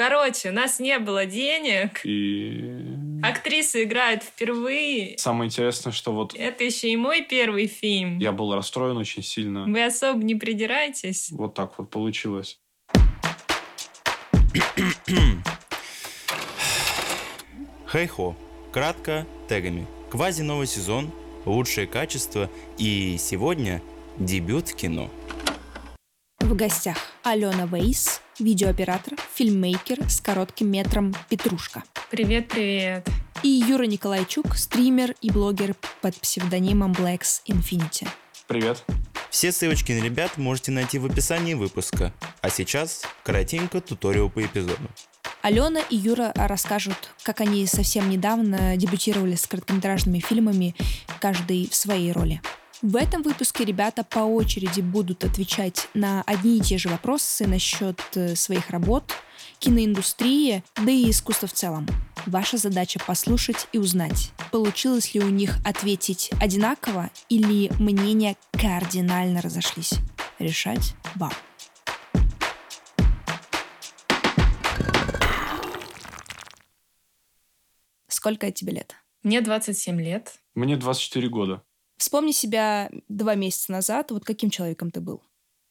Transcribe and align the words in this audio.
Короче, 0.00 0.48
у 0.48 0.52
нас 0.54 0.80
не 0.80 0.98
было 0.98 1.26
денег. 1.26 2.00
И 2.04 2.74
Актриса 3.22 3.84
играет 3.84 4.22
впервые. 4.22 5.18
самое 5.18 5.48
интересное, 5.48 5.92
что 5.92 6.12
вот 6.14 6.34
Это 6.34 6.64
еще 6.64 6.88
и 6.88 6.96
мой 6.96 7.20
первый 7.20 7.66
фильм. 7.66 8.16
я 8.18 8.32
был 8.32 8.54
расстроен 8.54 8.96
очень 8.96 9.22
сильно. 9.22 9.64
Вы 9.64 9.84
особо 9.84 10.24
не 10.24 10.36
придирайтесь. 10.36 11.30
Вот 11.32 11.52
так 11.52 11.74
вот 11.76 11.90
получилось. 11.90 12.58
Хэй-хо. 17.84 18.34
Кратко, 18.72 19.26
тегами. 19.50 19.86
Квази 20.10 20.40
новый 20.40 20.66
сезон, 20.66 21.10
лучшее 21.44 21.86
качество 21.86 22.48
и 22.78 23.18
сегодня 23.18 23.82
дебют 24.18 24.70
в 24.70 24.76
кино. 24.76 25.10
В 26.50 26.56
гостях 26.56 26.96
Алена 27.22 27.64
Вейс, 27.66 28.20
видеооператор, 28.40 29.16
фильммейкер 29.36 30.10
с 30.10 30.20
коротким 30.20 30.68
метром 30.68 31.14
«Петрушка». 31.28 31.84
Привет-привет. 32.10 33.08
И 33.44 33.48
Юра 33.48 33.84
Николайчук, 33.84 34.56
стример 34.56 35.14
и 35.20 35.30
блогер 35.30 35.76
под 36.00 36.16
псевдонимом 36.16 36.90
Blacks 36.90 37.42
Infinity. 37.46 38.08
Привет. 38.48 38.84
Все 39.30 39.52
ссылочки 39.52 39.92
на 39.92 40.02
ребят 40.02 40.38
можете 40.38 40.72
найти 40.72 40.98
в 40.98 41.06
описании 41.06 41.54
выпуска. 41.54 42.12
А 42.40 42.50
сейчас 42.50 43.02
коротенько 43.22 43.80
туториал 43.80 44.28
по 44.28 44.44
эпизоду. 44.44 44.82
Алена 45.42 45.82
и 45.88 45.94
Юра 45.94 46.32
расскажут, 46.34 47.10
как 47.22 47.42
они 47.42 47.64
совсем 47.68 48.10
недавно 48.10 48.76
дебютировали 48.76 49.36
с 49.36 49.46
короткометражными 49.46 50.18
фильмами, 50.18 50.74
каждый 51.20 51.68
в 51.70 51.76
своей 51.76 52.10
роли. 52.10 52.42
В 52.82 52.96
этом 52.96 53.22
выпуске 53.22 53.66
ребята 53.66 54.04
по 54.04 54.20
очереди 54.20 54.80
будут 54.80 55.22
отвечать 55.22 55.90
на 55.92 56.22
одни 56.22 56.56
и 56.56 56.60
те 56.62 56.78
же 56.78 56.88
вопросы 56.88 57.46
насчет 57.46 58.00
э, 58.14 58.34
своих 58.34 58.70
работ, 58.70 59.12
киноиндустрии, 59.58 60.64
да 60.76 60.90
и 60.90 61.10
искусства 61.10 61.46
в 61.46 61.52
целом. 61.52 61.86
Ваша 62.24 62.56
задача 62.56 62.98
послушать 63.06 63.68
и 63.74 63.78
узнать, 63.78 64.32
получилось 64.50 65.12
ли 65.12 65.20
у 65.20 65.28
них 65.28 65.58
ответить 65.62 66.30
одинаково 66.40 67.10
или 67.28 67.70
мнения 67.78 68.38
кардинально 68.52 69.42
разошлись. 69.42 69.92
Решать 70.38 70.94
вам. 71.16 71.32
Сколько 78.08 78.50
тебе 78.50 78.72
лет? 78.72 78.96
Мне 79.22 79.42
27 79.42 80.00
лет. 80.00 80.40
Мне 80.54 80.78
24 80.78 81.28
года. 81.28 81.62
Вспомни 82.00 82.32
себя 82.32 82.90
два 83.10 83.34
месяца 83.34 83.70
назад. 83.72 84.10
Вот 84.10 84.24
каким 84.24 84.48
человеком 84.48 84.90
ты 84.90 85.02
был? 85.02 85.22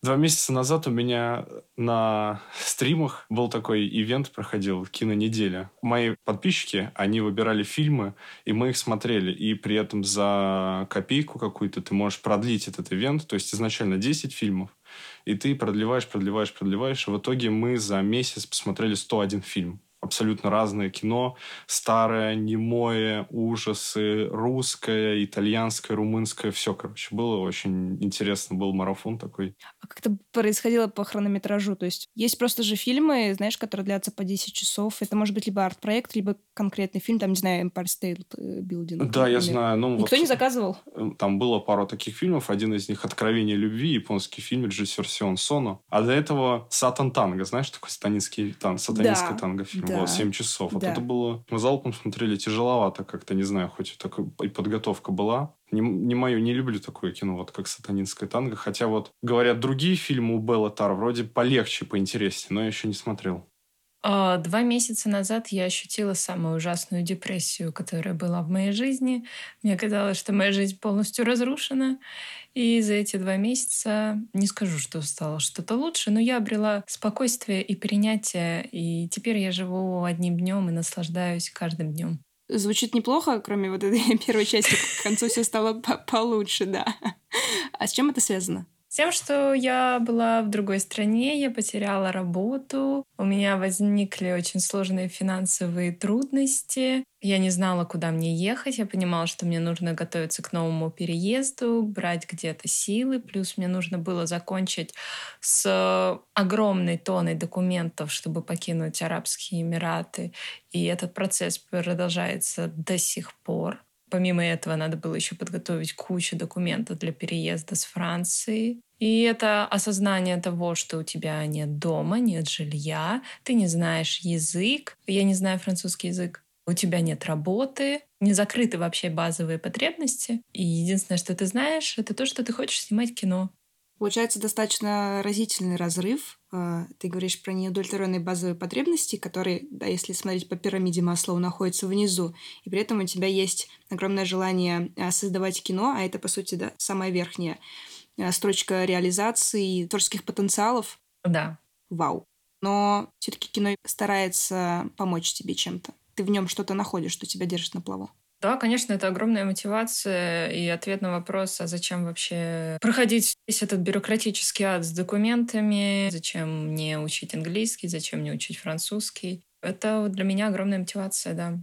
Два 0.03 0.15
месяца 0.15 0.53
назад 0.53 0.85
у 0.85 0.91
меня 0.91 1.47
на 1.75 2.43
стримах 2.53 3.25
был 3.29 3.49
такой 3.49 3.87
ивент, 3.87 4.31
проходил 4.31 4.85
кинонеделя. 4.85 5.71
Мои 5.81 6.15
подписчики, 6.25 6.91
они 6.93 7.19
выбирали 7.19 7.63
фильмы, 7.63 8.13
и 8.45 8.53
мы 8.53 8.69
их 8.69 8.77
смотрели. 8.77 9.33
И 9.33 9.55
при 9.55 9.75
этом 9.75 10.03
за 10.03 10.85
копейку 10.91 11.39
какую-то 11.39 11.81
ты 11.81 11.95
можешь 11.95 12.21
продлить 12.21 12.67
этот 12.67 12.93
ивент. 12.93 13.27
То 13.27 13.33
есть 13.33 13.51
изначально 13.55 13.97
10 13.97 14.31
фильмов, 14.31 14.69
и 15.25 15.33
ты 15.33 15.55
продлеваешь, 15.55 16.07
продлеваешь, 16.07 16.53
продлеваешь. 16.53 17.07
И 17.07 17.11
в 17.11 17.17
итоге 17.17 17.49
мы 17.49 17.77
за 17.77 18.03
месяц 18.03 18.45
посмотрели 18.45 18.93
101 18.93 19.41
фильм. 19.41 19.81
Абсолютно 20.01 20.49
разное 20.49 20.89
кино. 20.89 21.35
Старое, 21.67 22.35
немое, 22.35 23.27
ужасы, 23.29 24.27
русское, 24.27 25.23
итальянское, 25.23 25.93
румынское. 25.95 26.51
Все, 26.51 26.73
короче, 26.73 27.13
было 27.13 27.37
очень 27.37 28.01
интересно. 28.01 28.55
Был 28.55 28.73
марафон 28.73 29.17
такой. 29.17 29.55
А 29.81 29.87
как 29.87 29.99
это 29.99 30.17
происходило 30.31 30.87
по 30.87 31.03
хронометражу? 31.03 31.75
То 31.75 31.85
есть 31.85 32.07
есть 32.15 32.37
просто 32.37 32.63
же 32.63 32.75
фильмы, 32.77 33.33
знаешь, 33.35 33.57
которые 33.57 33.85
длятся 33.85 34.11
по 34.11 34.23
10 34.23 34.53
часов. 34.53 35.01
Это 35.01 35.17
может 35.17 35.35
быть 35.35 35.47
либо 35.47 35.65
арт-проект, 35.65 36.15
либо 36.15 36.37
конкретный 36.53 37.01
фильм, 37.01 37.19
там, 37.19 37.31
не 37.31 37.35
знаю, 37.35 37.65
Empire 37.65 37.85
State 37.85 38.25
Building. 38.37 38.97
Да, 39.09 39.27
я 39.27 39.35
например. 39.37 39.41
знаю. 39.41 39.77
Ну, 39.77 39.97
Никто 39.97 40.15
вот, 40.15 40.21
не 40.21 40.27
заказывал? 40.27 40.77
Там 41.17 41.39
было 41.39 41.59
пару 41.59 41.85
таких 41.85 42.15
фильмов. 42.15 42.49
Один 42.49 42.73
из 42.73 42.87
них 42.87 43.03
«Откровение 43.03 43.57
любви», 43.57 43.89
японский 43.89 44.41
фильм, 44.41 44.65
режиссер 44.65 45.07
Сион 45.07 45.35
Соно. 45.37 45.81
А 45.89 46.01
до 46.01 46.11
этого 46.11 46.67
«Сатан 46.69 47.11
танго». 47.11 47.43
Знаешь, 47.43 47.69
такой 47.69 47.89
сатанинский 47.89 48.53
тан, 48.53 48.77
сатанинское 48.77 49.31
Да, 49.31 49.37
танго 49.37 49.65
фильм. 49.65 49.88
Да, 49.89 49.99
Вот, 50.01 50.09
7 50.09 50.31
часов. 50.31 50.71
Вот 50.71 50.81
да. 50.81 50.91
это 50.91 51.01
было... 51.01 51.43
Мы 51.49 51.59
залпом 51.59 51.93
смотрели 51.93 52.35
тяжеловато 52.35 53.03
как-то, 53.03 53.33
не 53.33 53.43
знаю, 53.43 53.69
хоть 53.69 53.97
такой 53.97 54.25
и 54.41 54.47
подготовка 54.47 55.11
была. 55.11 55.55
Не, 55.71 55.81
не 55.81 56.15
мое, 56.15 56.39
не 56.39 56.53
люблю 56.53 56.79
такое 56.79 57.11
кино, 57.11 57.35
вот 57.35 57.51
как 57.51 57.67
«Сатанинское 57.67 58.27
танго». 58.27 58.55
Хотя 58.55 58.87
вот, 58.87 59.11
говорят, 59.21 59.59
другие 59.59 59.95
фильмы 59.95 60.35
у 60.35 60.39
Белла 60.39 60.69
Тар 60.69 60.93
вроде 60.93 61.23
полегче, 61.23 61.85
поинтереснее, 61.85 62.55
но 62.55 62.61
я 62.61 62.67
еще 62.67 62.87
не 62.87 62.93
смотрел. 62.93 63.48
А, 64.01 64.37
Два 64.37 64.61
месяца 64.61 65.09
назад 65.09 65.49
я 65.49 65.65
ощутила 65.65 66.13
самую 66.13 66.55
ужасную 66.57 67.03
депрессию, 67.03 67.73
которая 67.73 68.13
была 68.13 68.41
в 68.41 68.49
моей 68.49 68.71
жизни. 68.71 69.25
Мне 69.61 69.77
казалось, 69.77 70.17
что 70.17 70.31
моя 70.31 70.51
жизнь 70.53 70.79
полностью 70.79 71.25
разрушена. 71.25 71.99
И 72.53 72.81
за 72.81 72.93
эти 72.93 73.17
два 73.17 73.37
месяца, 73.37 74.19
не 74.33 74.47
скажу, 74.47 74.79
что 74.79 75.01
стало 75.01 75.39
что-то 75.39 75.75
лучше, 75.75 76.11
но 76.11 76.19
я 76.19 76.37
обрела 76.37 76.83
спокойствие 76.87 77.61
и 77.61 77.75
принятие. 77.75 78.67
И 78.71 79.09
теперь 79.09 79.37
я 79.37 79.51
живу 79.51 80.03
одним 80.03 80.37
днем 80.37 80.69
и 80.69 80.73
наслаждаюсь 80.73 81.49
каждым 81.49 81.93
днем. 81.93 82.19
Звучит 82.49 82.95
неплохо, 82.95 83.39
кроме 83.41 83.69
вот 83.69 83.83
этой 83.83 84.17
первой 84.25 84.45
части. 84.45 84.75
К 84.99 85.03
концу 85.03 85.27
все 85.27 85.43
стало 85.43 85.79
по- 85.81 85.97
получше, 85.97 86.65
да. 86.65 86.85
А 87.73 87.87
с 87.87 87.91
чем 87.93 88.09
это 88.09 88.21
связано? 88.21 88.65
Тем, 88.99 89.13
что 89.13 89.53
я 89.53 90.01
была 90.01 90.41
в 90.41 90.49
другой 90.49 90.81
стране, 90.81 91.39
я 91.39 91.49
потеряла 91.49 92.11
работу, 92.11 93.05
у 93.17 93.23
меня 93.23 93.55
возникли 93.55 94.31
очень 94.33 94.59
сложные 94.59 95.07
финансовые 95.07 95.93
трудности, 95.93 97.05
я 97.21 97.37
не 97.37 97.49
знала, 97.49 97.85
куда 97.85 98.11
мне 98.11 98.35
ехать, 98.35 98.77
я 98.77 98.85
понимала, 98.85 99.25
что 99.25 99.45
мне 99.45 99.61
нужно 99.61 99.93
готовиться 99.93 100.43
к 100.43 100.51
новому 100.51 100.91
переезду, 100.91 101.81
брать 101.81 102.29
где-то 102.29 102.67
силы, 102.67 103.21
плюс 103.21 103.55
мне 103.55 103.69
нужно 103.69 103.99
было 103.99 104.25
закончить 104.25 104.93
с 105.39 106.19
огромной 106.33 106.97
тоной 106.97 107.35
документов, 107.35 108.11
чтобы 108.11 108.41
покинуть 108.41 109.01
Арабские 109.01 109.61
Эмираты, 109.61 110.33
и 110.71 110.83
этот 110.83 111.13
процесс 111.13 111.57
продолжается 111.57 112.67
до 112.67 112.97
сих 112.97 113.33
пор. 113.43 113.81
Помимо 114.09 114.43
этого, 114.43 114.75
надо 114.75 114.97
было 114.97 115.15
еще 115.15 115.35
подготовить 115.35 115.93
кучу 115.93 116.35
документов 116.35 116.97
для 116.97 117.13
переезда 117.13 117.75
с 117.75 117.85
Франции. 117.85 118.81
И 118.99 119.21
это 119.21 119.65
осознание 119.65 120.37
того, 120.37 120.75
что 120.75 120.97
у 120.97 121.03
тебя 121.03 121.45
нет 121.45 121.79
дома, 121.79 122.19
нет 122.19 122.49
жилья, 122.49 123.23
ты 123.43 123.53
не 123.53 123.67
знаешь 123.67 124.19
язык, 124.19 124.97
я 125.07 125.23
не 125.23 125.33
знаю 125.33 125.59
французский 125.59 126.09
язык, 126.09 126.43
у 126.67 126.73
тебя 126.73 126.99
нет 126.99 127.25
работы, 127.25 128.01
не 128.19 128.33
закрыты 128.33 128.77
вообще 128.77 129.09
базовые 129.09 129.57
потребности. 129.57 130.41
И 130.53 130.63
единственное, 130.63 131.17
что 131.17 131.33
ты 131.33 131.45
знаешь, 131.45 131.97
это 131.97 132.13
то, 132.13 132.25
что 132.25 132.43
ты 132.43 132.53
хочешь 132.53 132.81
снимать 132.81 133.15
кино. 133.15 133.49
Получается 133.99 134.39
достаточно 134.39 135.21
разительный 135.23 135.75
разрыв. 135.75 136.39
А, 136.51 136.85
Ты 136.99 137.09
говоришь 137.09 137.41
про 137.41 137.51
неудовлетворенные 137.51 138.21
базовые 138.21 138.55
потребности, 138.55 139.17
которые, 139.17 139.67
да, 139.71 139.87
если 139.87 140.13
смотреть 140.13 140.47
по 140.47 140.55
пирамиде 140.55 141.01
Маслоу, 141.01 141.37
находятся 141.37 141.85
внизу. 141.85 142.33
И 142.63 142.69
при 142.69 142.79
этом 142.79 142.99
у 142.99 143.05
тебя 143.05 143.27
есть 143.27 143.67
огромное 143.89 144.23
желание 144.23 144.93
а, 144.95 145.11
создавать 145.11 145.61
кино, 145.61 145.95
а 145.97 146.01
это, 146.01 146.17
по 146.17 146.29
сути, 146.29 146.55
да, 146.55 146.71
самая 146.77 147.09
верхняя 147.09 147.55
а, 147.55 147.59
строчка 148.31 148.85
реализации 148.85 149.85
творческих 149.85 150.23
потенциалов. 150.23 150.99
Да. 151.23 151.59
Вау. 151.89 152.25
Но 152.61 153.09
все-таки 153.19 153.49
кино 153.49 153.75
старается 153.85 154.89
помочь 154.97 155.33
тебе 155.33 155.55
чем-то. 155.55 155.93
Ты 156.15 156.23
в 156.23 156.29
нем 156.29 156.47
что-то 156.47 156.73
находишь, 156.73 157.13
что 157.13 157.25
тебя 157.25 157.45
держит 157.45 157.73
на 157.73 157.81
плаву. 157.81 158.11
Да, 158.41 158.55
конечно, 158.55 158.93
это 158.93 159.07
огромная 159.07 159.43
мотивация 159.43 160.49
и 160.49 160.65
ответ 160.67 161.01
на 161.01 161.11
вопрос, 161.11 161.59
а 161.59 161.67
зачем 161.67 162.05
вообще 162.05 162.77
проходить 162.81 163.35
весь 163.47 163.61
этот 163.63 163.79
бюрократический 163.81 164.63
ад 164.63 164.85
с 164.85 164.91
документами, 164.91 166.07
зачем 166.09 166.67
мне 166.69 166.99
учить 166.99 167.35
английский, 167.35 167.89
зачем 167.89 168.21
мне 168.21 168.31
учить 168.31 168.57
французский. 168.57 169.43
Это 169.61 170.07
для 170.07 170.23
меня 170.23 170.47
огромная 170.47 170.79
мотивация, 170.79 171.33
да. 171.33 171.59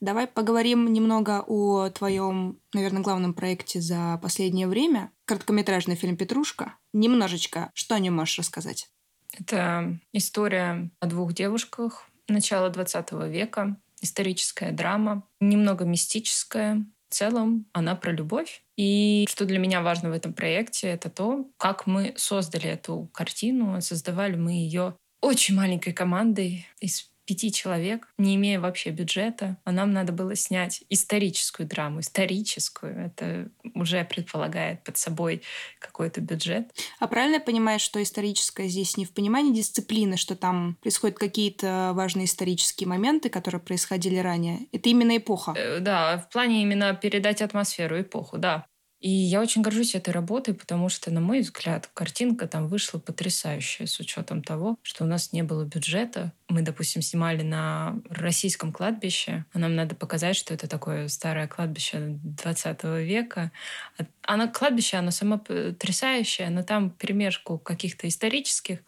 Давай 0.00 0.26
поговорим 0.26 0.92
немного 0.92 1.42
о 1.46 1.88
твоем, 1.88 2.60
наверное, 2.74 3.02
главном 3.02 3.32
проекте 3.32 3.80
за 3.80 4.18
последнее 4.22 4.68
время. 4.68 5.10
Короткометражный 5.24 5.96
фильм 5.96 6.16
«Петрушка». 6.16 6.74
Немножечко, 6.92 7.70
что 7.74 7.94
о 7.94 7.98
нем 7.98 8.14
можешь 8.14 8.38
рассказать? 8.38 8.90
Это 9.38 9.98
история 10.12 10.90
о 11.00 11.06
двух 11.06 11.32
девушках 11.32 12.08
начала 12.28 12.68
20 12.70 13.12
века, 13.28 13.76
историческая 14.00 14.72
драма, 14.72 15.22
немного 15.40 15.84
мистическая. 15.84 16.84
В 17.08 17.14
целом 17.14 17.66
она 17.72 17.94
про 17.94 18.12
любовь. 18.12 18.62
И 18.76 19.26
что 19.30 19.44
для 19.44 19.58
меня 19.58 19.80
важно 19.80 20.10
в 20.10 20.12
этом 20.12 20.34
проекте, 20.34 20.88
это 20.88 21.08
то, 21.08 21.48
как 21.56 21.86
мы 21.86 22.12
создали 22.16 22.68
эту 22.68 23.08
картину. 23.12 23.80
Создавали 23.80 24.36
мы 24.36 24.52
ее 24.52 24.96
очень 25.20 25.54
маленькой 25.54 25.92
командой 25.92 26.66
из 26.80 27.10
пяти 27.26 27.52
человек, 27.52 28.08
не 28.18 28.36
имея 28.36 28.60
вообще 28.60 28.90
бюджета, 28.90 29.56
а 29.64 29.72
нам 29.72 29.92
надо 29.92 30.12
было 30.12 30.34
снять 30.36 30.84
историческую 30.88 31.66
драму, 31.66 32.00
историческую. 32.00 33.06
Это 33.06 33.50
уже 33.74 34.04
предполагает 34.04 34.84
под 34.84 34.96
собой 34.96 35.42
какой-то 35.78 36.20
бюджет. 36.20 36.70
А 37.00 37.08
правильно 37.08 37.34
я 37.34 37.40
понимаю, 37.40 37.80
что 37.80 38.02
историческое 38.02 38.68
здесь 38.68 38.96
не 38.96 39.04
в 39.04 39.12
понимании 39.12 39.52
дисциплины, 39.52 40.16
что 40.16 40.36
там 40.36 40.76
происходят 40.80 41.18
какие-то 41.18 41.92
важные 41.94 42.26
исторические 42.26 42.88
моменты, 42.88 43.28
которые 43.28 43.60
происходили 43.60 44.18
ранее? 44.18 44.66
Это 44.72 44.88
именно 44.88 45.16
эпоха? 45.16 45.52
Э, 45.56 45.80
да, 45.80 46.18
в 46.18 46.32
плане 46.32 46.62
именно 46.62 46.94
передать 46.94 47.42
атмосферу, 47.42 48.00
эпоху, 48.00 48.38
да. 48.38 48.66
И 49.00 49.10
я 49.10 49.40
очень 49.40 49.62
горжусь 49.62 49.94
этой 49.94 50.10
работой, 50.10 50.54
потому 50.54 50.88
что, 50.88 51.10
на 51.10 51.20
мой 51.20 51.40
взгляд, 51.40 51.88
картинка 51.92 52.48
там 52.48 52.66
вышла 52.66 52.98
потрясающая 52.98 53.86
с 53.86 54.00
учетом 54.00 54.42
того, 54.42 54.78
что 54.82 55.04
у 55.04 55.06
нас 55.06 55.32
не 55.32 55.42
было 55.42 55.64
бюджета. 55.64 56.32
Мы, 56.48 56.62
допустим, 56.62 57.02
снимали 57.02 57.42
на 57.42 57.96
российском 58.08 58.72
кладбище, 58.72 59.44
а 59.52 59.58
нам 59.58 59.74
надо 59.74 59.96
показать, 59.96 60.36
что 60.36 60.54
это 60.54 60.68
такое 60.68 61.08
старое 61.08 61.48
кладбище 61.48 61.98
20 62.22 63.04
века. 63.04 63.50
Оно 64.22 64.48
кладбище, 64.48 64.96
оно 64.96 65.10
само 65.10 65.38
потрясающее, 65.38 66.50
но 66.50 66.62
там 66.62 66.90
перемешку 66.90 67.58
каких-то 67.58 68.06
исторических 68.06 68.80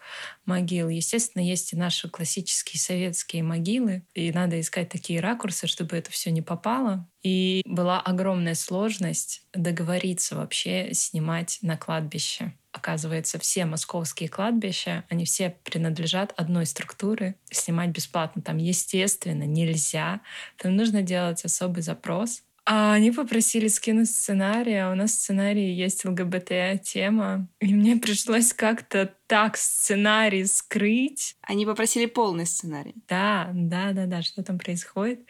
могил. 0.47 0.89
Естественно, 0.89 1.43
есть 1.43 1.73
и 1.73 1.77
наши 1.77 2.09
классические 2.09 2.81
советские 2.81 3.43
могилы, 3.43 4.05
и 4.15 4.33
надо 4.33 4.61
искать 4.61 4.89
такие 4.89 5.21
ракурсы, 5.21 5.67
чтобы 5.67 5.97
это 5.97 6.11
все 6.13 6.31
не 6.31 6.43
попало. 6.43 7.09
И 7.23 7.63
была 7.67 8.01
огромная 8.01 8.55
сложность 8.55 9.43
договориться 9.53 10.37
вообще 10.37 10.95
снимать 10.95 11.59
на 11.63 11.77
кладбище. 11.77 12.58
Оказывается, 12.73 13.39
все 13.39 13.65
московские 13.65 14.29
кладбища, 14.29 15.05
они 15.09 15.25
все 15.25 15.57
принадлежат 15.65 16.35
одной 16.37 16.67
структуре. 16.67 17.37
Снимать 17.51 17.91
бесплатно 17.91 18.43
там, 18.43 18.59
естественно, 18.59 19.45
нельзя. 19.45 20.21
Там 20.57 20.77
нужно 20.77 21.03
делать 21.03 21.45
особый 21.45 21.83
запрос. 21.83 22.43
А 22.71 22.93
они 22.93 23.11
попросили 23.11 23.67
скинуть 23.69 24.11
сценарий, 24.11 24.77
а 24.77 24.91
у 24.91 24.95
нас 24.95 25.13
в 25.13 25.15
сценарии 25.15 25.73
есть 25.73 26.05
ЛГБТ-тема. 26.05 27.49
И 27.61 27.75
мне 27.75 27.97
пришлось 27.97 28.53
как-то 28.53 29.15
так 29.29 29.59
сценарий 29.59 30.47
скрыть. 30.47 31.37
Они 31.43 31.67
попросили 31.67 32.07
полный 32.07 32.47
сценарий. 32.47 32.95
Да, 33.09 33.51
да, 33.53 33.93
да, 33.93 34.07
да, 34.07 34.23
что 34.23 34.43
там 34.43 34.59
происходит. 34.59 35.21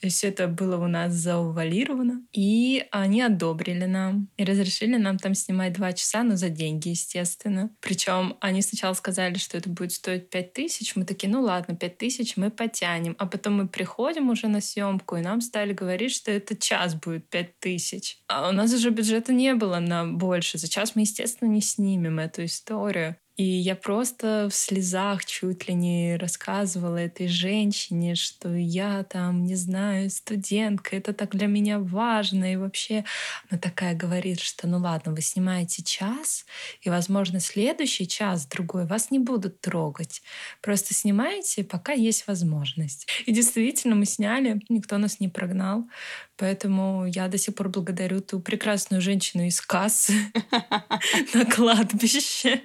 И 0.00 0.08
все 0.08 0.28
это 0.28 0.48
было 0.48 0.82
у 0.82 0.88
нас 0.88 1.12
заувалировано. 1.12 2.22
И 2.32 2.86
они 2.90 3.20
одобрили 3.20 3.84
нам 3.84 4.28
и 4.38 4.44
разрешили 4.44 4.96
нам 4.96 5.18
там 5.18 5.34
снимать 5.34 5.74
два 5.74 5.92
часа, 5.92 6.22
но 6.22 6.36
за 6.36 6.48
деньги, 6.48 6.88
естественно. 6.88 7.70
Причем 7.80 8.36
они 8.40 8.62
сначала 8.62 8.94
сказали, 8.94 9.36
что 9.36 9.58
это 9.58 9.68
будет 9.68 9.92
стоить 9.92 10.30
пять 10.30 10.54
тысяч. 10.54 10.96
Мы 10.96 11.04
такие, 11.04 11.30
ну 11.30 11.42
ладно, 11.42 11.76
пять 11.76 11.98
тысяч 11.98 12.38
мы 12.38 12.50
потянем. 12.50 13.14
А 13.18 13.26
потом 13.26 13.56
мы 13.56 13.68
приходим 13.68 14.30
уже 14.30 14.48
на 14.48 14.62
съемку, 14.62 15.16
и 15.16 15.20
нам 15.20 15.42
стали 15.42 15.74
говорить, 15.74 16.12
что 16.12 16.30
это 16.30 16.56
час 16.56 16.94
будет 16.94 17.28
пять 17.28 17.58
тысяч. 17.58 18.18
А 18.26 18.48
у 18.48 18.52
нас 18.52 18.72
уже 18.72 18.88
бюджета 18.88 19.34
не 19.34 19.54
было 19.54 19.80
на 19.80 20.06
больше. 20.06 20.56
За 20.56 20.66
час 20.66 20.96
мы, 20.96 21.02
естественно, 21.02 21.50
не 21.50 21.60
снимем 21.60 22.18
эту 22.18 22.46
историю. 22.46 23.16
И 23.36 23.42
я 23.42 23.74
просто 23.74 24.48
в 24.48 24.54
слезах 24.54 25.24
чуть 25.24 25.66
ли 25.66 25.74
не 25.74 26.16
рассказывала 26.16 26.98
этой 26.98 27.26
женщине, 27.26 28.14
что 28.14 28.54
я 28.54 29.02
там, 29.02 29.44
не 29.44 29.56
знаю, 29.56 30.08
студентка, 30.10 30.96
это 30.96 31.12
так 31.12 31.34
для 31.34 31.48
меня 31.48 31.80
важно. 31.80 32.52
И 32.52 32.56
вообще 32.56 33.04
она 33.50 33.58
такая 33.58 33.96
говорит, 33.96 34.38
что 34.38 34.68
ну 34.68 34.78
ладно, 34.78 35.12
вы 35.12 35.20
снимаете 35.20 35.82
час, 35.82 36.46
и, 36.80 36.90
возможно, 36.90 37.40
следующий 37.40 38.06
час, 38.06 38.46
другой, 38.46 38.86
вас 38.86 39.10
не 39.10 39.18
будут 39.18 39.60
трогать. 39.60 40.22
Просто 40.62 40.94
снимаете, 40.94 41.64
пока 41.64 41.92
есть 41.92 42.28
возможность. 42.28 43.08
И 43.26 43.32
действительно, 43.32 43.96
мы 43.96 44.06
сняли, 44.06 44.60
никто 44.68 44.96
нас 44.98 45.18
не 45.18 45.28
прогнал. 45.28 45.88
Поэтому 46.36 47.06
я 47.06 47.28
до 47.28 47.38
сих 47.38 47.54
пор 47.54 47.68
благодарю 47.68 48.20
ту 48.20 48.40
прекрасную 48.40 49.00
женщину 49.00 49.44
из 49.44 49.60
кассы 49.60 50.14
на 51.34 51.44
кладбище. 51.44 52.62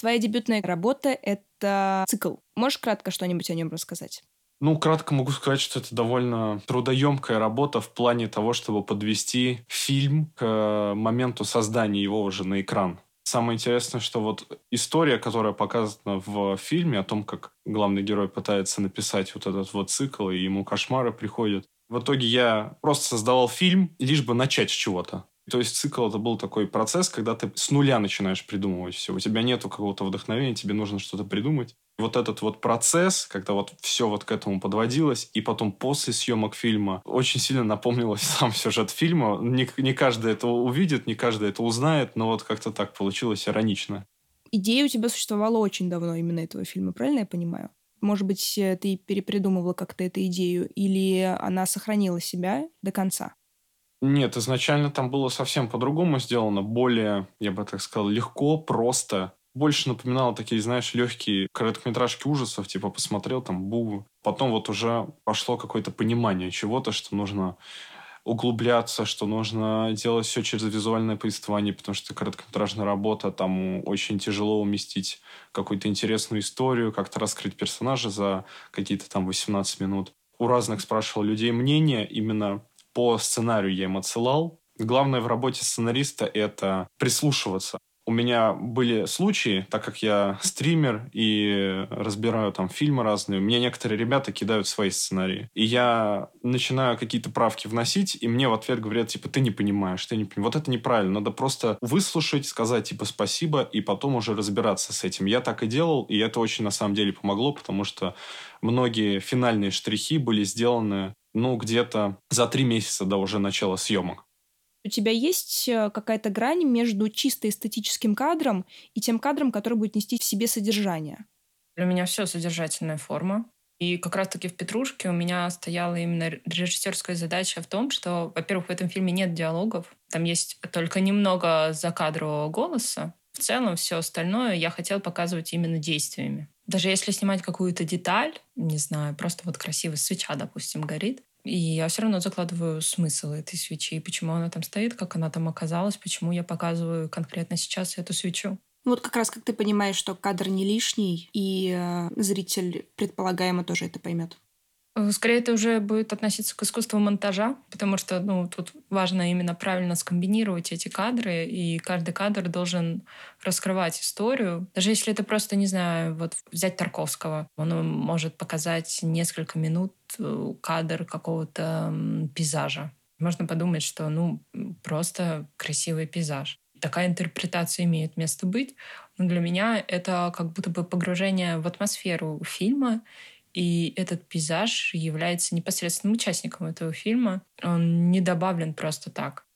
Твоя 0.00 0.16
дебютная 0.16 0.62
работа— 0.62 1.10
это 1.22 2.06
цикл. 2.08 2.36
Можешь 2.56 2.78
кратко 2.78 3.10
что-нибудь 3.10 3.50
о 3.50 3.54
нем 3.54 3.68
рассказать? 3.68 4.22
Ну, 4.62 4.78
кратко 4.78 5.12
могу 5.12 5.30
сказать, 5.30 5.60
что 5.60 5.78
это 5.80 5.94
довольно 5.94 6.62
трудоемкая 6.66 7.38
работа 7.38 7.82
в 7.82 7.90
плане 7.90 8.26
того, 8.26 8.54
чтобы 8.54 8.82
подвести 8.82 9.60
фильм 9.68 10.32
к 10.36 10.94
моменту 10.96 11.44
создания 11.44 12.02
его 12.02 12.22
уже 12.22 12.44
на 12.44 12.62
экран. 12.62 12.98
Самое 13.24 13.56
интересное, 13.56 14.00
что 14.00 14.22
вот 14.22 14.58
история, 14.70 15.18
которая 15.18 15.52
показана 15.52 16.22
в 16.24 16.56
фильме 16.56 16.98
о 16.98 17.04
том, 17.04 17.22
как 17.22 17.52
главный 17.66 18.02
герой 18.02 18.28
пытается 18.28 18.80
написать 18.80 19.34
вот 19.34 19.46
этот 19.46 19.70
вот 19.74 19.90
цикл, 19.90 20.30
и 20.30 20.38
ему 20.38 20.64
кошмары 20.64 21.12
приходят. 21.12 21.66
В 21.90 21.98
итоге 21.98 22.26
я 22.26 22.78
просто 22.80 23.04
создавал 23.04 23.48
фильм, 23.48 23.94
лишь 23.98 24.24
бы 24.24 24.32
начать 24.32 24.70
с 24.70 24.74
чего-то. 24.74 25.26
То 25.50 25.58
есть 25.58 25.76
цикл 25.76 26.08
это 26.08 26.18
был 26.18 26.38
такой 26.38 26.66
процесс, 26.66 27.08
когда 27.08 27.34
ты 27.34 27.50
с 27.54 27.70
нуля 27.70 27.98
начинаешь 27.98 28.46
придумывать 28.46 28.94
все. 28.94 29.12
У 29.12 29.18
тебя 29.18 29.42
нету 29.42 29.68
какого-то 29.68 30.04
вдохновения, 30.04 30.54
тебе 30.54 30.74
нужно 30.74 30.98
что-то 30.98 31.24
придумать. 31.24 31.74
Вот 31.98 32.16
этот 32.16 32.40
вот 32.40 32.60
процесс, 32.60 33.26
когда 33.26 33.52
вот 33.52 33.74
все 33.80 34.08
вот 34.08 34.24
к 34.24 34.32
этому 34.32 34.60
подводилось, 34.60 35.28
и 35.34 35.40
потом 35.40 35.72
после 35.72 36.12
съемок 36.12 36.54
фильма 36.54 37.02
очень 37.04 37.40
сильно 37.40 37.64
напомнилось 37.64 38.22
сам 38.38 38.52
сюжет 38.52 38.90
фильма. 38.90 39.38
Не, 39.42 39.68
не 39.76 39.92
каждый 39.92 40.32
это 40.32 40.46
увидит, 40.46 41.06
не 41.06 41.14
каждый 41.14 41.50
это 41.50 41.62
узнает, 41.62 42.16
но 42.16 42.28
вот 42.28 42.42
как-то 42.42 42.70
так 42.70 42.94
получилось 42.94 43.48
иронично. 43.48 44.06
Идея 44.52 44.84
у 44.84 44.88
тебя 44.88 45.08
существовала 45.08 45.58
очень 45.58 45.90
давно 45.90 46.14
именно 46.14 46.40
этого 46.40 46.64
фильма, 46.64 46.92
правильно 46.92 47.20
я 47.20 47.26
понимаю? 47.26 47.70
Может 48.00 48.26
быть, 48.26 48.54
ты 48.54 48.96
перепридумывала 48.96 49.74
как-то 49.74 50.04
эту 50.04 50.24
идею, 50.24 50.68
или 50.74 51.36
она 51.38 51.66
сохранила 51.66 52.20
себя 52.20 52.66
до 52.82 52.92
конца? 52.92 53.34
Нет, 54.02 54.36
изначально 54.36 54.90
там 54.90 55.10
было 55.10 55.28
совсем 55.28 55.68
по-другому 55.68 56.18
сделано, 56.18 56.62
более, 56.62 57.28
я 57.38 57.52
бы 57.52 57.64
так 57.64 57.82
сказал, 57.82 58.08
легко, 58.08 58.56
просто. 58.58 59.34
Больше 59.54 59.88
напоминало 59.88 60.34
такие, 60.34 60.62
знаешь, 60.62 60.94
легкие 60.94 61.48
короткометражки 61.52 62.26
ужасов, 62.26 62.66
типа 62.66 62.88
посмотрел 62.90 63.42
там 63.42 63.64
Бу. 63.68 64.06
Потом 64.22 64.52
вот 64.52 64.68
уже 64.70 65.08
пошло 65.24 65.58
какое-то 65.58 65.90
понимание 65.90 66.50
чего-то, 66.50 66.92
что 66.92 67.14
нужно 67.14 67.56
углубляться, 68.24 69.06
что 69.06 69.26
нужно 69.26 69.92
делать 69.94 70.26
все 70.26 70.42
через 70.42 70.64
визуальное 70.64 71.16
повествование, 71.16 71.74
потому 71.74 71.94
что 71.94 72.14
короткометражная 72.14 72.86
работа, 72.86 73.32
там 73.32 73.86
очень 73.88 74.18
тяжело 74.18 74.60
уместить 74.62 75.20
какую-то 75.52 75.88
интересную 75.88 76.40
историю, 76.42 76.92
как-то 76.92 77.20
раскрыть 77.20 77.56
персонажа 77.56 78.10
за 78.10 78.44
какие-то 78.70 79.08
там 79.10 79.26
18 79.26 79.80
минут. 79.80 80.12
У 80.38 80.46
разных 80.46 80.80
спрашивал 80.80 81.24
людей 81.24 81.52
мнение 81.52 82.08
именно 82.08 82.62
по 82.92 83.18
сценарию 83.18 83.74
я 83.74 83.84
им 83.84 83.96
отсылал. 83.96 84.60
Главное 84.78 85.20
в 85.20 85.26
работе 85.26 85.64
сценариста— 85.64 86.24
это 86.34 86.88
прислушиваться. 86.98 87.78
У 88.06 88.12
меня 88.12 88.54
были 88.54 89.04
случаи, 89.04 89.66
так 89.70 89.84
как 89.84 90.02
я 90.02 90.38
стример 90.42 91.08
и 91.12 91.86
разбираю 91.90 92.50
там 92.50 92.68
фильмы 92.68 93.04
разные, 93.04 93.40
мне 93.40 93.60
некоторые 93.60 93.98
ребята 93.98 94.32
кидают 94.32 94.66
свои 94.66 94.90
сценарии. 94.90 95.48
И 95.54 95.64
я 95.64 96.30
начинаю 96.42 96.98
какие-то 96.98 97.30
правки 97.30 97.68
вносить, 97.68 98.16
и 98.20 98.26
мне 98.26 98.48
в 98.48 98.54
ответ 98.54 98.80
говорят, 98.80 99.08
типа, 99.08 99.28
ты 99.28 99.40
не 99.40 99.50
понимаешь, 99.50 100.04
ты 100.06 100.16
не 100.16 100.24
понимаешь. 100.24 100.54
Вот 100.54 100.60
это 100.60 100.70
неправильно. 100.70 101.20
Надо 101.20 101.30
просто 101.30 101.78
выслушать, 101.82 102.46
сказать, 102.46 102.88
типа, 102.88 103.04
спасибо, 103.04 103.62
и 103.62 103.80
потом 103.80 104.16
уже 104.16 104.34
разбираться 104.34 104.92
с 104.92 105.04
этим. 105.04 105.26
Я 105.26 105.40
так 105.40 105.62
и 105.62 105.66
делал, 105.66 106.04
и 106.04 106.18
это 106.18 106.40
очень 106.40 106.64
на 106.64 106.70
самом 106.70 106.94
деле 106.94 107.12
помогло, 107.12 107.52
потому 107.52 107.84
что 107.84 108.16
многие 108.62 109.20
финальные 109.20 109.70
штрихи 109.70 110.18
были 110.18 110.42
сделаны 110.42 111.14
ну, 111.34 111.56
где-то 111.56 112.18
за 112.30 112.46
три 112.46 112.64
месяца 112.64 113.04
до 113.04 113.16
уже 113.16 113.38
начала 113.38 113.76
съемок. 113.76 114.24
У 114.84 114.88
тебя 114.88 115.12
есть 115.12 115.68
э, 115.68 115.90
какая-то 115.90 116.30
грань 116.30 116.64
между 116.64 117.08
чисто 117.10 117.48
эстетическим 117.48 118.14
кадром 118.14 118.64
и 118.94 119.00
тем 119.00 119.18
кадром, 119.18 119.52
который 119.52 119.74
будет 119.74 119.94
нести 119.94 120.18
в 120.18 120.24
себе 120.24 120.46
содержание? 120.46 121.26
Для 121.76 121.84
меня 121.84 122.06
все 122.06 122.26
содержательная 122.26 122.96
форма. 122.96 123.44
И 123.78 123.96
как 123.96 124.14
раз-таки 124.14 124.48
в 124.48 124.56
«Петрушке» 124.56 125.08
у 125.08 125.12
меня 125.12 125.48
стояла 125.48 125.96
именно 125.96 126.30
режиссерская 126.44 127.16
задача 127.16 127.62
в 127.62 127.66
том, 127.66 127.90
что, 127.90 128.30
во-первых, 128.34 128.66
в 128.66 128.70
этом 128.70 128.88
фильме 128.90 129.10
нет 129.10 129.32
диалогов. 129.32 129.94
Там 130.10 130.24
есть 130.24 130.60
только 130.70 131.00
немного 131.00 131.72
закадрового 131.72 132.50
голоса. 132.50 133.14
В 133.32 133.38
целом 133.38 133.76
все 133.76 133.96
остальное 133.96 134.54
я 134.54 134.70
хотела 134.70 134.98
показывать 134.98 135.54
именно 135.54 135.78
действиями. 135.78 136.48
Даже 136.70 136.88
если 136.88 137.10
снимать 137.10 137.42
какую-то 137.42 137.82
деталь, 137.82 138.32
не 138.54 138.78
знаю, 138.78 139.16
просто 139.16 139.42
вот 139.44 139.58
красивая 139.58 139.96
свеча, 139.96 140.36
допустим, 140.36 140.82
горит, 140.82 141.20
и 141.42 141.56
я 141.56 141.88
все 141.88 142.02
равно 142.02 142.20
закладываю 142.20 142.80
смысл 142.80 143.32
этой 143.32 143.56
свечи, 143.56 143.98
почему 143.98 144.34
она 144.34 144.50
там 144.50 144.62
стоит, 144.62 144.94
как 144.94 145.16
она 145.16 145.30
там 145.30 145.48
оказалась, 145.48 145.96
почему 145.96 146.30
я 146.30 146.44
показываю 146.44 147.08
конкретно 147.08 147.56
сейчас 147.56 147.98
эту 147.98 148.12
свечу. 148.12 148.56
Вот 148.84 149.00
как 149.00 149.16
раз 149.16 149.32
как 149.32 149.42
ты 149.42 149.52
понимаешь, 149.52 149.96
что 149.96 150.14
кадр 150.14 150.48
не 150.48 150.64
лишний, 150.64 151.28
и 151.32 151.74
э, 151.76 152.08
зритель 152.14 152.86
предполагаемо 152.94 153.64
тоже 153.64 153.86
это 153.86 153.98
поймет. 153.98 154.38
Э, 154.96 155.10
скорее, 155.12 155.38
это 155.38 155.52
уже 155.52 155.80
будет 155.80 156.12
относиться 156.12 156.56
к 156.56 156.62
искусству 156.62 156.98
монтажа, 156.98 157.56
потому 157.70 157.96
что 157.96 158.20
ну, 158.20 158.48
тут 158.48 158.72
важно 158.90 159.30
именно 159.30 159.54
правильно 159.54 159.94
скомбинировать 159.94 160.72
эти 160.72 160.88
кадры, 160.88 161.44
и 161.46 161.78
каждый 161.78 162.12
кадр 162.12 162.48
должен 162.48 163.02
раскрывать 163.42 164.00
историю. 164.00 164.66
Даже 164.74 164.90
если 164.90 165.12
это 165.12 165.22
просто, 165.22 165.56
не 165.56 165.66
знаю, 165.66 166.16
вот 166.16 166.34
взять 166.50 166.76
Тарковского, 166.76 167.48
он 167.56 167.88
может 167.88 168.36
показать 168.36 169.00
несколько 169.02 169.58
минут 169.58 169.94
э, 170.18 170.54
кадр 170.60 171.04
какого-то 171.04 171.94
пейзажа. 172.34 172.92
Можно 173.18 173.46
подумать, 173.46 173.82
что 173.82 174.08
ну 174.08 174.42
просто 174.82 175.46
красивый 175.56 176.06
пейзаж. 176.06 176.58
Такая 176.80 177.06
интерпретация 177.06 177.84
имеет 177.84 178.16
место 178.16 178.46
быть. 178.46 178.74
Но 179.18 179.28
для 179.28 179.40
меня 179.40 179.84
это 179.86 180.32
как 180.34 180.52
будто 180.52 180.70
бы 180.70 180.82
погружение 180.82 181.58
в 181.58 181.66
атмосферу 181.66 182.40
фильма 182.42 183.02
и 183.54 183.92
этот 183.96 184.28
пейзаж 184.28 184.94
является 184.94 185.54
непосредственным 185.54 186.14
участником 186.14 186.68
этого 186.68 186.92
фильма. 186.92 187.42
Он 187.62 188.10
не 188.10 188.20
добавлен 188.20 188.74
просто 188.74 189.10
так. 189.10 189.46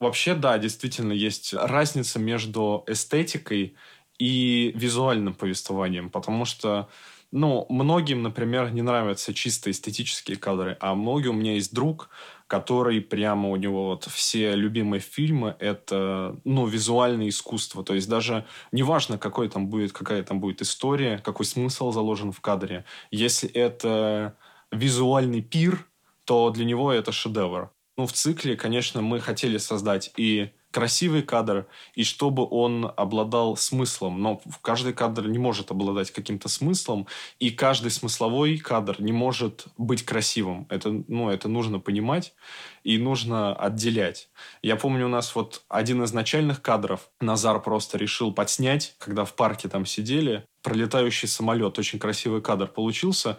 Вообще, 0.00 0.34
да, 0.34 0.58
действительно 0.58 1.12
есть 1.12 1.54
разница 1.54 2.18
между 2.18 2.84
эстетикой 2.86 3.76
и 4.18 4.72
визуальным 4.76 5.34
повествованием, 5.34 6.10
потому 6.10 6.44
что 6.44 6.88
ну, 7.30 7.66
многим, 7.68 8.22
например, 8.22 8.72
не 8.72 8.82
нравятся 8.82 9.34
чисто 9.34 9.70
эстетические 9.70 10.36
кадры, 10.36 10.76
а 10.80 10.94
многие 10.94 11.28
у 11.28 11.34
меня 11.34 11.54
есть 11.54 11.74
друг, 11.74 12.10
который 12.48 13.02
прямо 13.02 13.50
у 13.50 13.56
него 13.56 13.88
вот 13.88 14.04
все 14.04 14.56
любимые 14.56 15.00
фильмы 15.00 15.54
это, 15.60 16.34
ну, 16.44 16.66
визуальное 16.66 17.28
искусство. 17.28 17.84
То 17.84 17.94
есть 17.94 18.08
даже 18.08 18.46
неважно, 18.72 19.18
какой 19.18 19.48
там 19.48 19.68
будет, 19.68 19.92
какая 19.92 20.22
там 20.22 20.40
будет 20.40 20.62
история, 20.62 21.18
какой 21.18 21.44
смысл 21.44 21.92
заложен 21.92 22.32
в 22.32 22.40
кадре. 22.40 22.86
Если 23.10 23.48
это 23.50 24.36
визуальный 24.72 25.42
пир, 25.42 25.86
то 26.24 26.50
для 26.50 26.64
него 26.64 26.90
это 26.90 27.12
шедевр. 27.12 27.70
Ну, 27.98 28.06
в 28.06 28.12
цикле, 28.12 28.56
конечно, 28.56 29.02
мы 29.02 29.20
хотели 29.20 29.58
создать 29.58 30.12
и 30.16 30.50
красивый 30.70 31.22
кадр, 31.22 31.66
и 31.94 32.04
чтобы 32.04 32.46
он 32.48 32.92
обладал 32.96 33.56
смыслом. 33.56 34.20
Но 34.20 34.40
каждый 34.62 34.92
кадр 34.92 35.26
не 35.26 35.38
может 35.38 35.70
обладать 35.70 36.10
каким-то 36.10 36.48
смыслом, 36.48 37.06
и 37.38 37.50
каждый 37.50 37.90
смысловой 37.90 38.58
кадр 38.58 38.96
не 39.00 39.12
может 39.12 39.66
быть 39.76 40.04
красивым. 40.04 40.66
Это, 40.68 41.02
ну, 41.08 41.30
это 41.30 41.48
нужно 41.48 41.80
понимать 41.80 42.34
и 42.84 42.98
нужно 42.98 43.54
отделять. 43.54 44.28
Я 44.62 44.76
помню, 44.76 45.06
у 45.06 45.10
нас 45.10 45.34
вот 45.34 45.62
один 45.68 46.02
из 46.02 46.12
начальных 46.12 46.62
кадров 46.62 47.10
Назар 47.20 47.60
просто 47.62 47.98
решил 47.98 48.32
подснять, 48.32 48.94
когда 48.98 49.24
в 49.24 49.34
парке 49.34 49.68
там 49.68 49.86
сидели, 49.86 50.44
пролетающий 50.62 51.28
самолет. 51.28 51.78
Очень 51.78 51.98
красивый 51.98 52.42
кадр 52.42 52.66
получился 52.66 53.38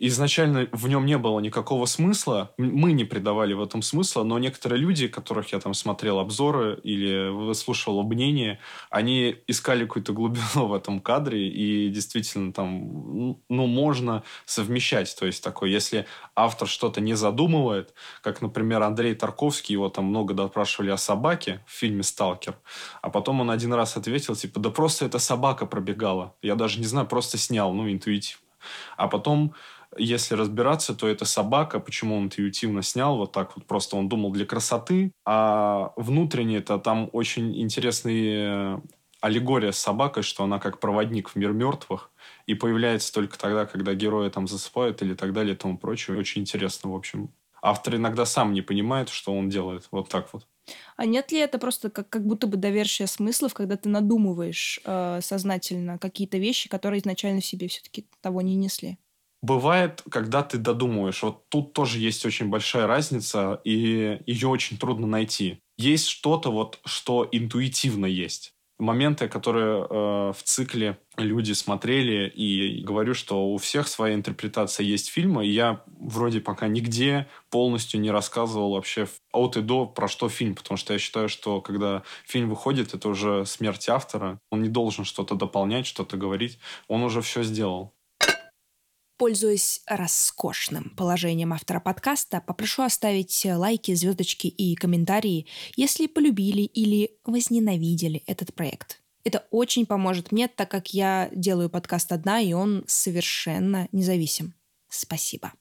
изначально 0.00 0.66
в 0.72 0.88
нем 0.88 1.04
не 1.04 1.18
было 1.18 1.38
никакого 1.40 1.84
смысла, 1.84 2.52
мы 2.56 2.92
не 2.92 3.04
придавали 3.04 3.52
в 3.52 3.62
этом 3.62 3.82
смысла, 3.82 4.22
но 4.24 4.38
некоторые 4.38 4.80
люди, 4.80 5.08
которых 5.08 5.52
я 5.52 5.60
там 5.60 5.74
смотрел 5.74 6.18
обзоры 6.18 6.80
или 6.82 7.28
выслушивал 7.28 8.02
мнение, 8.02 8.58
они 8.88 9.36
искали 9.46 9.84
какую-то 9.84 10.14
глубину 10.14 10.46
в 10.54 10.74
этом 10.74 11.00
кадре, 11.00 11.48
и 11.48 11.90
действительно 11.90 12.52
там, 12.52 13.38
ну, 13.48 13.66
можно 13.66 14.22
совмещать. 14.46 15.14
То 15.18 15.26
есть 15.26 15.44
такое, 15.44 15.68
если 15.68 16.06
автор 16.34 16.66
что-то 16.66 17.02
не 17.02 17.12
задумывает, 17.12 17.92
как, 18.22 18.40
например, 18.40 18.82
Андрей 18.82 19.14
Тарковский, 19.14 19.74
его 19.74 19.90
там 19.90 20.06
много 20.06 20.32
допрашивали 20.32 20.90
о 20.90 20.96
собаке 20.96 21.62
в 21.66 21.72
фильме 21.72 22.02
«Сталкер», 22.02 22.56
а 23.02 23.10
потом 23.10 23.42
он 23.42 23.50
один 23.50 23.74
раз 23.74 23.98
ответил, 23.98 24.34
типа, 24.34 24.60
да 24.60 24.70
просто 24.70 25.04
эта 25.04 25.18
собака 25.18 25.66
пробегала. 25.66 26.34
Я 26.40 26.54
даже 26.54 26.78
не 26.80 26.86
знаю, 26.86 27.06
просто 27.06 27.36
снял, 27.36 27.74
ну, 27.74 27.90
интуитивно. 27.90 28.40
А 28.96 29.08
потом 29.08 29.54
если 29.96 30.34
разбираться, 30.34 30.94
то 30.94 31.08
это 31.08 31.24
собака. 31.24 31.80
Почему 31.80 32.16
он 32.16 32.24
интуитивно 32.24 32.82
снял 32.82 33.16
вот 33.16 33.32
так 33.32 33.56
вот? 33.56 33.66
Просто 33.66 33.96
он 33.96 34.08
думал 34.08 34.30
для 34.30 34.46
красоты. 34.46 35.12
А 35.24 35.92
внутренне 35.96 36.58
это 36.58 36.78
там 36.78 37.10
очень 37.12 37.60
интересный 37.60 38.74
э, 38.76 38.80
аллегория 39.20 39.72
с 39.72 39.78
собакой, 39.78 40.22
что 40.22 40.44
она 40.44 40.58
как 40.58 40.80
проводник 40.80 41.30
в 41.30 41.36
мир 41.36 41.52
мертвых 41.52 42.10
и 42.46 42.54
появляется 42.54 43.12
только 43.12 43.38
тогда, 43.38 43.66
когда 43.66 43.94
герои 43.94 44.28
там 44.30 44.46
засыпают 44.46 45.02
или 45.02 45.14
так 45.14 45.32
далее 45.32 45.54
и 45.54 45.56
тому 45.56 45.76
прочее. 45.76 46.18
Очень 46.18 46.42
интересно, 46.42 46.90
в 46.90 46.94
общем. 46.94 47.30
Автор 47.62 47.96
иногда 47.96 48.24
сам 48.24 48.54
не 48.54 48.62
понимает, 48.62 49.10
что 49.10 49.34
он 49.34 49.50
делает. 49.50 49.88
Вот 49.90 50.08
так 50.08 50.32
вот. 50.32 50.46
А 50.96 51.04
нет 51.04 51.32
ли 51.32 51.38
это 51.38 51.58
просто 51.58 51.90
как, 51.90 52.08
как 52.08 52.24
будто 52.26 52.46
бы 52.46 52.56
довершие 52.56 53.06
смыслов, 53.06 53.54
когда 53.54 53.76
ты 53.76 53.88
надумываешь 53.88 54.80
э, 54.84 55.20
сознательно 55.20 55.98
какие-то 55.98 56.38
вещи, 56.38 56.68
которые 56.68 57.00
изначально 57.00 57.40
в 57.40 57.46
себе 57.46 57.68
все-таки 57.68 58.06
того 58.20 58.40
не 58.40 58.54
несли? 58.54 58.98
Бывает, 59.42 60.02
когда 60.10 60.42
ты 60.42 60.58
додумываешь. 60.58 61.22
Вот 61.22 61.48
тут 61.48 61.72
тоже 61.72 61.98
есть 61.98 62.26
очень 62.26 62.48
большая 62.48 62.86
разница, 62.86 63.60
и 63.64 64.20
ее 64.26 64.48
очень 64.48 64.76
трудно 64.76 65.06
найти. 65.06 65.60
Есть 65.78 66.08
что-то, 66.08 66.50
вот, 66.50 66.78
что 66.84 67.26
интуитивно 67.32 68.04
есть. 68.04 68.52
Моменты, 68.78 69.28
которые 69.28 69.82
э, 69.82 70.32
в 70.34 70.42
цикле 70.42 70.98
люди 71.16 71.52
смотрели, 71.52 72.28
и 72.28 72.82
говорю, 72.82 73.12
что 73.14 73.52
у 73.52 73.58
всех 73.58 73.88
своя 73.88 74.14
интерпретация 74.14 74.84
есть 74.84 75.08
фильма, 75.08 75.44
и 75.44 75.50
я 75.50 75.84
вроде 75.98 76.40
пока 76.40 76.66
нигде 76.66 77.26
полностью 77.50 78.00
не 78.00 78.10
рассказывал 78.10 78.72
вообще 78.72 79.06
от 79.32 79.56
и 79.58 79.60
до, 79.60 79.86
про 79.86 80.08
что 80.08 80.30
фильм, 80.30 80.54
потому 80.54 80.78
что 80.78 80.94
я 80.94 80.98
считаю, 80.98 81.28
что 81.28 81.60
когда 81.60 82.02
фильм 82.26 82.48
выходит, 82.48 82.94
это 82.94 83.08
уже 83.10 83.44
смерть 83.44 83.88
автора, 83.88 84.38
он 84.50 84.62
не 84.62 84.68
должен 84.70 85.04
что-то 85.04 85.34
дополнять, 85.34 85.86
что-то 85.86 86.16
говорить, 86.16 86.58
он 86.88 87.02
уже 87.02 87.20
все 87.20 87.42
сделал. 87.42 87.92
Пользуясь 89.20 89.82
роскошным 89.86 90.94
положением 90.96 91.52
автора 91.52 91.78
подкаста, 91.78 92.40
попрошу 92.40 92.84
оставить 92.84 93.44
лайки, 93.44 93.92
звездочки 93.92 94.46
и 94.46 94.74
комментарии, 94.74 95.46
если 95.76 96.06
полюбили 96.06 96.62
или 96.62 97.18
возненавидели 97.26 98.22
этот 98.26 98.54
проект. 98.54 99.02
Это 99.22 99.46
очень 99.50 99.84
поможет 99.84 100.32
мне, 100.32 100.48
так 100.48 100.70
как 100.70 100.94
я 100.94 101.28
делаю 101.34 101.68
подкаст 101.68 102.12
одна, 102.12 102.40
и 102.40 102.54
он 102.54 102.82
совершенно 102.86 103.88
независим. 103.92 104.54
Спасибо. 104.88 105.52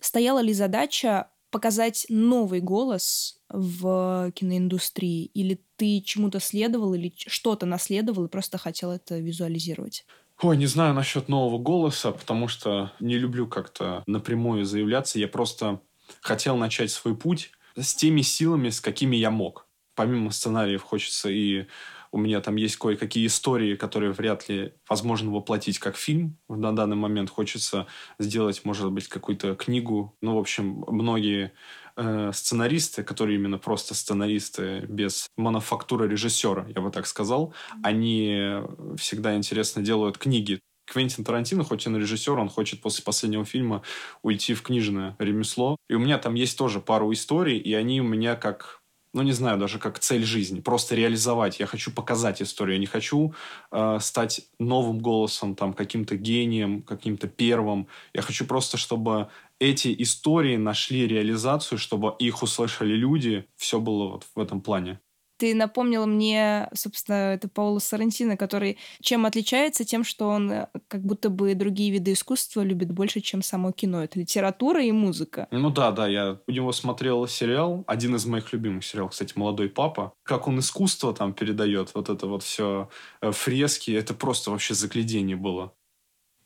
Стояла 0.00 0.40
ли 0.40 0.52
задача 0.52 1.30
показать 1.50 2.04
новый 2.10 2.60
голос 2.60 3.40
в 3.48 4.30
киноиндустрии? 4.34 5.30
Или 5.32 5.64
ты 5.76 6.02
чему-то 6.02 6.40
следовал, 6.40 6.92
или 6.92 7.14
что-то 7.16 7.64
наследовал 7.64 8.26
и 8.26 8.28
просто 8.28 8.58
хотел 8.58 8.90
это 8.90 9.18
визуализировать? 9.18 10.04
Ой, 10.40 10.56
не 10.56 10.66
знаю 10.66 10.94
насчет 10.94 11.28
нового 11.28 11.58
голоса, 11.58 12.12
потому 12.12 12.46
что 12.46 12.92
не 13.00 13.18
люблю 13.18 13.48
как-то 13.48 14.04
напрямую 14.06 14.64
заявляться. 14.64 15.18
Я 15.18 15.26
просто 15.26 15.80
хотел 16.20 16.56
начать 16.56 16.92
свой 16.92 17.16
путь 17.16 17.50
с 17.76 17.94
теми 17.96 18.20
силами, 18.20 18.70
с 18.70 18.80
какими 18.80 19.16
я 19.16 19.32
мог. 19.32 19.66
Помимо 19.96 20.30
сценариев 20.30 20.82
хочется 20.82 21.28
и 21.28 21.66
у 22.12 22.18
меня 22.18 22.40
там 22.40 22.56
есть 22.56 22.76
кое-какие 22.76 23.26
истории, 23.26 23.74
которые 23.74 24.12
вряд 24.12 24.48
ли 24.48 24.72
возможно 24.88 25.30
воплотить 25.30 25.78
как 25.78 25.96
фильм. 25.96 26.38
На 26.48 26.74
данный 26.74 26.96
момент 26.96 27.30
хочется 27.30 27.86
сделать, 28.18 28.64
может 28.64 28.90
быть, 28.92 29.08
какую-то 29.08 29.54
книгу. 29.56 30.16
Ну, 30.22 30.36
в 30.36 30.38
общем, 30.38 30.84
многие 30.86 31.52
э, 31.98 32.30
сценаристы, 32.32 33.02
которые 33.02 33.36
именно 33.36 33.58
просто 33.58 33.94
сценаристы 33.94 34.86
без 34.88 35.26
мануфактуры 35.36 36.08
режиссера, 36.08 36.66
я 36.74 36.80
бы 36.80 36.90
так 36.90 37.06
сказал, 37.06 37.52
они 37.82 38.62
всегда 38.96 39.36
интересно 39.36 39.82
делают 39.82 40.16
книги. 40.16 40.60
Квентин 40.86 41.24
Тарантино, 41.24 41.64
хоть 41.64 41.86
он 41.86 41.96
режиссер, 41.96 42.38
он 42.38 42.48
хочет 42.48 42.80
после 42.80 43.04
последнего 43.04 43.44
фильма 43.44 43.82
уйти 44.22 44.54
в 44.54 44.62
книжное 44.62 45.16
ремесло. 45.18 45.76
И 45.90 45.94
у 45.94 45.98
меня 45.98 46.18
там 46.18 46.34
есть 46.34 46.56
тоже 46.56 46.80
пару 46.80 47.12
историй, 47.12 47.58
и 47.58 47.74
они 47.74 48.00
у 48.00 48.04
меня 48.04 48.36
как 48.36 48.78
ну, 49.14 49.22
не 49.22 49.32
знаю, 49.32 49.58
даже 49.58 49.78
как 49.78 49.98
цель 49.98 50.22
жизни. 50.22 50.60
Просто 50.60 50.94
реализовать. 50.94 51.58
Я 51.60 51.66
хочу 51.66 51.90
показать 51.90 52.42
историю. 52.42 52.74
Я 52.74 52.80
не 52.80 52.86
хочу 52.86 53.34
э, 53.72 53.98
стать 54.00 54.42
новым 54.58 54.98
голосом, 54.98 55.54
там, 55.54 55.72
каким-то 55.72 56.16
гением, 56.16 56.82
каким-то 56.82 57.26
первым. 57.26 57.88
Я 58.12 58.20
хочу 58.20 58.44
просто, 58.44 58.76
чтобы 58.76 59.28
эти 59.60 59.94
истории 60.02 60.56
нашли 60.56 61.06
реализацию, 61.06 61.78
чтобы 61.78 62.14
их 62.18 62.42
услышали 62.42 62.94
люди. 62.94 63.46
Все 63.56 63.80
было 63.80 64.08
вот 64.08 64.26
в 64.34 64.40
этом 64.40 64.60
плане. 64.60 65.00
Ты 65.38 65.54
напомнила 65.54 66.04
мне, 66.04 66.68
собственно, 66.74 67.32
это 67.32 67.48
Пауло 67.48 67.78
Сарантино, 67.78 68.36
который 68.36 68.76
чем 69.00 69.24
отличается? 69.24 69.84
Тем, 69.84 70.02
что 70.02 70.28
он 70.28 70.50
э, 70.50 70.68
как 70.88 71.02
будто 71.02 71.30
бы 71.30 71.54
другие 71.54 71.92
виды 71.92 72.12
искусства 72.12 72.62
любит 72.62 72.90
больше, 72.90 73.20
чем 73.20 73.42
само 73.42 73.70
кино. 73.70 74.02
Это 74.02 74.18
литература 74.18 74.82
и 74.82 74.90
музыка. 74.90 75.46
Ну 75.52 75.70
да, 75.70 75.92
да, 75.92 76.08
я 76.08 76.40
у 76.48 76.50
него 76.50 76.72
смотрел 76.72 77.24
сериал, 77.28 77.84
один 77.86 78.16
из 78.16 78.26
моих 78.26 78.52
любимых 78.52 78.84
сериалов, 78.84 79.12
кстати, 79.12 79.34
«Молодой 79.36 79.68
папа». 79.68 80.12
Как 80.24 80.48
он 80.48 80.58
искусство 80.58 81.14
там 81.14 81.32
передает, 81.32 81.94
вот 81.94 82.08
это 82.08 82.26
вот 82.26 82.42
все 82.42 82.90
э, 83.20 83.30
фрески, 83.30 83.92
это 83.92 84.14
просто 84.14 84.50
вообще 84.50 84.74
заглядение 84.74 85.36
было. 85.36 85.72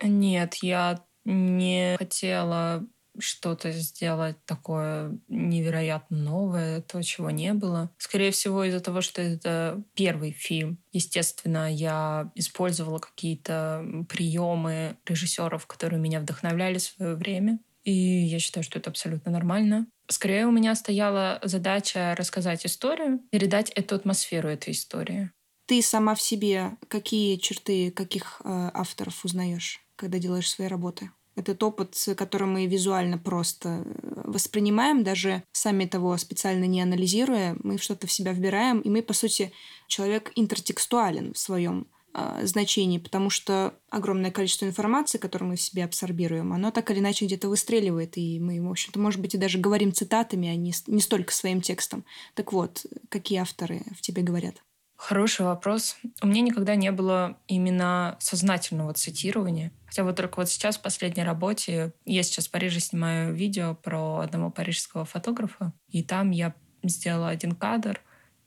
Нет, 0.02 0.56
я 0.56 1.02
не 1.24 1.96
хотела 1.98 2.86
что-то 3.18 3.72
сделать 3.72 4.36
такое 4.44 5.18
невероятно 5.28 6.16
новое, 6.16 6.80
то, 6.80 7.02
чего 7.02 7.30
не 7.30 7.52
было. 7.52 7.90
Скорее 7.98 8.30
всего, 8.30 8.64
из-за 8.64 8.80
того, 8.80 9.00
что 9.00 9.22
это 9.22 9.82
первый 9.94 10.32
фильм. 10.32 10.78
Естественно, 10.92 11.72
я 11.72 12.30
использовала 12.34 12.98
какие-то 12.98 13.84
приемы 14.08 14.96
режиссеров, 15.06 15.66
которые 15.66 16.00
меня 16.00 16.20
вдохновляли 16.20 16.78
в 16.78 16.82
свое 16.82 17.14
время. 17.14 17.58
И 17.84 17.92
я 17.92 18.38
считаю, 18.38 18.64
что 18.64 18.78
это 18.78 18.90
абсолютно 18.90 19.32
нормально. 19.32 19.86
Скорее, 20.08 20.46
у 20.46 20.52
меня 20.52 20.74
стояла 20.74 21.40
задача 21.42 22.14
рассказать 22.16 22.64
историю, 22.66 23.20
передать 23.30 23.70
эту 23.70 23.94
атмосферу 23.94 24.48
этой 24.48 24.72
истории. 24.72 25.30
Ты 25.66 25.80
сама 25.82 26.14
в 26.14 26.20
себе 26.20 26.76
какие 26.88 27.36
черты 27.36 27.90
каких 27.90 28.40
э, 28.44 28.70
авторов 28.74 29.24
узнаешь, 29.24 29.80
когда 29.96 30.18
делаешь 30.18 30.50
свои 30.50 30.68
работы? 30.68 31.10
Этот 31.34 31.62
опыт, 31.62 31.96
который 32.16 32.46
мы 32.46 32.66
визуально 32.66 33.16
просто 33.16 33.84
э, 33.84 34.22
воспринимаем, 34.24 35.02
даже 35.02 35.42
сами 35.52 35.86
того 35.86 36.16
специально 36.18 36.64
не 36.64 36.82
анализируя, 36.82 37.56
мы 37.62 37.78
что-то 37.78 38.06
в 38.06 38.12
себя 38.12 38.32
вбираем, 38.32 38.80
и 38.80 38.90
мы, 38.90 39.02
по 39.02 39.14
сути, 39.14 39.52
человек 39.88 40.30
интертекстуален 40.34 41.32
в 41.32 41.38
своем 41.38 41.86
э, 42.12 42.40
значении, 42.44 42.98
потому 42.98 43.30
что 43.30 43.74
огромное 43.88 44.30
количество 44.30 44.66
информации, 44.66 45.16
которую 45.16 45.50
мы 45.50 45.56
в 45.56 45.62
себе 45.62 45.84
абсорбируем, 45.84 46.52
оно 46.52 46.70
так 46.70 46.90
или 46.90 46.98
иначе 46.98 47.24
где-то 47.24 47.48
выстреливает, 47.48 48.18
и 48.18 48.38
мы, 48.38 48.60
в 48.60 48.70
общем-то, 48.70 48.98
может 48.98 49.20
быть, 49.20 49.34
и 49.34 49.38
даже 49.38 49.58
говорим 49.58 49.94
цитатами, 49.94 50.48
а 50.48 50.54
не, 50.54 50.74
не 50.86 51.00
столько 51.00 51.32
своим 51.32 51.62
текстом. 51.62 52.04
Так 52.34 52.52
вот, 52.52 52.84
какие 53.08 53.38
авторы 53.38 53.82
в 53.96 54.02
тебе 54.02 54.22
говорят? 54.22 54.56
Хороший 55.04 55.44
вопрос. 55.44 55.96
У 56.22 56.28
меня 56.28 56.42
никогда 56.42 56.76
не 56.76 56.92
было 56.92 57.36
именно 57.48 58.16
сознательного 58.20 58.94
цитирования. 58.94 59.72
Хотя 59.86 60.04
вот 60.04 60.14
только 60.14 60.36
вот 60.36 60.48
сейчас 60.48 60.78
в 60.78 60.82
последней 60.82 61.24
работе, 61.24 61.92
я 62.04 62.22
сейчас 62.22 62.46
в 62.46 62.52
Париже 62.52 62.78
снимаю 62.78 63.34
видео 63.34 63.74
про 63.74 64.20
одного 64.20 64.48
парижского 64.52 65.04
фотографа, 65.04 65.72
и 65.88 66.04
там 66.04 66.30
я 66.30 66.54
сделала 66.84 67.30
один 67.30 67.56
кадр, 67.56 68.00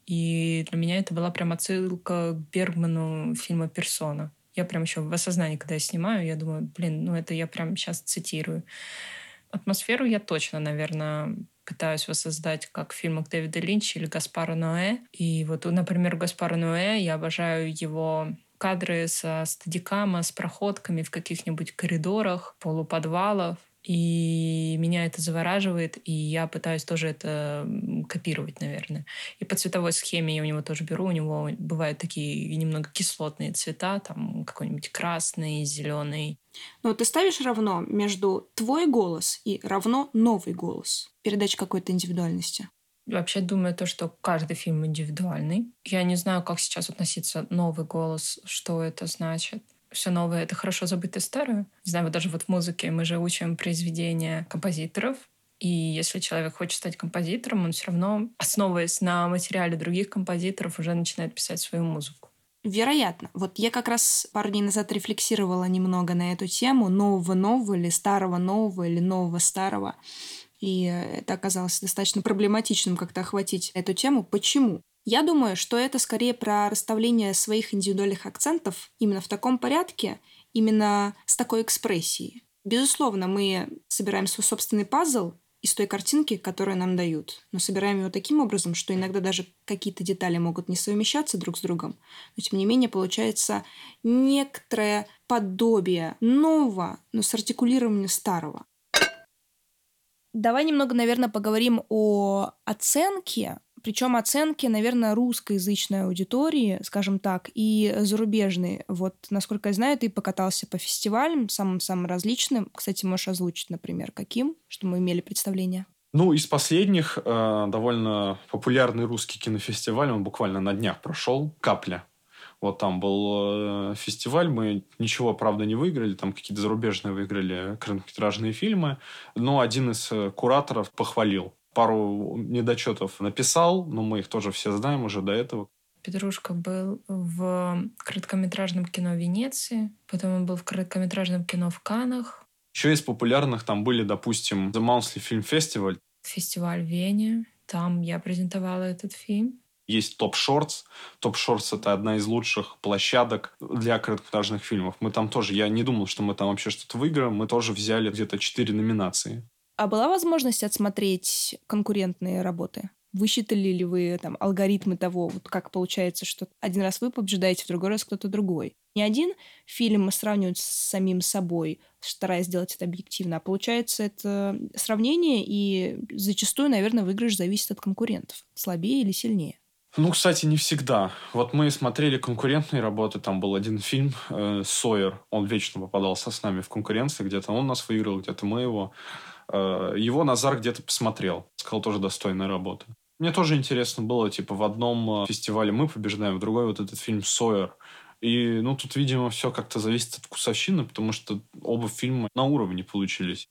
и 0.05 0.65
для 0.69 0.79
меня 0.79 0.97
это 0.97 1.13
была 1.13 1.29
прям 1.29 1.51
отсылка 1.51 2.31
к 2.31 2.53
Бергману 2.53 3.35
фильма 3.35 3.67
«Персона». 3.67 4.31
Я 4.53 4.63
прям 4.63 4.83
еще 4.83 5.01
в 5.01 5.13
осознании, 5.13 5.57
когда 5.57 5.74
я 5.74 5.81
снимаю, 5.81 6.25
я 6.25 6.38
думаю, 6.38 6.71
блин, 6.74 7.03
ну 7.03 7.15
это 7.15 7.33
я 7.33 7.47
прям 7.47 7.75
сейчас 7.75 8.00
цитирую. 8.00 8.63
Атмосферу 9.51 10.05
я 10.05 10.21
точно, 10.21 10.59
наверное, 10.59 11.35
пытаюсь 11.65 12.07
воссоздать, 12.07 12.67
как 12.72 12.93
в 12.93 12.95
фильмах 12.95 13.29
Дэвида 13.29 13.60
Линча 13.60 14.00
или 14.00 14.05
Гаспара 14.05 14.55
Ноэ. 14.55 15.00
И 15.12 15.43
вот, 15.45 15.65
например, 15.65 16.15
Гаспара 16.15 16.55
Ноэ, 16.55 17.00
я 17.00 17.15
обожаю 17.15 17.74
его 17.74 18.29
кадры 18.57 19.07
со 19.07 19.43
стадикама, 19.45 20.24
с 20.24 20.31
проходками 20.31 21.01
в 21.01 21.12
каких-нибудь 21.12 21.74
коридорах, 21.74 22.55
полуподвалов. 22.60 23.57
И 23.84 24.77
меня 24.79 25.05
это 25.05 25.22
завораживает, 25.22 26.00
и 26.05 26.12
я 26.12 26.48
пытаюсь 26.48 26.84
тоже 26.84 27.10
это 27.10 27.67
копировать, 28.10 28.60
наверное. 28.60 29.05
И 29.38 29.45
по 29.45 29.55
цветовой 29.55 29.93
схеме 29.93 30.36
я 30.36 30.41
у 30.41 30.45
него 30.45 30.63
тоже 30.63 30.84
беру. 30.84 31.05
У 31.05 31.12
него 31.12 31.50
бывают 31.60 32.00
такие 32.00 32.55
немного 32.55 32.89
кислотные 32.91 33.53
цвета, 33.53 34.00
там 34.00 34.43
какой-нибудь 34.45 34.89
красный, 34.91 35.65
зеленый. 35.65 36.39
Но 36.83 36.93
ты 36.93 37.05
ставишь 37.05 37.41
равно 37.41 37.81
между 37.81 38.50
твой 38.55 38.88
голос 38.88 39.41
и 39.45 39.59
равно 39.63 40.09
новый 40.13 40.53
голос, 40.53 41.09
передача 41.21 41.57
какой-то 41.57 41.91
индивидуальности? 41.91 42.69
Вообще 43.05 43.41
думаю 43.41 43.75
то, 43.75 43.85
что 43.85 44.09
каждый 44.21 44.55
фильм 44.55 44.85
индивидуальный. 44.85 45.71
Я 45.83 46.03
не 46.03 46.15
знаю, 46.15 46.41
как 46.41 46.59
сейчас 46.59 46.89
относиться 46.89 47.45
новый 47.50 47.85
голос, 47.85 48.39
что 48.45 48.81
это 48.81 49.05
значит 49.05 49.63
все 49.95 50.12
новое— 50.12 50.43
это 50.43 50.55
хорошо 50.55 50.85
забытое 50.85 51.21
старое. 51.21 51.65
Не 51.85 51.89
знаю, 51.89 52.05
вот 52.05 52.13
даже 52.13 52.29
вот 52.29 52.43
в 52.43 52.50
музыке 52.50 52.91
мы 52.91 53.05
же 53.05 53.17
учим 53.17 53.57
произведения 53.57 54.45
композиторов, 54.50 55.17
и 55.59 55.67
если 55.67 56.19
человек 56.19 56.55
хочет 56.55 56.77
стать 56.77 56.97
композитором, 56.97 57.65
он 57.65 57.71
все 57.71 57.88
равно, 57.88 58.29
основываясь 58.38 59.01
на 59.01 59.27
материале 59.29 59.77
других 59.77 60.09
композиторов, 60.09 60.79
уже 60.79 60.93
начинает 60.93 61.33
писать 61.33 61.62
свою 61.62 61.85
музыку. 61.85 62.25
Вероятно. 62.65 63.29
Вот 63.36 63.60
я 63.60 63.69
как 63.69 63.88
раз 63.88 64.27
пару 64.34 64.50
дней 64.50 64.63
назад 64.63 64.91
рефлексировала 64.91 65.65
немного 65.65 66.15
на 66.15 66.34
эту 66.34 66.48
тему 66.48 66.89
нового 66.89 67.36
нового 67.36 67.75
или 67.75 67.89
старого 67.89 68.38
нового 68.38 68.88
или 68.88 69.00
нового 69.00 69.38
старого. 69.38 69.95
И 70.60 70.86
это 70.86 71.36
оказалось 71.36 71.79
достаточно 71.79 72.24
проблематичным 72.24 72.98
как-то 72.98 73.22
охватить 73.22 73.69
эту 73.75 73.93
тему. 73.93 74.24
Почему? 74.24 74.81
Я 75.03 75.22
думаю, 75.22 75.55
что 75.55 75.77
это 75.77 76.00
скорее 76.00 76.34
про 76.34 76.67
расставление 76.67 77.36
своих 77.36 77.72
индивидуальных 77.72 78.25
акцентов 78.25 78.89
именно 78.98 79.22
в 79.22 79.27
таком 79.27 79.60
порядке, 79.60 80.19
именно 80.51 81.15
с 81.27 81.36
такой 81.36 81.62
экспрессией. 81.62 82.48
Безусловно, 82.63 83.27
мы 83.27 83.69
собираем 83.89 84.25
свой 84.25 84.43
собственный 84.43 84.86
пазл 84.86 85.34
из 85.65 85.74
той 85.74 85.88
картинки, 85.88 86.38
которую 86.38 86.77
нам 86.77 86.95
дают. 86.95 87.43
Но 87.51 87.57
собираем 87.57 88.00
его 88.00 88.12
таким 88.12 88.39
образом, 88.39 88.75
что 88.75 88.93
иногда 88.93 89.19
даже 89.19 89.48
какие-то 89.65 90.03
детали 90.03 90.38
могут 90.38 90.69
не 90.69 90.75
совмещаться 90.75 91.39
друг 91.39 91.57
с 91.57 91.62
другом. 91.62 91.98
Но 92.38 92.43
тем 92.43 92.60
не 92.60 92.67
менее 92.67 92.88
получается 92.88 93.65
некоторое 94.03 95.07
подобие 95.25 96.17
нового, 96.19 97.00
но 97.13 97.24
с 97.24 97.34
артикулированием 97.34 98.10
старого. 98.10 98.67
Давай 100.33 100.66
немного, 100.66 100.94
наверное, 100.94 101.29
поговорим 101.29 101.81
о 101.90 102.51
оценке 102.66 103.57
причем 103.85 104.15
оценки, 104.15 104.65
наверное, 104.65 105.13
русскоязычной 105.13 106.05
аудитории, 106.05 106.79
скажем 106.81 107.19
так, 107.19 107.51
и 107.53 107.93
зарубежной. 108.00 108.81
Вот, 108.87 109.13
насколько 109.29 109.69
я 109.69 109.74
знаю, 109.74 109.95
ты 109.95 110.09
покатался 110.09 110.65
по 110.65 110.79
фестивалям, 110.79 111.50
самым-самым 111.50 112.07
различным. 112.07 112.71
Кстати, 112.74 113.05
можешь 113.05 113.27
озвучить, 113.27 113.69
например, 113.69 114.11
каким, 114.11 114.55
что 114.69 114.87
мы 114.87 114.98
имели 114.98 115.21
представление? 115.21 115.85
Ну, 116.13 116.33
из 116.33 116.48
последних 116.48 117.19
э, 117.24 117.65
довольно 117.69 118.39
популярный 118.50 119.05
русский 119.05 119.37
кинофестиваль, 119.37 120.09
он 120.09 120.24
буквально 120.24 120.59
на 120.59 120.74
днях 120.74 121.00
прошел, 121.03 121.53
«Капля». 121.61 122.05
Вот 122.61 122.79
там 122.79 123.00
был 123.00 123.91
э, 123.91 123.95
фестиваль, 123.95 124.50
мы 124.50 124.83
ничего, 124.98 125.35
правда, 125.35 125.63
не 125.65 125.75
выиграли, 125.75 126.15
там 126.15 126.33
какие-то 126.33 126.59
зарубежные 126.59 127.13
выиграли 127.13 127.77
короткометражные 127.79 128.51
фильмы, 128.51 128.98
но 129.35 129.59
один 129.59 129.91
из 129.91 130.11
э, 130.11 130.31
кураторов 130.31 130.89
похвалил 130.89 131.53
пару 131.75 132.38
недочетов 132.38 133.20
написал, 133.20 133.85
но 133.85 134.01
мы 134.01 134.20
их 134.20 134.27
тоже 134.27 134.51
все 134.51 134.75
знаем 134.75 135.03
уже 135.03 135.22
до 135.22 135.33
этого. 135.33 135.68
Петрушка 136.01 136.53
был 136.53 137.01
в 137.07 137.83
короткометражном 137.98 138.85
кино 138.85 139.16
Венеции, 139.16 139.92
потом 140.07 140.33
он 140.33 140.46
был 140.46 140.55
в 140.55 140.64
короткометражном 140.64 141.46
кино 141.46 141.70
в 141.70 141.79
Канах. 141.81 142.46
Еще 142.74 142.94
из 142.94 143.01
популярных 143.01 143.64
там 143.64 143.83
были, 143.83 144.03
допустим, 144.03 144.70
The 144.72 144.81
Monthly 144.81 145.22
Film 145.22 145.44
Festival. 145.44 145.98
Фестиваль 146.24 146.83
в 146.83 146.88
Вене. 146.88 147.46
Там 147.66 148.01
я 148.01 148.20
презентовала 148.20 148.83
этот 148.83 149.14
фильм. 149.14 149.59
Есть 149.88 150.18
Топ 150.18 150.35
Шортс. 150.35 150.83
Топ 151.20 151.38
Шортс— 151.38 151.74
это 151.74 151.94
одна 151.94 152.18
из 152.18 152.25
лучших 152.25 152.77
площадок 152.81 153.55
для 153.59 154.00
короткометражных 154.00 154.64
фильмов. 154.64 154.96
Мы 155.00 155.11
там 155.11 155.29
тоже, 155.29 155.53
я 155.53 155.70
не 155.70 155.83
думал, 155.83 156.07
что 156.07 156.24
мы 156.24 156.35
там 156.35 156.50
вообще 156.50 156.70
что-то 156.70 156.98
выиграем. 156.98 157.33
Мы 157.33 157.48
тоже 157.48 157.72
взяли 157.72 158.09
где-то 158.09 158.38
четыре 158.40 158.74
номинации. 158.74 159.48
А 159.77 159.88
была 159.88 160.07
возможность 160.07 160.64
отсмотреть 160.64 161.59
конкурентные 161.68 162.42
работы? 162.42 162.90
Высчитали 163.11 163.70
ли 163.70 163.85
вы 163.85 164.18
там 164.22 164.35
алгоритмы 164.40 164.98
того, 164.98 165.29
вот 165.29 165.48
как 165.48 165.72
получается, 165.72 166.25
что 166.25 166.48
один 166.59 166.81
раз 166.81 167.00
вы 167.00 167.11
побеждаете, 167.11 167.64
в 167.64 167.68
другой 167.68 167.90
раз 167.90 168.03
кто-то 168.03 168.27
другой? 168.27 168.75
Не 168.96 169.03
один 169.03 169.33
фильм 169.66 170.11
сравнивать 170.11 170.57
с 170.57 170.90
самим 170.90 171.22
собой, 171.22 171.79
стараясь 172.00 172.46
сделать 172.46 172.75
это 172.75 172.85
объективно, 172.85 173.38
а 173.38 173.40
получается 173.42 174.03
это 174.03 174.57
сравнение, 174.75 175.44
и 175.46 175.98
зачастую, 176.11 176.70
наверное, 176.70 177.03
выигрыш 177.03 177.38
зависит 177.38 177.72
от 177.72 177.81
конкурентов, 177.81 178.46
слабее 178.53 179.01
или 179.01 179.11
сильнее. 179.11 179.59
Ну, 179.98 180.11
кстати, 180.11 180.46
не 180.46 180.57
всегда. 180.57 181.11
Вот 181.31 181.53
мы 181.53 181.72
смотрели 181.72 182.18
конкурентные 182.18 182.81
работы, 182.81 183.20
там 183.20 183.40
был 183.40 183.55
один 183.55 183.79
фильм 183.79 184.14
э, 184.29 184.61
«Сойер», 184.66 185.22
он 185.29 185.46
вечно 185.46 185.79
попадался 185.79 186.31
с 186.31 186.44
нами 186.44 186.59
в 186.59 186.68
конкуренции, 186.68 187.24
где-то 187.24 187.53
он 187.53 187.68
нас 187.68 187.88
выиграл, 187.88 188.20
где-то 188.20 188.46
мы 188.46 188.61
его. 188.61 188.92
Э, 189.51 189.94
его 189.98 190.24
Назар 190.24 190.60
где-то 190.60 190.81
посмотрел. 190.84 191.48
Сказал, 191.58 191.81
тоже 191.81 192.00
достойная 192.00 192.48
работа. 192.48 192.86
Мне 193.20 193.31
тоже 193.31 193.55
интересно 193.55 194.03
было, 194.03 194.29
типа, 194.29 194.55
в 194.55 194.64
одном 194.64 195.24
э, 195.24 195.25
фестивале 195.27 195.72
мы 195.72 195.88
побеждаем, 195.88 196.36
в 196.36 196.40
другой 196.40 196.66
вот 196.66 196.79
этот 196.79 197.00
фильм 197.00 197.24
«Сойер». 197.24 197.75
И, 198.22 198.60
ну, 198.62 198.75
тут, 198.75 198.96
видимо, 198.96 199.29
все 199.29 199.51
как-то 199.51 199.79
зависит 199.79 200.16
от 200.16 200.25
вкусовщины, 200.25 200.86
потому 200.86 201.12
что 201.12 201.42
оба 201.62 201.88
фильма 201.88 202.29
на 202.34 202.44
уровне 202.44 202.84
получились. 202.84 203.48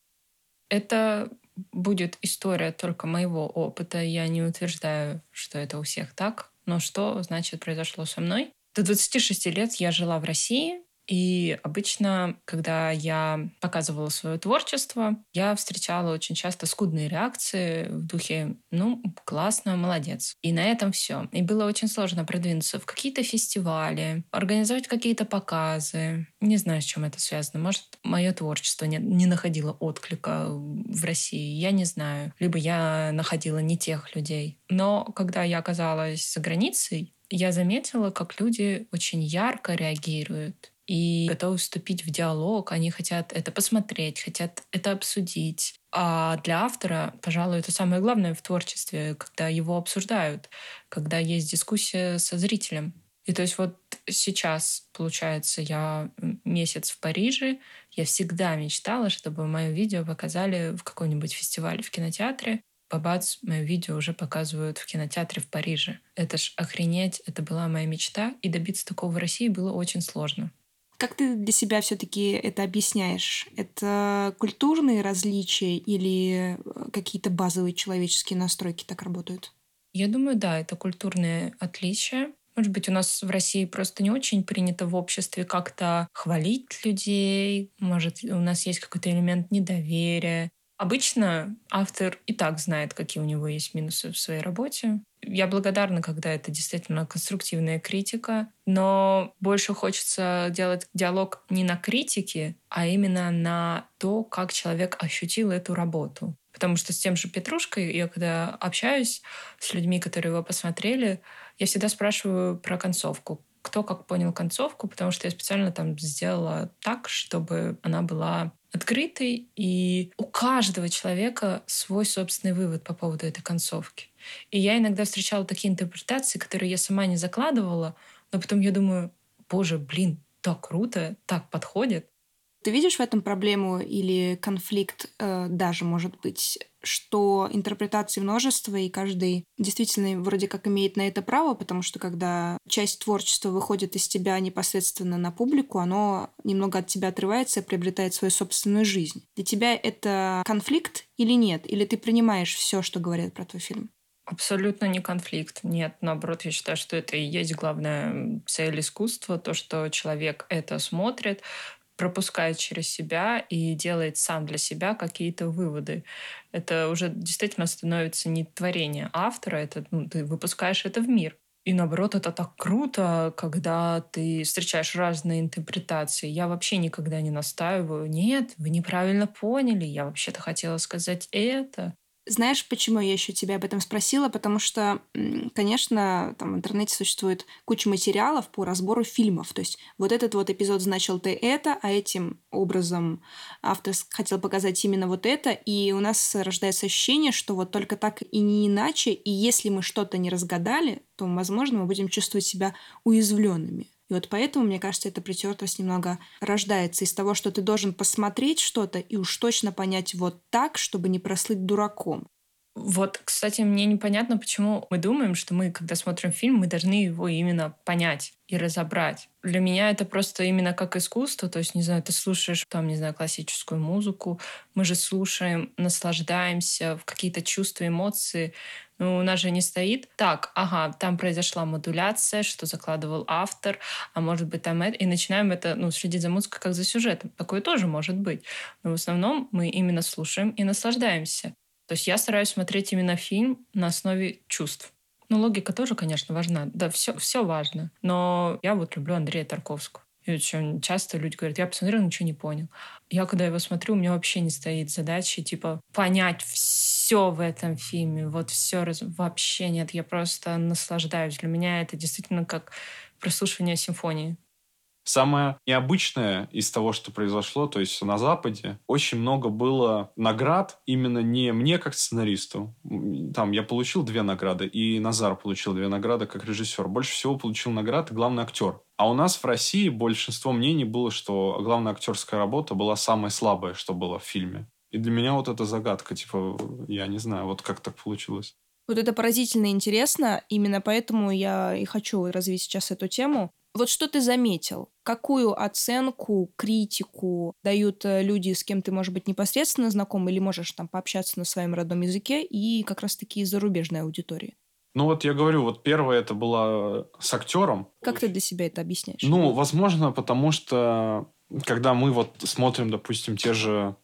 Это 0.68 1.30
будет 1.72 2.18
история 2.22 2.72
только 2.72 3.06
моего 3.06 3.46
опыта. 3.46 4.02
Я 4.02 4.26
не 4.28 4.42
утверждаю, 4.42 5.22
что 5.30 5.58
это 5.58 5.78
у 5.78 5.82
всех 5.82 6.14
так. 6.14 6.50
Но 6.66 6.80
что, 6.80 7.22
значит, 7.22 7.60
произошло 7.60 8.04
со 8.04 8.20
мной? 8.20 8.52
До 8.74 8.82
26 8.82 9.46
лет 9.46 9.74
я 9.74 9.92
жила 9.92 10.18
в 10.18 10.24
России, 10.24 10.80
И 11.06 11.58
обычно, 11.62 12.36
когда 12.44 12.90
я 12.90 13.48
показывала 13.60 14.08
свое 14.08 14.38
творчество, 14.38 15.16
я 15.32 15.54
встречала 15.54 16.12
очень 16.12 16.34
часто 16.34 16.66
скудные 16.66 17.08
реакции 17.08 17.88
в 17.88 18.06
духе 18.06 18.56
«ну, 18.70 19.02
классно, 19.24 19.76
молодец». 19.76 20.36
И 20.42 20.52
на 20.52 20.64
этом 20.64 20.92
все. 20.92 21.28
И 21.32 21.42
было 21.42 21.66
очень 21.66 21.88
сложно 21.88 22.24
продвинуться 22.24 22.78
в 22.78 22.86
какие-то 22.86 23.22
фестивали, 23.22 24.24
организовать 24.30 24.88
какие-то 24.88 25.24
показы. 25.24 26.26
Не 26.40 26.56
знаю, 26.56 26.80
с 26.80 26.84
чем 26.84 27.04
это 27.04 27.20
связано. 27.20 27.62
Может, 27.62 27.98
мое 28.02 28.32
творчество 28.32 28.86
не, 28.86 28.98
не 28.98 29.26
находило 29.26 29.72
отклика 29.72 30.46
в 30.48 31.04
России. 31.04 31.58
Я 31.58 31.70
не 31.70 31.84
знаю. 31.84 32.32
Либо 32.38 32.58
я 32.58 33.10
находила 33.12 33.58
не 33.58 33.76
тех 33.76 34.14
людей. 34.16 34.58
Но 34.68 35.04
когда 35.04 35.42
я 35.42 35.58
оказалась 35.58 36.32
за 36.32 36.40
границей, 36.40 37.14
я 37.30 37.52
заметила, 37.52 38.10
как 38.10 38.38
люди 38.40 38.86
очень 38.92 39.22
ярко 39.22 39.74
реагируют 39.74 40.73
и 40.86 41.26
готовы 41.28 41.56
вступить 41.56 42.04
в 42.04 42.10
диалог. 42.10 42.72
Они 42.72 42.90
хотят 42.90 43.32
это 43.32 43.50
посмотреть, 43.50 44.20
хотят 44.20 44.62
это 44.70 44.92
обсудить. 44.92 45.74
А 45.92 46.36
для 46.38 46.64
автора, 46.64 47.14
пожалуй, 47.22 47.60
это 47.60 47.72
самое 47.72 48.02
главное 48.02 48.34
в 48.34 48.42
творчестве, 48.42 49.14
когда 49.14 49.48
его 49.48 49.76
обсуждают, 49.76 50.50
когда 50.88 51.18
есть 51.18 51.50
дискуссия 51.50 52.18
со 52.18 52.36
зрителем. 52.36 52.94
И 53.24 53.32
то 53.32 53.42
есть 53.42 53.56
вот 53.56 53.78
сейчас, 54.06 54.88
получается, 54.92 55.62
я 55.62 56.10
месяц 56.44 56.90
в 56.90 57.00
Париже, 57.00 57.58
я 57.92 58.04
всегда 58.04 58.54
мечтала, 58.56 59.08
чтобы 59.08 59.46
мое 59.46 59.70
видео 59.70 60.04
показали 60.04 60.76
в 60.76 60.82
каком-нибудь 60.82 61.32
фестивале 61.32 61.82
в 61.82 61.90
кинотеатре. 61.90 62.60
Бабац, 62.90 63.38
мое 63.42 63.62
видео 63.62 63.96
уже 63.96 64.12
показывают 64.12 64.78
в 64.78 64.86
кинотеатре 64.86 65.40
в 65.40 65.48
Париже. 65.48 66.00
Это 66.14 66.36
ж 66.36 66.52
охренеть, 66.56 67.22
это 67.24 67.42
была 67.42 67.66
моя 67.66 67.86
мечта, 67.86 68.34
и 68.42 68.48
добиться 68.50 68.84
такого 68.84 69.10
в 69.10 69.16
России 69.16 69.48
было 69.48 69.72
очень 69.72 70.02
сложно. 70.02 70.52
Как 70.96 71.14
ты 71.14 71.34
для 71.34 71.52
себя 71.52 71.80
все-таки 71.80 72.30
это 72.32 72.62
объясняешь? 72.62 73.48
Это 73.56 74.34
культурные 74.38 75.02
различия 75.02 75.76
или 75.76 76.56
э, 76.56 76.90
какие-то 76.92 77.30
базовые 77.30 77.74
человеческие 77.74 78.38
настройки 78.38 78.84
так 78.84 79.02
работают? 79.02 79.52
Я 79.92 80.08
думаю, 80.08 80.36
да, 80.36 80.58
это 80.58 80.76
культурные 80.76 81.54
отличия. 81.58 82.32
Может 82.56 82.72
быть, 82.72 82.88
у 82.88 82.92
нас 82.92 83.22
в 83.22 83.30
России 83.30 83.64
просто 83.64 84.02
не 84.02 84.10
очень 84.10 84.44
принято 84.44 84.86
в 84.86 84.94
обществе 84.94 85.44
как-то 85.44 86.08
хвалить 86.12 86.84
людей. 86.84 87.72
Может, 87.80 88.22
у 88.24 88.38
нас 88.38 88.66
есть 88.66 88.80
какой-то 88.80 89.10
элемент 89.10 89.50
недоверия. 89.50 90.50
Обычно 90.76 91.56
автор 91.70 92.18
и 92.26 92.34
так 92.34 92.58
знает, 92.58 92.94
какие 92.94 93.22
у 93.22 93.26
него 93.26 93.46
есть 93.46 93.74
минусы 93.74 94.10
в 94.10 94.18
своей 94.18 94.40
работе. 94.40 95.00
Я 95.26 95.46
благодарна, 95.46 96.02
когда 96.02 96.30
это 96.30 96.50
действительно 96.50 97.06
конструктивная 97.06 97.78
критика, 97.78 98.48
но 98.66 99.34
больше 99.40 99.74
хочется 99.74 100.48
делать 100.50 100.86
диалог 100.94 101.44
не 101.50 101.64
на 101.64 101.76
критике, 101.76 102.56
а 102.68 102.86
именно 102.86 103.30
на 103.30 103.88
то, 103.98 104.24
как 104.24 104.52
человек 104.52 104.96
ощутил 105.00 105.50
эту 105.50 105.74
работу. 105.74 106.36
Потому 106.52 106.76
что 106.76 106.92
с 106.92 106.98
тем 106.98 107.16
же 107.16 107.28
Петрушкой, 107.28 107.94
я 107.94 108.06
когда 108.06 108.50
общаюсь 108.50 109.22
с 109.58 109.74
людьми, 109.74 109.98
которые 109.98 110.32
его 110.32 110.42
посмотрели, 110.42 111.20
я 111.58 111.66
всегда 111.66 111.88
спрашиваю 111.88 112.58
про 112.58 112.78
концовку 112.78 113.44
кто 113.64 113.82
как 113.82 114.06
понял 114.06 114.30
концовку, 114.30 114.88
потому 114.88 115.10
что 115.10 115.26
я 115.26 115.30
специально 115.30 115.72
там 115.72 115.98
сделала 115.98 116.70
так, 116.80 117.08
чтобы 117.08 117.78
она 117.82 118.02
была 118.02 118.52
открытой, 118.72 119.48
и 119.56 120.12
у 120.18 120.24
каждого 120.24 120.88
человека 120.90 121.62
свой 121.66 122.04
собственный 122.04 122.52
вывод 122.52 122.84
по 122.84 122.92
поводу 122.92 123.24
этой 123.26 123.40
концовки. 123.40 124.08
И 124.50 124.58
я 124.58 124.78
иногда 124.78 125.04
встречала 125.04 125.44
такие 125.44 125.72
интерпретации, 125.72 126.38
которые 126.38 126.70
я 126.70 126.78
сама 126.78 127.06
не 127.06 127.16
закладывала, 127.16 127.96
но 128.32 128.40
потом 128.40 128.60
я 128.60 128.72
думаю, 128.72 129.12
боже, 129.48 129.78
блин, 129.78 130.18
так 130.40 130.66
круто, 130.66 131.16
так 131.26 131.50
подходит. 131.50 132.08
Ты 132.64 132.70
видишь 132.70 132.96
в 132.96 133.00
этом 133.00 133.20
проблему 133.20 133.78
или 133.78 134.38
конфликт 134.40 135.10
э, 135.18 135.48
даже, 135.50 135.84
может 135.84 136.18
быть, 136.22 136.58
что 136.82 137.46
интерпретаций 137.52 138.22
множество, 138.22 138.76
и 138.76 138.88
каждый 138.88 139.44
действительно 139.58 140.18
вроде 140.22 140.48
как 140.48 140.66
имеет 140.66 140.96
на 140.96 141.06
это 141.06 141.20
право, 141.20 141.52
потому 141.52 141.82
что 141.82 141.98
когда 141.98 142.56
часть 142.66 143.04
творчества 143.04 143.50
выходит 143.50 143.96
из 143.96 144.08
тебя 144.08 144.40
непосредственно 144.40 145.18
на 145.18 145.30
публику, 145.30 145.78
оно 145.78 146.30
немного 146.42 146.78
от 146.78 146.86
тебя 146.86 147.08
отрывается 147.08 147.60
и 147.60 147.62
приобретает 147.62 148.14
свою 148.14 148.30
собственную 148.30 148.86
жизнь. 148.86 149.26
Для 149.36 149.44
тебя 149.44 149.74
это 149.74 150.42
конфликт 150.46 151.04
или 151.18 151.32
нет? 151.32 151.70
Или 151.70 151.84
ты 151.84 151.98
принимаешь 151.98 152.54
все, 152.54 152.80
что 152.80 152.98
говорят 152.98 153.34
про 153.34 153.44
твой 153.44 153.60
фильм? 153.60 153.90
Абсолютно 154.26 154.86
не 154.86 155.00
конфликт. 155.00 155.60
Нет, 155.64 155.96
наоборот, 156.00 156.42
я 156.42 156.50
считаю, 156.50 156.76
что 156.78 156.96
это 156.96 157.16
и 157.16 157.22
есть 157.22 157.54
главная 157.54 158.40
цель 158.46 158.80
искусства, 158.80 159.38
то, 159.38 159.52
что 159.52 159.88
человек 159.90 160.46
это 160.48 160.78
смотрит, 160.78 161.42
пропускает 161.96 162.58
через 162.58 162.88
себя 162.88 163.38
и 163.40 163.74
делает 163.74 164.18
сам 164.18 164.46
для 164.46 164.58
себя 164.58 164.94
какие-то 164.94 165.48
выводы. 165.48 166.04
Это 166.52 166.88
уже 166.90 167.08
действительно 167.10 167.66
становится 167.66 168.28
не 168.30 168.44
творение 168.44 169.10
автора, 169.14 169.56
это 169.58 169.86
ну, 169.90 170.08
ты 170.08 170.24
выпускаешь 170.24 170.84
это 170.86 171.00
в 171.00 171.08
мир. 171.08 171.38
И 171.64 171.72
наоборот, 171.74 172.14
это 172.14 172.32
так 172.32 172.56
круто, 172.56 173.32
когда 173.36 174.02
ты 174.12 174.42
встречаешь 174.44 174.94
разные 174.96 175.40
интерпретации. 175.40 176.28
Я 176.28 176.48
вообще 176.48 176.76
никогда 176.78 177.20
не 177.22 177.30
настаиваю. 177.30 178.08
Нет, 178.08 178.52
вы 178.58 178.70
неправильно 178.70 179.26
поняли. 179.26 179.84
Я 179.86 180.04
вообще-то 180.06 180.40
хотела 180.42 180.76
сказать 180.78 181.28
это. 181.32 181.94
Знаешь, 182.26 182.66
почему 182.66 183.00
я 183.00 183.12
еще 183.12 183.34
тебя 183.34 183.56
об 183.56 183.64
этом 183.64 183.80
спросила? 183.82 184.30
Потому 184.30 184.58
что, 184.58 185.02
конечно, 185.54 186.34
там 186.38 186.54
в 186.54 186.56
интернете 186.56 186.94
существует 186.94 187.44
куча 187.66 187.88
материалов 187.88 188.48
по 188.48 188.64
разбору 188.64 189.04
фильмов. 189.04 189.52
То 189.52 189.60
есть 189.60 189.78
вот 189.98 190.10
этот 190.10 190.34
вот 190.34 190.48
эпизод 190.48 190.80
значил 190.80 191.20
ты 191.20 191.34
это, 191.34 191.78
а 191.82 191.92
этим 191.92 192.40
образом 192.50 193.22
автор 193.60 193.94
хотел 194.08 194.40
показать 194.40 194.82
именно 194.86 195.06
вот 195.06 195.26
это. 195.26 195.50
И 195.50 195.92
у 195.92 196.00
нас 196.00 196.34
рождается 196.34 196.86
ощущение, 196.86 197.30
что 197.30 197.54
вот 197.54 197.70
только 197.70 197.96
так 197.96 198.22
и 198.22 198.40
не 198.40 198.68
иначе. 198.68 199.12
И 199.12 199.30
если 199.30 199.68
мы 199.68 199.82
что-то 199.82 200.16
не 200.16 200.30
разгадали, 200.30 201.02
то, 201.16 201.26
возможно, 201.26 201.80
мы 201.80 201.86
будем 201.86 202.08
чувствовать 202.08 202.46
себя 202.46 202.74
уязвленными. 203.04 203.93
И 204.10 204.14
вот 204.14 204.28
поэтому, 204.28 204.66
мне 204.66 204.78
кажется, 204.78 205.08
эта 205.08 205.20
притертость 205.22 205.78
немного 205.78 206.18
рождается 206.40 207.04
из 207.04 207.14
того, 207.14 207.34
что 207.34 207.50
ты 207.50 207.62
должен 207.62 207.94
посмотреть 207.94 208.60
что-то 208.60 208.98
и 208.98 209.16
уж 209.16 209.36
точно 209.38 209.72
понять 209.72 210.14
вот 210.14 210.42
так, 210.50 210.76
чтобы 210.78 211.08
не 211.08 211.18
прослыть 211.18 211.64
дураком. 211.64 212.28
Вот, 212.76 213.20
кстати, 213.24 213.60
мне 213.60 213.84
непонятно, 213.84 214.36
почему 214.36 214.84
мы 214.90 214.98
думаем, 214.98 215.36
что 215.36 215.54
мы, 215.54 215.70
когда 215.70 215.94
смотрим 215.94 216.32
фильм, 216.32 216.56
мы 216.56 216.66
должны 216.66 217.04
его 217.04 217.28
именно 217.28 217.76
понять 217.84 218.34
и 218.48 218.56
разобрать. 218.56 219.28
Для 219.44 219.60
меня 219.60 219.90
это 219.90 220.04
просто 220.04 220.42
именно 220.42 220.72
как 220.74 220.96
искусство. 220.96 221.48
То 221.48 221.60
есть, 221.60 221.76
не 221.76 221.82
знаю, 221.82 222.02
ты 222.02 222.10
слушаешь 222.10 222.64
там, 222.68 222.88
не 222.88 222.96
знаю, 222.96 223.14
классическую 223.14 223.80
музыку, 223.80 224.40
мы 224.74 224.84
же 224.84 224.96
слушаем, 224.96 225.72
наслаждаемся 225.76 226.96
в 226.96 227.04
какие-то 227.04 227.42
чувства, 227.42 227.86
эмоции. 227.86 228.54
Ну, 228.98 229.18
у 229.18 229.22
нас 229.22 229.38
же 229.38 229.52
не 229.52 229.60
стоит 229.60 230.08
так, 230.16 230.50
ага, 230.56 230.92
там 230.98 231.16
произошла 231.16 231.64
модуляция, 231.64 232.42
что 232.42 232.66
закладывал 232.66 233.24
автор, 233.28 233.78
а 234.14 234.20
может 234.20 234.48
быть 234.48 234.62
там 234.62 234.82
это, 234.82 234.96
и 234.96 235.06
начинаем 235.06 235.52
это, 235.52 235.76
ну, 235.76 235.92
следить 235.92 236.22
за 236.22 236.28
музыкой 236.28 236.60
как 236.60 236.74
за 236.74 236.82
сюжетом. 236.84 237.30
Такое 237.36 237.60
тоже 237.60 237.86
может 237.86 238.16
быть. 238.16 238.44
Но 238.82 238.90
в 238.90 238.94
основном 238.94 239.48
мы 239.52 239.68
именно 239.68 240.02
слушаем 240.02 240.50
и 240.50 240.64
наслаждаемся. 240.64 241.54
То 241.86 241.92
есть 241.92 242.06
я 242.06 242.18
стараюсь 242.18 242.50
смотреть 242.50 242.92
именно 242.92 243.16
фильм 243.16 243.66
на 243.74 243.88
основе 243.88 244.40
чувств. 244.48 244.92
Ну, 245.28 245.38
логика 245.40 245.72
тоже, 245.72 245.94
конечно, 245.94 246.34
важна. 246.34 246.70
Да, 246.72 246.90
все, 246.90 247.16
все 247.16 247.44
важно. 247.44 247.90
Но 248.02 248.58
я 248.62 248.74
вот 248.74 248.96
люблю 248.96 249.14
Андрея 249.14 249.44
Тарковского. 249.44 250.04
И 250.24 250.32
очень 250.32 250.80
часто 250.80 251.18
люди 251.18 251.36
говорят, 251.36 251.58
я 251.58 251.66
посмотрел, 251.66 252.02
ничего 252.02 252.26
не 252.26 252.32
понял. 252.32 252.68
Я, 253.10 253.26
когда 253.26 253.44
его 253.44 253.58
смотрю, 253.58 253.94
у 253.94 253.96
меня 253.96 254.12
вообще 254.12 254.40
не 254.40 254.48
стоит 254.48 254.90
задачи, 254.90 255.42
типа, 255.42 255.80
понять 255.92 256.42
все 256.42 257.30
в 257.30 257.40
этом 257.40 257.76
фильме. 257.76 258.26
Вот 258.26 258.50
все 258.50 258.84
раз... 258.84 259.02
вообще 259.02 259.68
нет. 259.68 259.92
Я 259.92 260.02
просто 260.02 260.56
наслаждаюсь. 260.56 261.36
Для 261.38 261.48
меня 261.48 261.82
это 261.82 261.96
действительно 261.96 262.46
как 262.46 262.72
прослушивание 263.20 263.76
симфонии. 263.76 264.36
Самое 265.04 265.58
необычное 265.66 266.48
из 266.50 266.70
того, 266.70 266.92
что 266.92 267.12
произошло, 267.12 267.66
то 267.66 267.78
есть 267.78 268.00
на 268.02 268.18
Западе, 268.18 268.78
очень 268.86 269.18
много 269.18 269.50
было 269.50 270.10
наград 270.16 270.80
именно 270.86 271.18
не 271.18 271.52
мне 271.52 271.78
как 271.78 271.94
сценаристу. 271.94 272.74
Там 273.34 273.52
я 273.52 273.62
получил 273.62 274.02
две 274.02 274.22
награды, 274.22 274.66
и 274.66 274.98
Назар 274.98 275.36
получил 275.36 275.74
две 275.74 275.88
награды 275.88 276.26
как 276.26 276.44
режиссер. 276.44 276.88
Больше 276.88 277.12
всего 277.12 277.38
получил 277.38 277.70
наград 277.72 278.12
главный 278.12 278.42
актер. 278.42 278.80
А 278.96 279.10
у 279.10 279.14
нас 279.14 279.36
в 279.36 279.44
России 279.44 279.88
большинство 279.88 280.52
мнений 280.52 280.84
было, 280.84 281.10
что 281.10 281.60
главная 281.60 281.92
актерская 281.92 282.40
работа 282.40 282.74
была 282.74 282.96
самая 282.96 283.30
слабая, 283.30 283.74
что 283.74 283.92
было 283.92 284.18
в 284.18 284.24
фильме. 284.24 284.68
И 284.90 284.98
для 284.98 285.10
меня 285.10 285.34
вот 285.34 285.48
эта 285.48 285.64
загадка, 285.64 286.14
типа, 286.14 286.56
я 286.86 287.08
не 287.08 287.18
знаю, 287.18 287.46
вот 287.46 287.62
как 287.62 287.80
так 287.80 287.96
получилось. 287.96 288.54
Вот 288.86 288.98
это 288.98 289.12
поразительно 289.12 289.70
интересно, 289.70 290.42
именно 290.48 290.80
поэтому 290.80 291.30
я 291.30 291.74
и 291.74 291.84
хочу 291.84 292.26
развить 292.26 292.62
сейчас 292.62 292.90
эту 292.90 293.08
тему. 293.08 293.50
Вот 293.76 293.88
что 293.88 294.06
ты 294.06 294.20
заметил? 294.20 294.90
Какую 295.02 295.60
оценку, 295.60 296.52
критику 296.56 297.54
дают 297.64 298.04
э, 298.04 298.22
люди, 298.22 298.52
с 298.52 298.62
кем 298.62 298.82
ты, 298.82 298.92
может 298.92 299.12
быть, 299.12 299.26
непосредственно 299.26 299.90
знаком, 299.90 300.28
или 300.28 300.38
можешь 300.38 300.70
там 300.72 300.86
пообщаться 300.86 301.38
на 301.40 301.44
своем 301.44 301.74
родном 301.74 302.02
языке, 302.02 302.44
и 302.44 302.84
как 302.84 303.00
раз-таки 303.00 303.44
зарубежной 303.44 304.02
аудитории? 304.02 304.56
Ну 304.94 305.06
вот 305.06 305.24
я 305.24 305.34
говорю, 305.34 305.62
вот 305.62 305.82
первое 305.82 306.20
это 306.20 306.34
было 306.34 307.10
с 307.18 307.34
актером. 307.34 307.88
Как 308.00 308.20
ты 308.20 308.28
для 308.28 308.40
себя 308.40 308.66
это 308.66 308.80
объясняешь? 308.80 309.22
Ну, 309.22 309.50
возможно, 309.50 310.12
потому 310.12 310.52
что 310.52 311.32
когда 311.64 311.94
мы 311.94 312.10
вот 312.10 312.36
смотрим, 312.38 312.90
допустим, 312.90 313.36
те 313.36 313.52
же 313.52 313.96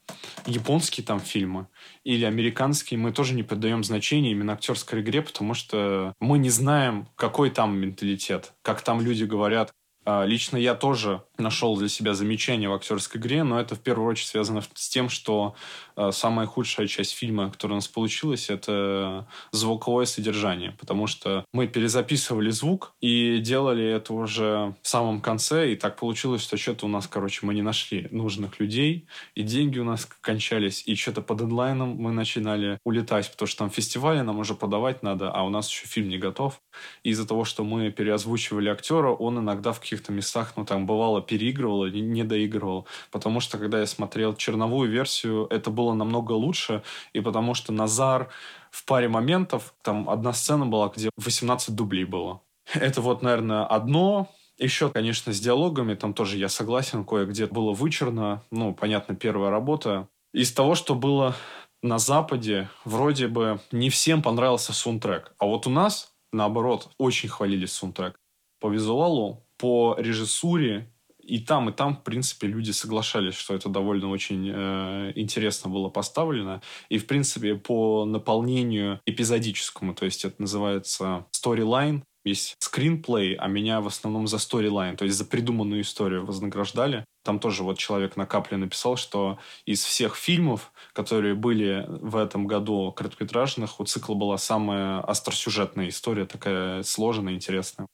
японские 0.46 1.04
там 1.04 1.20
фильмы 1.20 1.66
или 2.04 2.24
американские, 2.24 2.98
мы 2.98 3.12
тоже 3.12 3.34
не 3.34 3.42
придаем 3.42 3.84
значения 3.84 4.32
именно 4.32 4.52
актерской 4.52 5.00
игре, 5.00 5.22
потому 5.22 5.54
что 5.54 6.14
мы 6.20 6.38
не 6.38 6.50
знаем, 6.50 7.08
какой 7.16 7.50
там 7.50 7.76
менталитет, 7.78 8.52
как 8.62 8.82
там 8.82 9.00
люди 9.00 9.24
говорят, 9.24 9.72
а, 10.04 10.24
лично 10.24 10.56
я 10.56 10.74
тоже 10.74 11.22
нашел 11.40 11.76
для 11.76 11.88
себя 11.88 12.14
замечание 12.14 12.68
в 12.68 12.74
актерской 12.74 13.20
игре, 13.20 13.44
но 13.44 13.60
это 13.60 13.74
в 13.74 13.80
первую 13.80 14.08
очередь 14.08 14.28
связано 14.28 14.62
с 14.74 14.88
тем, 14.88 15.08
что 15.08 15.54
а, 15.96 16.12
самая 16.12 16.46
худшая 16.46 16.86
часть 16.86 17.12
фильма, 17.12 17.50
которая 17.50 17.74
у 17.74 17.78
нас 17.78 17.88
получилась, 17.88 18.48
это 18.48 19.26
звуковое 19.52 20.06
содержание, 20.06 20.72
потому 20.78 21.06
что 21.06 21.44
мы 21.52 21.66
перезаписывали 21.66 22.50
звук 22.50 22.94
и 23.00 23.38
делали 23.38 23.84
это 23.84 24.14
уже 24.14 24.74
в 24.82 24.88
самом 24.88 25.20
конце, 25.20 25.72
и 25.72 25.76
так 25.76 25.96
получилось, 25.96 26.42
что 26.42 26.56
что-то 26.56 26.86
у 26.86 26.88
нас, 26.88 27.06
короче, 27.06 27.44
мы 27.44 27.54
не 27.54 27.62
нашли 27.62 28.08
нужных 28.10 28.60
людей, 28.60 29.06
и 29.34 29.42
деньги 29.42 29.78
у 29.78 29.84
нас 29.84 30.08
кончались, 30.20 30.82
и 30.86 30.94
что-то 30.94 31.22
по 31.22 31.34
дедлайнам 31.34 31.90
мы 31.96 32.12
начинали 32.12 32.78
улетать, 32.84 33.30
потому 33.30 33.46
что 33.46 33.58
там 33.58 33.70
фестивали 33.70 34.20
нам 34.20 34.38
уже 34.38 34.54
подавать 34.54 35.02
надо, 35.02 35.30
а 35.30 35.42
у 35.42 35.50
нас 35.50 35.68
еще 35.68 35.86
фильм 35.86 36.08
не 36.08 36.18
готов. 36.18 36.60
Из-за 37.02 37.26
того, 37.26 37.44
что 37.44 37.64
мы 37.64 37.90
переозвучивали 37.90 38.68
актера, 38.70 39.10
он 39.10 39.38
иногда 39.38 39.72
в 39.72 39.80
каких-то 39.80 40.12
местах, 40.12 40.54
ну, 40.56 40.64
там, 40.64 40.86
бывало, 40.86 41.20
переигрывал 41.30 41.84
или 41.86 42.00
не 42.00 42.24
доигрывал. 42.24 42.88
Потому 43.12 43.38
что, 43.38 43.56
когда 43.56 43.78
я 43.78 43.86
смотрел 43.86 44.34
черновую 44.34 44.90
версию, 44.90 45.46
это 45.50 45.70
было 45.70 45.94
намного 45.94 46.32
лучше. 46.32 46.82
И 47.12 47.20
потому 47.20 47.54
что 47.54 47.72
Назар 47.72 48.30
в 48.72 48.84
паре 48.84 49.08
моментов, 49.08 49.72
там, 49.82 50.10
одна 50.10 50.32
сцена 50.32 50.66
была, 50.66 50.88
где 50.88 51.10
18 51.16 51.74
дублей 51.76 52.04
было. 52.04 52.40
Это 52.74 53.00
вот, 53.00 53.22
наверное, 53.22 53.64
одно. 53.64 54.28
Еще, 54.58 54.90
конечно, 54.90 55.32
с 55.32 55.40
диалогами, 55.40 55.94
там 55.94 56.14
тоже 56.14 56.36
я 56.36 56.48
согласен, 56.48 57.04
кое-где 57.04 57.46
было 57.46 57.72
вычурно. 57.72 58.42
Ну, 58.50 58.74
понятно, 58.74 59.14
первая 59.14 59.50
работа. 59.50 60.08
Из 60.34 60.52
того, 60.52 60.74
что 60.74 60.94
было 60.94 61.34
на 61.82 61.98
Западе, 61.98 62.68
вроде 62.84 63.28
бы 63.28 63.60
не 63.70 63.88
всем 63.88 64.20
понравился 64.20 64.72
саундтрек. 64.72 65.32
А 65.38 65.46
вот 65.46 65.66
у 65.66 65.70
нас, 65.70 66.12
наоборот, 66.32 66.90
очень 66.98 67.28
хвалили 67.28 67.66
саундтрек. 67.66 68.16
По 68.60 68.68
визуалу 68.68 69.44
по 69.60 69.94
режиссуре 69.98 70.90
и 71.22 71.38
там, 71.38 71.68
и 71.68 71.72
там, 71.72 71.96
в 71.96 72.02
принципе, 72.02 72.46
люди 72.46 72.70
соглашались, 72.70 73.34
что 73.34 73.54
это 73.54 73.68
довольно 73.68 74.10
очень 74.10 74.50
э, 74.52 75.12
интересно 75.14 75.70
было 75.70 75.88
поставлено. 75.88 76.62
И, 76.88 76.98
в 76.98 77.06
принципе, 77.06 77.54
по 77.54 78.04
наполнению 78.04 79.00
эпизодическому, 79.06 79.94
то 79.94 80.04
есть 80.04 80.24
это 80.24 80.40
называется 80.42 81.26
storyline, 81.32 82.02
есть 82.24 82.56
скринплей, 82.58 83.34
а 83.34 83.48
меня 83.48 83.80
в 83.80 83.86
основном 83.86 84.26
за 84.26 84.38
сторилайн, 84.38 84.96
то 84.96 85.04
есть 85.04 85.16
за 85.16 85.24
придуманную 85.24 85.80
историю 85.80 86.26
вознаграждали. 86.26 87.04
Там 87.24 87.38
тоже 87.38 87.62
вот 87.62 87.78
человек 87.78 88.16
на 88.16 88.26
капле 88.26 88.56
написал, 88.56 88.96
что 88.96 89.38
из 89.64 89.82
всех 89.84 90.16
фильмов, 90.16 90.72
которые 90.92 91.34
были 91.34 91.86
в 91.88 92.16
этом 92.16 92.46
году 92.46 92.92
короткометражных, 92.92 93.80
у 93.80 93.84
цикла 93.84 94.14
была 94.14 94.38
самая 94.38 95.00
остросюжетная 95.00 95.88
история, 95.88 96.26
такая 96.26 96.82
сложная, 96.82 97.34
интересная. 97.34 97.86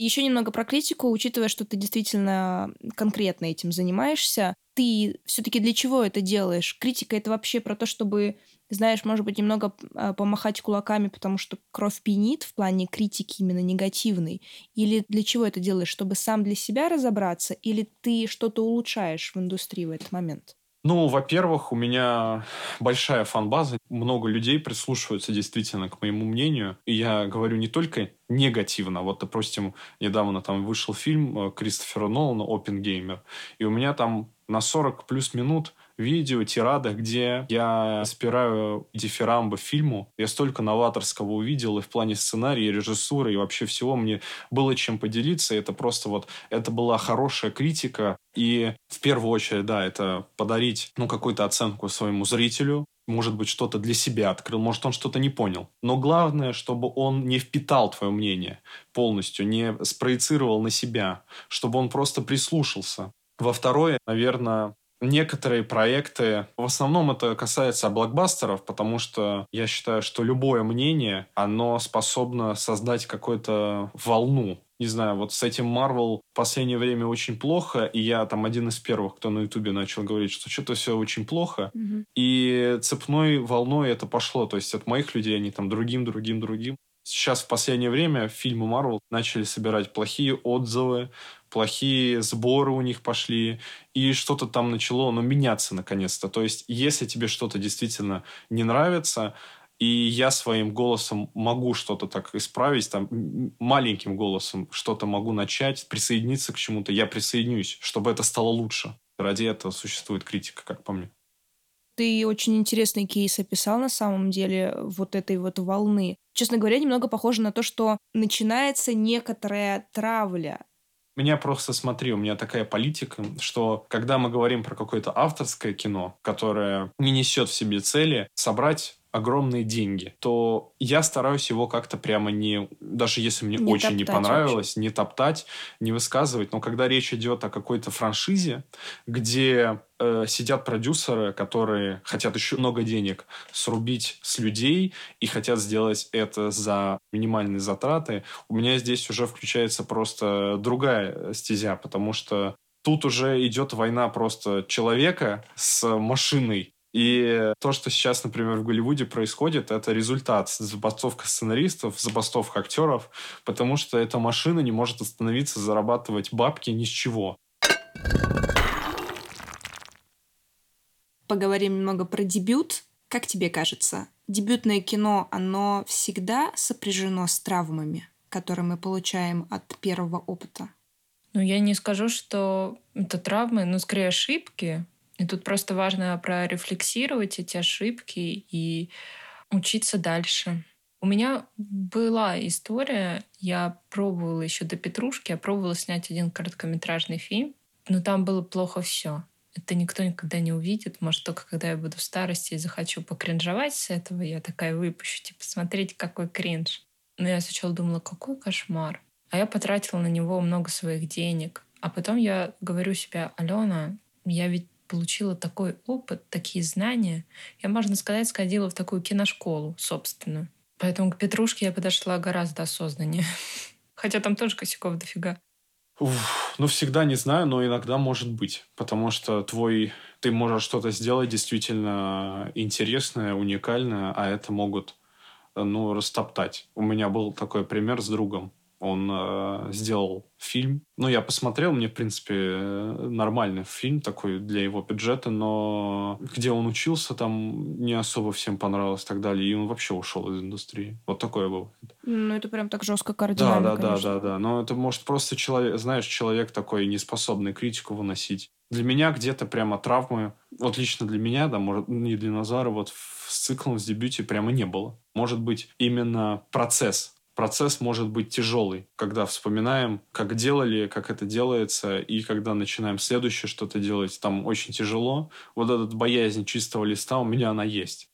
Еще 0.00 0.22
немного 0.22 0.52
про 0.52 0.64
критику, 0.64 1.10
учитывая, 1.10 1.48
что 1.48 1.64
ты 1.64 1.76
действительно 1.76 2.72
конкретно 2.94 3.46
этим 3.46 3.72
занимаешься. 3.72 4.54
Ты 4.74 5.18
все-таки 5.26 5.58
для 5.58 5.74
чего 5.74 6.04
это 6.04 6.20
делаешь? 6.20 6.78
Критика 6.78 7.16
это 7.16 7.30
вообще 7.30 7.58
про 7.60 7.74
то, 7.74 7.84
чтобы, 7.84 8.38
знаешь, 8.70 9.04
может 9.04 9.24
быть, 9.24 9.38
немного 9.38 9.74
а, 9.96 10.12
помахать 10.12 10.60
кулаками, 10.60 11.08
потому 11.08 11.36
что 11.36 11.58
кровь 11.72 12.00
пьянит 12.00 12.44
в 12.44 12.54
плане 12.54 12.86
критики 12.86 13.42
именно 13.42 13.58
негативной? 13.60 14.40
Или 14.76 15.04
для 15.08 15.24
чего 15.24 15.44
это 15.44 15.58
делаешь? 15.58 15.88
Чтобы 15.88 16.14
сам 16.14 16.44
для 16.44 16.54
себя 16.54 16.88
разобраться? 16.88 17.54
Или 17.54 17.90
ты 18.00 18.28
что-то 18.28 18.64
улучшаешь 18.64 19.32
в 19.34 19.38
индустрии 19.38 19.84
в 19.86 19.90
этот 19.90 20.12
момент? 20.12 20.57
Ну, 20.84 21.08
во-первых, 21.08 21.72
у 21.72 21.76
меня 21.76 22.44
большая 22.78 23.24
фан-база, 23.24 23.78
много 23.90 24.28
людей 24.28 24.58
прислушиваются 24.60 25.32
действительно 25.32 25.88
к 25.88 26.00
моему 26.00 26.24
мнению. 26.24 26.78
И 26.86 26.94
я 26.94 27.26
говорю 27.26 27.56
не 27.56 27.66
только 27.66 28.10
негативно. 28.28 29.02
Вот, 29.02 29.18
допустим, 29.18 29.74
недавно 30.00 30.40
там 30.40 30.64
вышел 30.64 30.94
фильм 30.94 31.36
э, 31.48 31.50
Кристофера 31.50 32.08
Нолана 32.08 32.44
«Опенгеймер», 32.44 33.22
и 33.58 33.64
у 33.64 33.70
меня 33.70 33.92
там 33.92 34.32
на 34.48 34.60
40 34.60 35.06
плюс 35.06 35.34
минут 35.34 35.74
видео, 35.98 36.42
тирада, 36.44 36.94
где 36.94 37.44
я 37.48 38.02
спираю 38.06 38.88
дифирамбы 38.94 39.56
фильму. 39.56 40.12
Я 40.16 40.26
столько 40.26 40.62
новаторского 40.62 41.32
увидел 41.32 41.76
и 41.78 41.82
в 41.82 41.88
плане 41.88 42.14
сценария, 42.14 42.68
и 42.68 42.72
режиссуры, 42.72 43.32
и 43.32 43.36
вообще 43.36 43.66
всего. 43.66 43.96
Мне 43.96 44.20
было 44.50 44.74
чем 44.74 44.98
поделиться. 44.98 45.54
Это 45.54 45.72
просто 45.72 46.08
вот, 46.08 46.28
это 46.50 46.70
была 46.70 46.96
хорошая 46.98 47.50
критика. 47.50 48.16
И 48.38 48.72
в 48.86 49.00
первую 49.00 49.30
очередь, 49.30 49.66
да, 49.66 49.84
это 49.84 50.28
подарить, 50.36 50.92
ну, 50.96 51.08
какую-то 51.08 51.44
оценку 51.44 51.88
своему 51.88 52.24
зрителю, 52.24 52.84
может 53.08 53.34
быть, 53.34 53.48
что-то 53.48 53.80
для 53.80 53.94
себя 53.94 54.30
открыл, 54.30 54.60
может, 54.60 54.86
он 54.86 54.92
что-то 54.92 55.18
не 55.18 55.28
понял. 55.28 55.70
Но 55.82 55.96
главное, 55.96 56.52
чтобы 56.52 56.92
он 56.94 57.26
не 57.26 57.40
впитал 57.40 57.90
твое 57.90 58.12
мнение 58.12 58.60
полностью, 58.92 59.48
не 59.48 59.76
спроецировал 59.82 60.62
на 60.62 60.70
себя, 60.70 61.24
чтобы 61.48 61.80
он 61.80 61.88
просто 61.88 62.22
прислушался. 62.22 63.12
Во 63.40 63.52
второе, 63.52 63.98
наверное, 64.06 64.76
некоторые 65.00 65.62
проекты, 65.62 66.46
в 66.56 66.64
основном 66.64 67.10
это 67.10 67.34
касается 67.34 67.90
блокбастеров, 67.90 68.64
потому 68.64 68.98
что 68.98 69.46
я 69.52 69.66
считаю, 69.66 70.02
что 70.02 70.22
любое 70.22 70.62
мнение, 70.62 71.26
оно 71.34 71.78
способно 71.78 72.54
создать 72.54 73.06
какую-то 73.06 73.90
волну. 73.94 74.58
Не 74.80 74.86
знаю, 74.86 75.16
вот 75.16 75.32
с 75.32 75.42
этим 75.42 75.76
Marvel 75.76 76.20
в 76.32 76.36
последнее 76.36 76.78
время 76.78 77.06
очень 77.06 77.36
плохо, 77.36 77.84
и 77.84 78.00
я 78.00 78.24
там 78.26 78.44
один 78.44 78.68
из 78.68 78.78
первых, 78.78 79.16
кто 79.16 79.28
на 79.30 79.40
Ютубе 79.40 79.72
начал 79.72 80.04
говорить, 80.04 80.30
что 80.30 80.48
что-то 80.48 80.74
все 80.74 80.96
очень 80.96 81.26
плохо, 81.26 81.72
mm-hmm. 81.74 82.04
и 82.14 82.78
цепной 82.80 83.38
волной 83.38 83.90
это 83.90 84.06
пошло, 84.06 84.46
то 84.46 84.56
есть 84.56 84.72
от 84.74 84.86
моих 84.86 85.16
людей 85.16 85.36
они 85.36 85.50
там 85.50 85.68
другим, 85.68 86.04
другим, 86.04 86.38
другим. 86.38 86.76
Сейчас 87.02 87.42
в 87.42 87.48
последнее 87.48 87.88
время 87.88 88.28
фильмы 88.28 88.66
Marvel 88.66 89.00
начали 89.10 89.42
собирать 89.44 89.94
плохие 89.94 90.34
отзывы, 90.34 91.10
плохие 91.48 92.22
сборы 92.22 92.72
у 92.72 92.80
них 92.80 93.02
пошли, 93.02 93.60
и 93.94 94.12
что-то 94.12 94.46
там 94.46 94.70
начало 94.70 95.10
ну, 95.10 95.20
меняться 95.22 95.74
наконец-то. 95.74 96.28
То 96.28 96.42
есть, 96.42 96.64
если 96.68 97.06
тебе 97.06 97.28
что-то 97.28 97.58
действительно 97.58 98.24
не 98.50 98.64
нравится, 98.64 99.34
и 99.78 99.86
я 99.86 100.30
своим 100.30 100.74
голосом 100.74 101.30
могу 101.34 101.74
что-то 101.74 102.06
так 102.06 102.34
исправить, 102.34 102.90
там, 102.90 103.08
маленьким 103.60 104.16
голосом 104.16 104.68
что-то 104.72 105.06
могу 105.06 105.32
начать, 105.32 105.88
присоединиться 105.88 106.52
к 106.52 106.56
чему-то, 106.56 106.92
я 106.92 107.06
присоединюсь, 107.06 107.78
чтобы 107.80 108.10
это 108.10 108.22
стало 108.22 108.48
лучше. 108.48 108.98
Ради 109.18 109.44
этого 109.44 109.72
существует 109.72 110.24
критика, 110.24 110.62
как 110.64 110.84
по 110.84 110.92
мне. 110.92 111.10
Ты 111.96 112.24
очень 112.26 112.56
интересный 112.56 113.06
кейс 113.06 113.40
описал 113.40 113.78
на 113.80 113.88
самом 113.88 114.30
деле 114.30 114.72
вот 114.80 115.16
этой 115.16 115.36
вот 115.36 115.58
волны. 115.58 116.16
Честно 116.32 116.56
говоря, 116.56 116.78
немного 116.78 117.08
похоже 117.08 117.42
на 117.42 117.50
то, 117.50 117.64
что 117.64 117.98
начинается 118.14 118.94
некоторая 118.94 119.88
травля 119.92 120.64
меня 121.18 121.36
просто, 121.36 121.72
смотри, 121.72 122.12
у 122.12 122.16
меня 122.16 122.36
такая 122.36 122.64
политика, 122.64 123.24
что 123.40 123.84
когда 123.88 124.18
мы 124.18 124.30
говорим 124.30 124.62
про 124.62 124.76
какое-то 124.76 125.12
авторское 125.14 125.72
кино, 125.72 126.16
которое 126.22 126.92
не 126.98 127.10
несет 127.10 127.48
в 127.48 127.54
себе 127.54 127.80
цели, 127.80 128.28
собрать 128.34 128.97
огромные 129.18 129.64
деньги, 129.64 130.14
то 130.20 130.72
я 130.78 131.02
стараюсь 131.02 131.50
его 131.50 131.66
как-то 131.66 131.96
прямо 131.96 132.30
не, 132.30 132.68
даже 132.80 133.20
если 133.20 133.44
мне 133.44 133.58
не 133.58 133.72
очень 133.72 133.96
не 133.96 134.04
понравилось, 134.04 134.68
вообще. 134.68 134.80
не 134.80 134.90
топтать, 134.90 135.46
не 135.80 135.92
высказывать. 135.92 136.52
Но 136.52 136.60
когда 136.60 136.88
речь 136.88 137.12
идет 137.12 137.44
о 137.44 137.50
какой-то 137.50 137.90
франшизе, 137.90 138.64
где 139.06 139.80
э, 139.98 140.24
сидят 140.26 140.64
продюсеры, 140.64 141.32
которые 141.32 142.00
хотят 142.04 142.34
еще 142.34 142.56
много 142.56 142.82
денег 142.82 143.26
срубить 143.52 144.18
с 144.22 144.38
людей 144.38 144.94
и 145.20 145.26
хотят 145.26 145.58
сделать 145.58 146.08
это 146.12 146.50
за 146.50 146.98
минимальные 147.12 147.60
затраты, 147.60 148.24
у 148.48 148.56
меня 148.56 148.78
здесь 148.78 149.08
уже 149.10 149.26
включается 149.26 149.84
просто 149.84 150.56
другая 150.58 151.32
стезя, 151.34 151.76
потому 151.76 152.12
что 152.12 152.56
тут 152.82 153.04
уже 153.04 153.44
идет 153.46 153.72
война 153.72 154.08
просто 154.08 154.64
человека 154.66 155.44
с 155.54 155.86
машиной, 155.86 156.72
и 156.92 157.52
то, 157.60 157.72
что 157.72 157.90
сейчас, 157.90 158.24
например, 158.24 158.58
в 158.58 158.64
Голливуде 158.64 159.04
происходит, 159.04 159.70
это 159.70 159.92
результат 159.92 160.48
забастовка 160.48 161.28
сценаристов, 161.28 162.00
забастовка 162.00 162.60
актеров, 162.60 163.10
потому 163.44 163.76
что 163.76 163.98
эта 163.98 164.18
машина 164.18 164.60
не 164.60 164.72
может 164.72 165.00
остановиться 165.00 165.60
зарабатывать 165.60 166.32
бабки 166.32 166.70
ни 166.70 166.84
с 166.84 166.88
чего. 166.88 167.36
Поговорим 171.26 171.76
немного 171.76 172.06
про 172.06 172.24
дебют. 172.24 172.84
Как 173.08 173.26
тебе 173.26 173.50
кажется, 173.50 174.08
дебютное 174.26 174.80
кино, 174.80 175.28
оно 175.30 175.84
всегда 175.86 176.52
сопряжено 176.54 177.26
с 177.26 177.38
травмами, 177.40 178.08
которые 178.28 178.64
мы 178.64 178.76
получаем 178.76 179.46
от 179.50 179.76
первого 179.78 180.18
опыта? 180.18 180.70
Ну, 181.34 181.40
я 181.40 181.60
не 181.60 181.74
скажу, 181.74 182.08
что 182.08 182.78
это 182.94 183.18
травмы, 183.18 183.64
но 183.64 183.78
скорее 183.78 184.08
ошибки, 184.08 184.84
и 185.18 185.26
тут 185.26 185.44
просто 185.44 185.74
важно 185.74 186.16
прорефлексировать 186.22 187.38
эти 187.38 187.56
ошибки 187.56 188.46
и 188.50 188.90
учиться 189.50 189.98
дальше. 189.98 190.64
У 191.00 191.06
меня 191.06 191.46
была 191.56 192.38
история, 192.46 193.24
я 193.38 193.80
пробовала 193.90 194.42
еще 194.42 194.64
до 194.64 194.76
Петрушки, 194.76 195.32
я 195.32 195.36
пробовала 195.36 195.74
снять 195.74 196.10
один 196.10 196.30
короткометражный 196.30 197.18
фильм, 197.18 197.54
но 197.88 198.00
там 198.00 198.24
было 198.24 198.42
плохо 198.42 198.80
все. 198.80 199.24
Это 199.54 199.74
никто 199.74 200.04
никогда 200.04 200.38
не 200.38 200.52
увидит. 200.52 201.00
Может, 201.00 201.24
только 201.24 201.46
когда 201.48 201.70
я 201.70 201.76
буду 201.76 201.96
в 201.96 202.02
старости 202.02 202.54
и 202.54 202.58
захочу 202.58 203.02
покринжовать 203.02 203.74
с 203.74 203.90
этого, 203.90 204.22
я 204.22 204.40
такая 204.40 204.76
выпущу, 204.76 205.22
типа, 205.22 205.40
смотрите, 205.42 205.94
какой 205.96 206.28
кринж. 206.28 206.84
Но 207.16 207.28
я 207.28 207.40
сначала 207.40 207.72
думала, 207.72 207.98
какой 207.98 208.38
кошмар. 208.38 209.02
А 209.30 209.38
я 209.38 209.46
потратила 209.46 209.98
на 209.98 210.06
него 210.06 210.40
много 210.40 210.70
своих 210.70 211.08
денег. 211.08 211.64
А 211.80 211.90
потом 211.90 212.16
я 212.16 212.54
говорю 212.60 212.94
себе, 212.94 213.32
Алена, 213.36 213.96
я 214.24 214.48
ведь 214.48 214.68
получила 214.88 215.36
такой 215.36 215.76
опыт, 215.86 216.28
такие 216.30 216.64
знания. 216.64 217.24
Я, 217.60 217.68
можно 217.68 217.94
сказать, 217.94 218.26
сходила 218.26 218.68
в 218.68 218.74
такую 218.74 219.02
киношколу 219.02 219.76
собственную. 219.78 220.48
Поэтому 220.78 221.10
к 221.10 221.18
Петрушке 221.18 221.66
я 221.66 221.72
подошла 221.72 222.18
гораздо 222.18 222.62
осознаннее. 222.62 223.24
Хотя 223.94 224.20
там 224.20 224.36
тоже 224.36 224.56
косяков 224.56 224.96
дофига. 224.96 225.38
Уф, 226.00 226.54
ну, 226.58 226.68
всегда 226.68 227.04
не 227.04 227.16
знаю, 227.16 227.46
но 227.46 227.64
иногда 227.64 227.98
может 227.98 228.30
быть. 228.30 228.64
Потому 228.76 229.10
что 229.10 229.42
твой... 229.42 229.92
Ты 230.20 230.30
можешь 230.30 230.62
что-то 230.62 230.90
сделать 230.90 231.28
действительно 231.28 232.50
интересное, 232.54 233.34
уникальное, 233.34 234.12
а 234.16 234.28
это 234.28 234.52
могут, 234.52 234.96
ну, 235.54 235.94
растоптать. 235.94 236.68
У 236.74 236.82
меня 236.82 237.08
был 237.08 237.32
такой 237.32 237.64
пример 237.64 238.00
с 238.00 238.08
другом. 238.08 238.52
Он 238.80 239.10
э, 239.10 239.72
сделал 239.72 240.30
фильм. 240.38 240.82
Ну, 240.96 241.08
я 241.08 241.20
посмотрел, 241.20 241.72
мне, 241.72 241.88
в 241.88 241.94
принципе, 241.94 242.34
нормальный 242.98 243.64
фильм 243.64 244.00
такой 244.00 244.38
для 244.38 244.62
его 244.62 244.82
бюджета, 244.82 245.30
но 245.30 246.18
где 246.20 246.52
он 246.52 246.66
учился, 246.66 247.14
там 247.14 247.80
не 247.80 247.94
особо 247.94 248.30
всем 248.32 248.56
понравилось 248.56 249.04
и 249.04 249.06
так 249.06 249.20
далее, 249.20 249.48
и 249.50 249.54
он 249.54 249.66
вообще 249.66 249.94
ушел 249.94 250.30
из 250.32 250.40
индустрии. 250.40 250.98
Вот 251.06 251.18
такое 251.18 251.48
было. 251.48 251.72
Ну, 252.04 252.34
это 252.34 252.48
прям 252.48 252.68
так 252.68 252.84
жестко 252.84 253.14
кардинально, 253.14 253.70
Да, 253.70 253.76
да, 253.76 253.82
конечно. 253.88 254.14
да, 254.14 254.20
да, 254.20 254.28
да. 254.28 254.38
Но 254.38 254.62
это 254.62 254.74
может 254.74 255.02
просто 255.02 255.34
человек, 255.36 255.78
знаешь, 255.78 256.06
человек 256.06 256.52
такой, 256.52 256.86
неспособный 256.86 257.52
критику 257.52 257.94
выносить. 257.94 258.50
Для 258.70 258.84
меня 258.84 259.10
где-то 259.12 259.46
прямо 259.46 259.78
травмы, 259.78 260.34
вот 260.58 260.78
лично 260.78 261.06
для 261.06 261.18
меня, 261.18 261.48
да, 261.48 261.58
может, 261.58 261.88
не 261.88 262.16
для 262.16 262.30
Назара, 262.30 262.68
вот 262.70 262.92
с 263.28 263.38
циклом, 263.46 263.78
с 263.78 263.84
дебюте 263.84 264.22
прямо 264.22 264.52
не 264.52 264.66
было. 264.66 264.98
Может 265.14 265.40
быть, 265.40 265.70
именно 265.78 266.42
процесс 266.50 267.14
процесс 267.38 267.80
может 267.80 268.08
быть 268.08 268.30
тяжелый, 268.30 268.88
когда 268.96 269.24
вспоминаем, 269.24 270.02
как 270.10 270.34
делали, 270.34 270.88
как 270.88 271.08
это 271.08 271.24
делается, 271.24 272.00
и 272.00 272.20
когда 272.22 272.52
начинаем 272.52 272.98
следующее 272.98 273.48
что-то 273.48 273.78
делать, 273.78 274.18
там 274.20 274.44
очень 274.44 274.74
тяжело. 274.74 275.30
Вот 275.54 275.70
этот 275.70 275.94
боязнь 275.94 276.44
чистого 276.44 276.84
листа 276.84 277.20
у 277.20 277.24
меня 277.24 277.50
она 277.50 277.62
есть. 277.62 278.10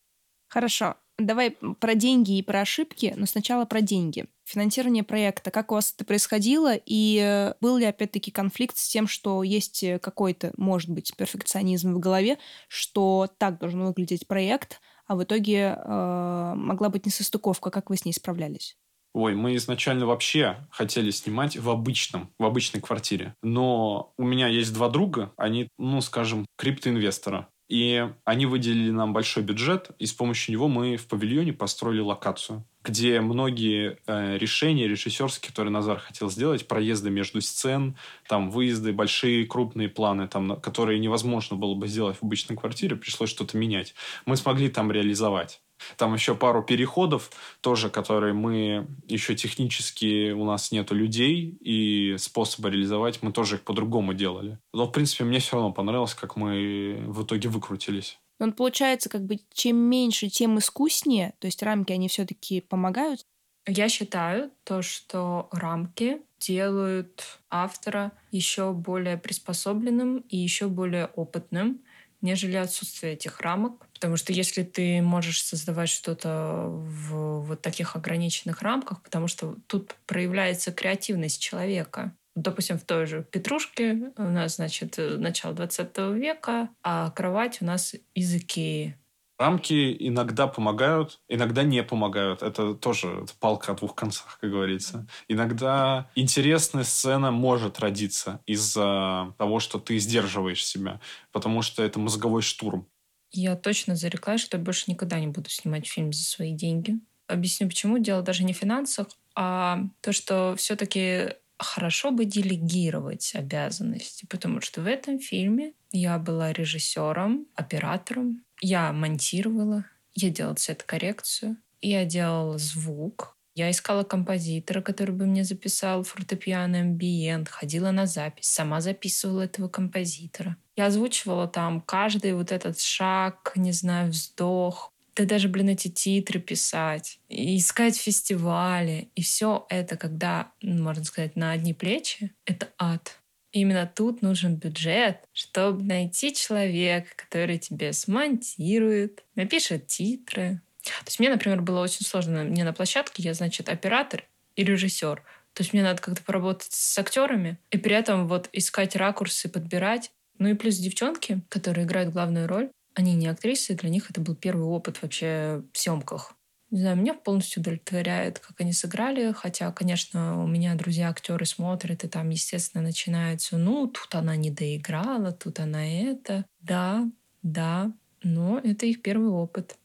Хорошо. 0.47 0.97
Давай 1.17 1.53
про 1.81 1.95
деньги 1.95 2.37
и 2.37 2.43
про 2.43 2.61
ошибки, 2.61 3.15
но 3.17 3.25
сначала 3.25 3.65
про 3.65 3.81
деньги. 3.81 4.27
Финансирование 4.45 5.05
проекта, 5.05 5.51
как 5.51 5.73
у 5.73 5.77
вас 5.77 5.95
это 5.97 6.05
происходило, 6.05 6.75
и 6.75 7.19
э, 7.19 7.55
был 7.63 7.79
ли 7.79 7.87
опять-таки 7.87 8.31
конфликт 8.31 8.77
с 8.77 8.91
тем, 8.91 9.07
что 9.07 9.43
есть 9.43 9.83
какой-то, 10.03 10.53
может 10.59 10.91
быть, 10.91 11.17
перфекционизм 11.17 11.95
в 11.95 11.99
голове, 11.99 12.37
что 12.69 13.31
так 13.39 13.59
должен 13.59 13.87
выглядеть 13.87 14.27
проект, 14.27 14.83
а 15.07 15.17
в 15.17 15.25
итоге 15.25 15.79
э, 15.79 16.53
могла 16.57 16.91
быть 16.91 17.07
несостыковка, 17.07 17.71
как 17.71 17.89
вы 17.89 17.97
с 17.97 18.05
ней 18.05 18.13
справлялись? 18.13 18.77
Ой, 19.14 19.37
мы 19.37 19.55
изначально 19.55 20.07
вообще 20.07 20.57
хотели 20.70 21.11
снимать 21.12 21.57
в 21.57 21.70
обычном, 21.70 22.31
в 22.37 22.44
обычной 22.44 22.81
квартире. 22.81 23.37
Но 23.44 24.12
у 24.18 24.24
меня 24.24 24.48
есть 24.48 24.74
два 24.74 24.88
друга, 24.88 25.33
они, 25.37 25.68
ну, 25.79 26.00
скажем, 26.00 26.46
криптоинвестора. 26.57 27.48
И 27.68 28.07
они 28.24 28.44
выделили 28.44 28.90
нам 28.90 29.12
большой 29.14 29.42
бюджет, 29.42 29.90
и 29.98 30.05
с 30.05 30.12
помощью 30.12 30.53
него 30.53 30.68
мы 30.68 30.96
в 30.96 31.07
павильоне 31.07 31.53
построили 31.55 32.00
локацию, 32.00 32.66
где 32.83 33.20
многие 33.20 33.98
э, 34.07 34.37
решения 34.37 34.87
режиссерские, 34.87 35.48
которые 35.48 35.72
Назар 35.72 35.98
хотел 35.98 36.29
сделать, 36.29 36.68
проезды 36.68 37.09
между 37.09 37.40
сцен, 37.40 37.96
там 38.29 38.50
выезды, 38.50 38.92
большие 38.92 39.46
крупные 39.46 39.88
планы, 39.88 40.29
там, 40.29 40.61
которые 40.61 40.98
невозможно 40.98 41.57
было 41.57 41.74
бы 41.74 41.88
сделать 41.88 42.18
в 42.18 42.22
обычной 42.24 42.57
квартире, 42.57 42.96
пришлось 42.96 43.31
что-то 43.31 43.57
менять. 43.57 43.94
Мы 44.27 44.37
смогли 44.37 44.68
там 44.68 44.92
реализовать. 44.92 45.62
Там 45.97 46.15
еще 46.15 46.35
пару 46.35 46.63
переходов 46.63 47.31
тоже, 47.61 47.91
которые 47.91 48.33
мы 48.33 48.87
еще 49.07 49.35
технически 49.35 50.33
у 50.33 50.45
нас 50.45 50.73
нету 50.73 50.95
людей 50.95 51.57
и 51.61 52.17
способа 52.19 52.69
реализовать, 52.69 53.23
мы 53.23 53.33
тоже 53.33 53.57
их 53.57 53.63
по-другому 53.63 54.15
делали. 54.15 54.59
Но, 54.73 54.87
в 54.87 54.93
принципе, 54.93 55.25
мне 55.25 55.41
все 55.41 55.57
равно 55.57 55.73
понравилось, 55.73 56.15
как 56.15 56.37
мы 56.37 57.05
в 57.07 57.25
итоге 57.25 57.49
выкрутились. 57.49 58.19
Он 58.41 58.53
получается, 58.53 59.09
как 59.09 59.25
бы, 59.25 59.39
чем 59.53 59.77
меньше, 59.77 60.29
тем 60.29 60.59
искуснее, 60.59 61.35
то 61.39 61.47
есть 61.47 61.63
рамки, 61.63 61.93
они 61.93 62.09
все-таки 62.09 62.61
помогают? 62.61 63.25
Я 63.67 63.89
считаю 63.89 64.51
то, 64.65 64.83
что 64.83 65.49
рамки 65.51 66.21
делают 66.39 67.41
автора 67.49 68.13
еще 68.31 68.73
более 68.73 69.17
приспособленным 69.17 70.19
и 70.29 70.37
еще 70.37 70.69
более 70.69 71.07
опытным, 71.07 71.81
нежели 72.25 72.57
отсутствие 72.57 73.13
этих 73.13 73.41
рамок. 73.41 73.87
Потому 73.93 74.17
что 74.17 74.33
если 74.33 74.63
ты 74.63 75.03
можешь 75.03 75.43
создавать 75.43 75.91
что-то 75.91 76.67
в 76.69 77.43
вот 77.43 77.61
таких 77.61 77.97
ограниченных 77.97 78.63
рамках, 78.63 79.03
потому 79.03 79.29
что 79.29 79.57
тут 79.67 79.95
проявляется 80.07 80.73
креативность 80.73 81.41
человека. 81.41 82.13
Допустим, 82.35 82.79
в 82.79 82.85
той 82.85 83.07
же 83.07 83.25
Петрушке 83.31 84.13
у 84.17 84.23
нас, 84.23 84.57
значит, 84.57 84.97
начало 84.99 85.55
20 85.55 85.97
века, 86.15 86.71
а 86.83 87.11
кровать 87.11 87.59
у 87.61 87.67
нас 87.67 87.95
из 88.15 88.35
Икеи. 88.35 88.97
Рамки 89.37 89.97
иногда 89.99 90.47
помогают, 90.47 91.20
иногда 91.29 91.64
не 91.64 91.83
помогают. 91.83 92.42
Это 92.42 92.75
тоже 92.75 93.27
палка 93.40 93.73
о 93.73 93.75
двух 93.75 93.97
концах, 93.97 94.38
как 94.40 94.51
говорится. 94.51 95.09
Иногда 95.27 96.09
интересная 96.14 96.85
сцена 96.85 97.33
может 97.33 97.81
родиться 97.81 98.40
из-за 98.47 99.35
того, 99.37 99.59
что 99.59 99.81
ты 99.81 99.99
сдерживаешь 99.99 100.64
себя, 100.64 101.01
потому 101.33 101.62
что 101.62 101.83
это 101.83 101.99
мозговой 101.99 102.42
штурм. 102.42 102.87
Я 103.33 103.57
точно 103.57 103.97
зареклась, 103.97 104.40
что 104.40 104.57
я 104.57 104.62
больше 104.62 104.88
никогда 104.88 105.18
не 105.18 105.27
буду 105.27 105.51
снимать 105.51 105.88
фильм 105.88 106.12
за 106.12 106.23
свои 106.23 106.53
деньги. 106.53 107.01
Объясню 107.27 107.66
почему. 107.66 107.99
Дело 107.99 108.23
даже 108.23 108.44
не 108.44 108.53
в 108.53 108.59
финансах, 108.59 109.09
а 109.35 109.81
то, 110.01 110.12
что 110.12 110.55
все-таки 110.57 111.31
хорошо 111.59 112.12
бы 112.12 112.25
делегировать 112.25 113.33
обязанности, 113.35 114.27
потому 114.27 114.61
что 114.61 114.83
в 114.83 114.87
этом 114.87 115.18
фильме 115.18 115.73
я 115.90 116.18
была 116.18 116.53
режиссером, 116.53 117.47
оператором, 117.57 118.44
я 118.61 118.93
монтировала, 118.93 119.85
я 120.14 120.31
делала 120.31 120.55
цвет-коррекцию, 120.55 121.57
я 121.81 122.05
делала 122.05 122.59
звук, 122.59 123.37
я 123.55 123.71
искала 123.71 124.03
композитора, 124.03 124.81
который 124.83 125.14
бы 125.14 125.27
мне 125.27 125.45
записал 125.45 126.03
фортепиано 126.03 126.81
амбиент, 126.81 127.49
ходила 127.49 127.93
на 127.93 128.07
запись, 128.07 128.47
сама 128.47 128.81
записывала 128.81 129.43
этого 129.43 129.69
композитора. 129.69 130.57
Я 130.77 130.87
озвучивала 130.87 131.47
там 131.47 131.81
каждый 131.81 132.35
вот 132.35 132.51
этот 132.51 132.81
шаг, 132.81 133.53
не 133.55 133.71
знаю, 133.71 134.11
вздох, 134.11 134.93
да 135.14 135.25
даже, 135.25 135.49
блин, 135.49 135.69
эти 135.69 135.88
титры 135.88 136.40
писать, 136.40 137.21
и 137.29 137.57
искать 137.57 137.97
фестивали. 137.97 139.09
И 139.14 139.23
все 139.23 139.67
это, 139.69 139.97
когда, 139.97 140.51
можно 140.61 141.05
сказать, 141.05 141.37
на 141.37 141.53
одни 141.53 141.73
плечи, 141.73 142.35
это 142.45 142.71
ад. 142.79 143.21
Именно 143.55 143.87
тут 143.87 144.21
нужен 144.21 144.57
бюджет, 144.57 145.19
чтобы 145.33 145.85
найти 145.85 146.35
человека, 146.35 147.11
который 147.14 147.57
тебе 147.59 147.93
смонтирует, 147.93 149.23
напишет 149.37 149.87
титры. 149.87 150.61
То 150.83 151.07
есть 151.07 151.21
мне, 151.21 151.31
например, 151.31 151.62
было 151.62 151.81
очень 151.81 152.05
сложно. 152.05 152.43
Мне 152.43 152.64
на 152.64 152.73
площадке 152.73 153.23
я, 153.23 153.33
значит, 153.33 153.69
оператор 153.69 154.25
и 154.57 154.64
режиссер. 154.64 155.23
То 155.53 155.62
есть 155.62 155.73
мне 155.73 155.85
надо 155.85 156.03
как-то 156.03 156.21
поработать 156.25 156.73
с 156.73 156.99
актерами 156.99 157.57
и 157.71 157.79
при 157.79 157.95
этом 157.95 158.27
вот 158.27 158.49
искать 158.53 158.97
ракурсы, 158.97 159.49
подбирать. 159.49 160.11
Ну 160.38 160.49
и 160.49 160.55
плюс 160.55 160.77
девчонки, 160.79 161.40
которые 161.49 161.87
играют 161.87 162.12
главную 162.12 162.49
роль, 162.49 162.73
они 162.95 163.14
не 163.14 163.29
актрисы, 163.29 163.75
для 163.75 163.88
них 163.88 164.11
это 164.11 164.21
был 164.21 164.35
первый 164.35 164.67
опыт 164.67 165.01
вообще 165.01 165.62
в 165.73 165.79
съемках. 165.79 166.34
Не 166.75 166.81
знаю, 166.81 166.97
меня 166.97 167.15
полностью 167.15 167.61
удовлетворяет, 167.61 168.41
как 168.41 168.61
они 168.61 168.73
сыграли. 168.73 169.31
Хотя, 169.31 169.71
конечно, 169.71 170.43
у 170.43 170.49
меня 170.49 170.75
друзья-актеры 170.75 171.47
смотрят, 171.47 172.03
и 172.03 172.09
там, 172.09 172.31
естественно, 172.31 172.83
начинается, 172.83 173.57
ну, 173.57 173.87
тут 173.87 174.13
она 174.17 174.35
не 174.35 174.51
доиграла, 174.51 175.31
тут 175.31 175.61
она 175.61 175.87
это. 175.87 176.45
Да, 176.59 177.09
да, 177.45 177.93
но 178.25 178.59
это 178.59 178.87
их 178.87 179.03
первый 179.03 179.29
опыт. 179.29 179.77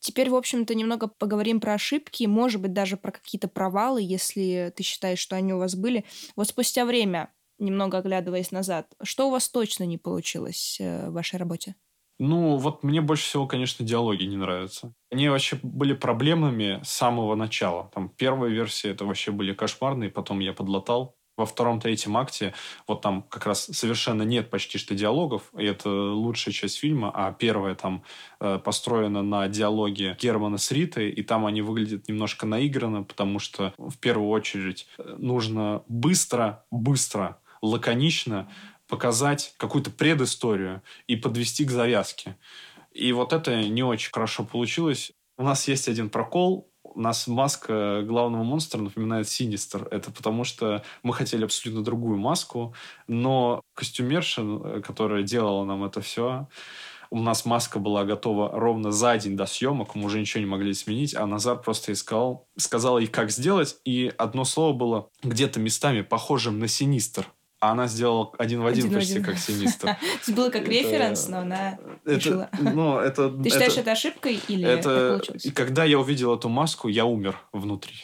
Теперь, 0.00 0.28
в 0.28 0.34
общем-то, 0.34 0.74
немного 0.74 1.06
поговорим 1.06 1.60
про 1.60 1.74
ошибки, 1.74 2.24
может 2.24 2.60
быть, 2.60 2.72
даже 2.72 2.96
про 2.96 3.12
какие-то 3.12 3.46
провалы, 3.46 4.02
если 4.02 4.72
ты 4.74 4.82
считаешь, 4.82 5.20
что 5.20 5.36
они 5.36 5.54
у 5.54 5.58
вас 5.58 5.76
были. 5.76 6.04
Вот 6.34 6.48
спустя 6.48 6.84
время, 6.84 7.32
немного 7.60 7.98
оглядываясь 7.98 8.50
назад, 8.50 8.92
что 9.04 9.28
у 9.28 9.30
вас 9.30 9.48
точно 9.48 9.84
не 9.84 9.98
получилось 9.98 10.78
э, 10.80 11.10
в 11.10 11.12
вашей 11.12 11.36
работе? 11.36 11.76
Ну, 12.18 12.56
вот 12.56 12.84
мне 12.84 13.00
больше 13.00 13.24
всего, 13.24 13.46
конечно, 13.46 13.84
диалоги 13.84 14.24
не 14.24 14.36
нравятся. 14.36 14.94
Они 15.10 15.28
вообще 15.28 15.58
были 15.62 15.94
проблемами 15.94 16.80
с 16.84 16.90
самого 16.90 17.34
начала. 17.34 17.90
Там 17.92 18.08
первая 18.08 18.50
версия 18.50 18.90
это 18.90 19.04
вообще 19.04 19.32
были 19.32 19.52
кошмарные, 19.52 20.10
потом 20.10 20.38
я 20.38 20.52
подлатал. 20.52 21.16
Во 21.36 21.46
втором-третьем 21.46 22.16
акте 22.16 22.54
вот 22.86 23.00
там 23.00 23.22
как 23.22 23.46
раз 23.46 23.64
совершенно 23.64 24.22
нет 24.22 24.50
почти 24.50 24.78
что 24.78 24.94
диалогов, 24.94 25.42
и 25.58 25.64
это 25.64 25.90
лучшая 25.90 26.54
часть 26.54 26.78
фильма, 26.78 27.10
а 27.12 27.32
первая 27.32 27.74
там 27.74 28.04
э, 28.38 28.60
построена 28.60 29.22
на 29.22 29.48
диалоге 29.48 30.16
Германа 30.20 30.58
с 30.58 30.70
Ритой, 30.70 31.10
и 31.10 31.22
там 31.24 31.44
они 31.44 31.60
выглядят 31.60 32.06
немножко 32.06 32.46
наигранно, 32.46 33.02
потому 33.02 33.40
что 33.40 33.74
в 33.78 33.98
первую 33.98 34.28
очередь 34.28 34.86
э, 34.96 35.16
нужно 35.18 35.82
быстро, 35.88 36.64
быстро, 36.70 37.40
лаконично 37.64 38.48
показать 38.88 39.54
какую-то 39.56 39.90
предысторию 39.90 40.82
и 41.06 41.16
подвести 41.16 41.64
к 41.64 41.70
завязке. 41.70 42.36
И 42.92 43.12
вот 43.12 43.32
это 43.32 43.62
не 43.62 43.82
очень 43.82 44.10
хорошо 44.12 44.44
получилось. 44.44 45.12
У 45.36 45.42
нас 45.42 45.66
есть 45.66 45.88
один 45.88 46.10
прокол, 46.10 46.70
у 46.84 47.00
нас 47.00 47.26
маска 47.26 48.02
главного 48.02 48.44
монстра 48.44 48.80
напоминает 48.80 49.28
Синистер. 49.28 49.88
Это 49.90 50.12
потому, 50.12 50.44
что 50.44 50.84
мы 51.02 51.12
хотели 51.12 51.44
абсолютно 51.44 51.82
другую 51.82 52.18
маску, 52.18 52.74
но 53.08 53.62
костюмерша, 53.74 54.80
которая 54.80 55.24
делала 55.24 55.64
нам 55.64 55.84
это 55.84 56.00
все, 56.00 56.48
у 57.10 57.20
нас 57.20 57.44
маска 57.44 57.78
была 57.78 58.04
готова 58.04 58.50
ровно 58.52 58.90
за 58.90 59.16
день 59.18 59.36
до 59.36 59.46
съемок, 59.46 59.94
мы 59.94 60.06
уже 60.06 60.20
ничего 60.20 60.40
не 60.40 60.48
могли 60.48 60.74
сменить, 60.74 61.14
а 61.14 61.26
Назар 61.26 61.60
просто 61.60 61.92
искал, 61.92 62.48
сказал 62.56 62.98
ей, 62.98 63.06
как 63.06 63.30
сделать, 63.30 63.76
и 63.84 64.12
одно 64.18 64.44
слово 64.44 64.72
было 64.72 65.10
где-то 65.22 65.60
местами 65.60 66.02
похожим 66.02 66.58
на 66.58 66.68
Синистер 66.68 67.26
а 67.60 67.72
она 67.72 67.86
сделала 67.86 68.30
один 68.38 68.62
в 68.62 68.66
один, 68.66 68.86
один 68.86 68.98
почти 68.98 69.12
один. 69.14 69.24
как 69.24 69.38
Синистер. 69.38 69.96
Было 70.28 70.50
как 70.50 70.68
референс, 70.68 71.28
но 71.28 71.38
она 71.38 71.78
решила. 72.04 72.50
Ну, 72.60 72.98
это... 72.98 73.30
Ты 73.42 73.50
считаешь 73.50 73.76
это 73.76 73.92
ошибкой 73.92 74.40
или 74.48 74.64
это 74.64 75.22
когда 75.54 75.84
я 75.84 75.98
увидел 75.98 76.34
эту 76.34 76.48
маску, 76.48 76.88
я 76.88 77.04
умер 77.04 77.38
внутри. 77.52 77.94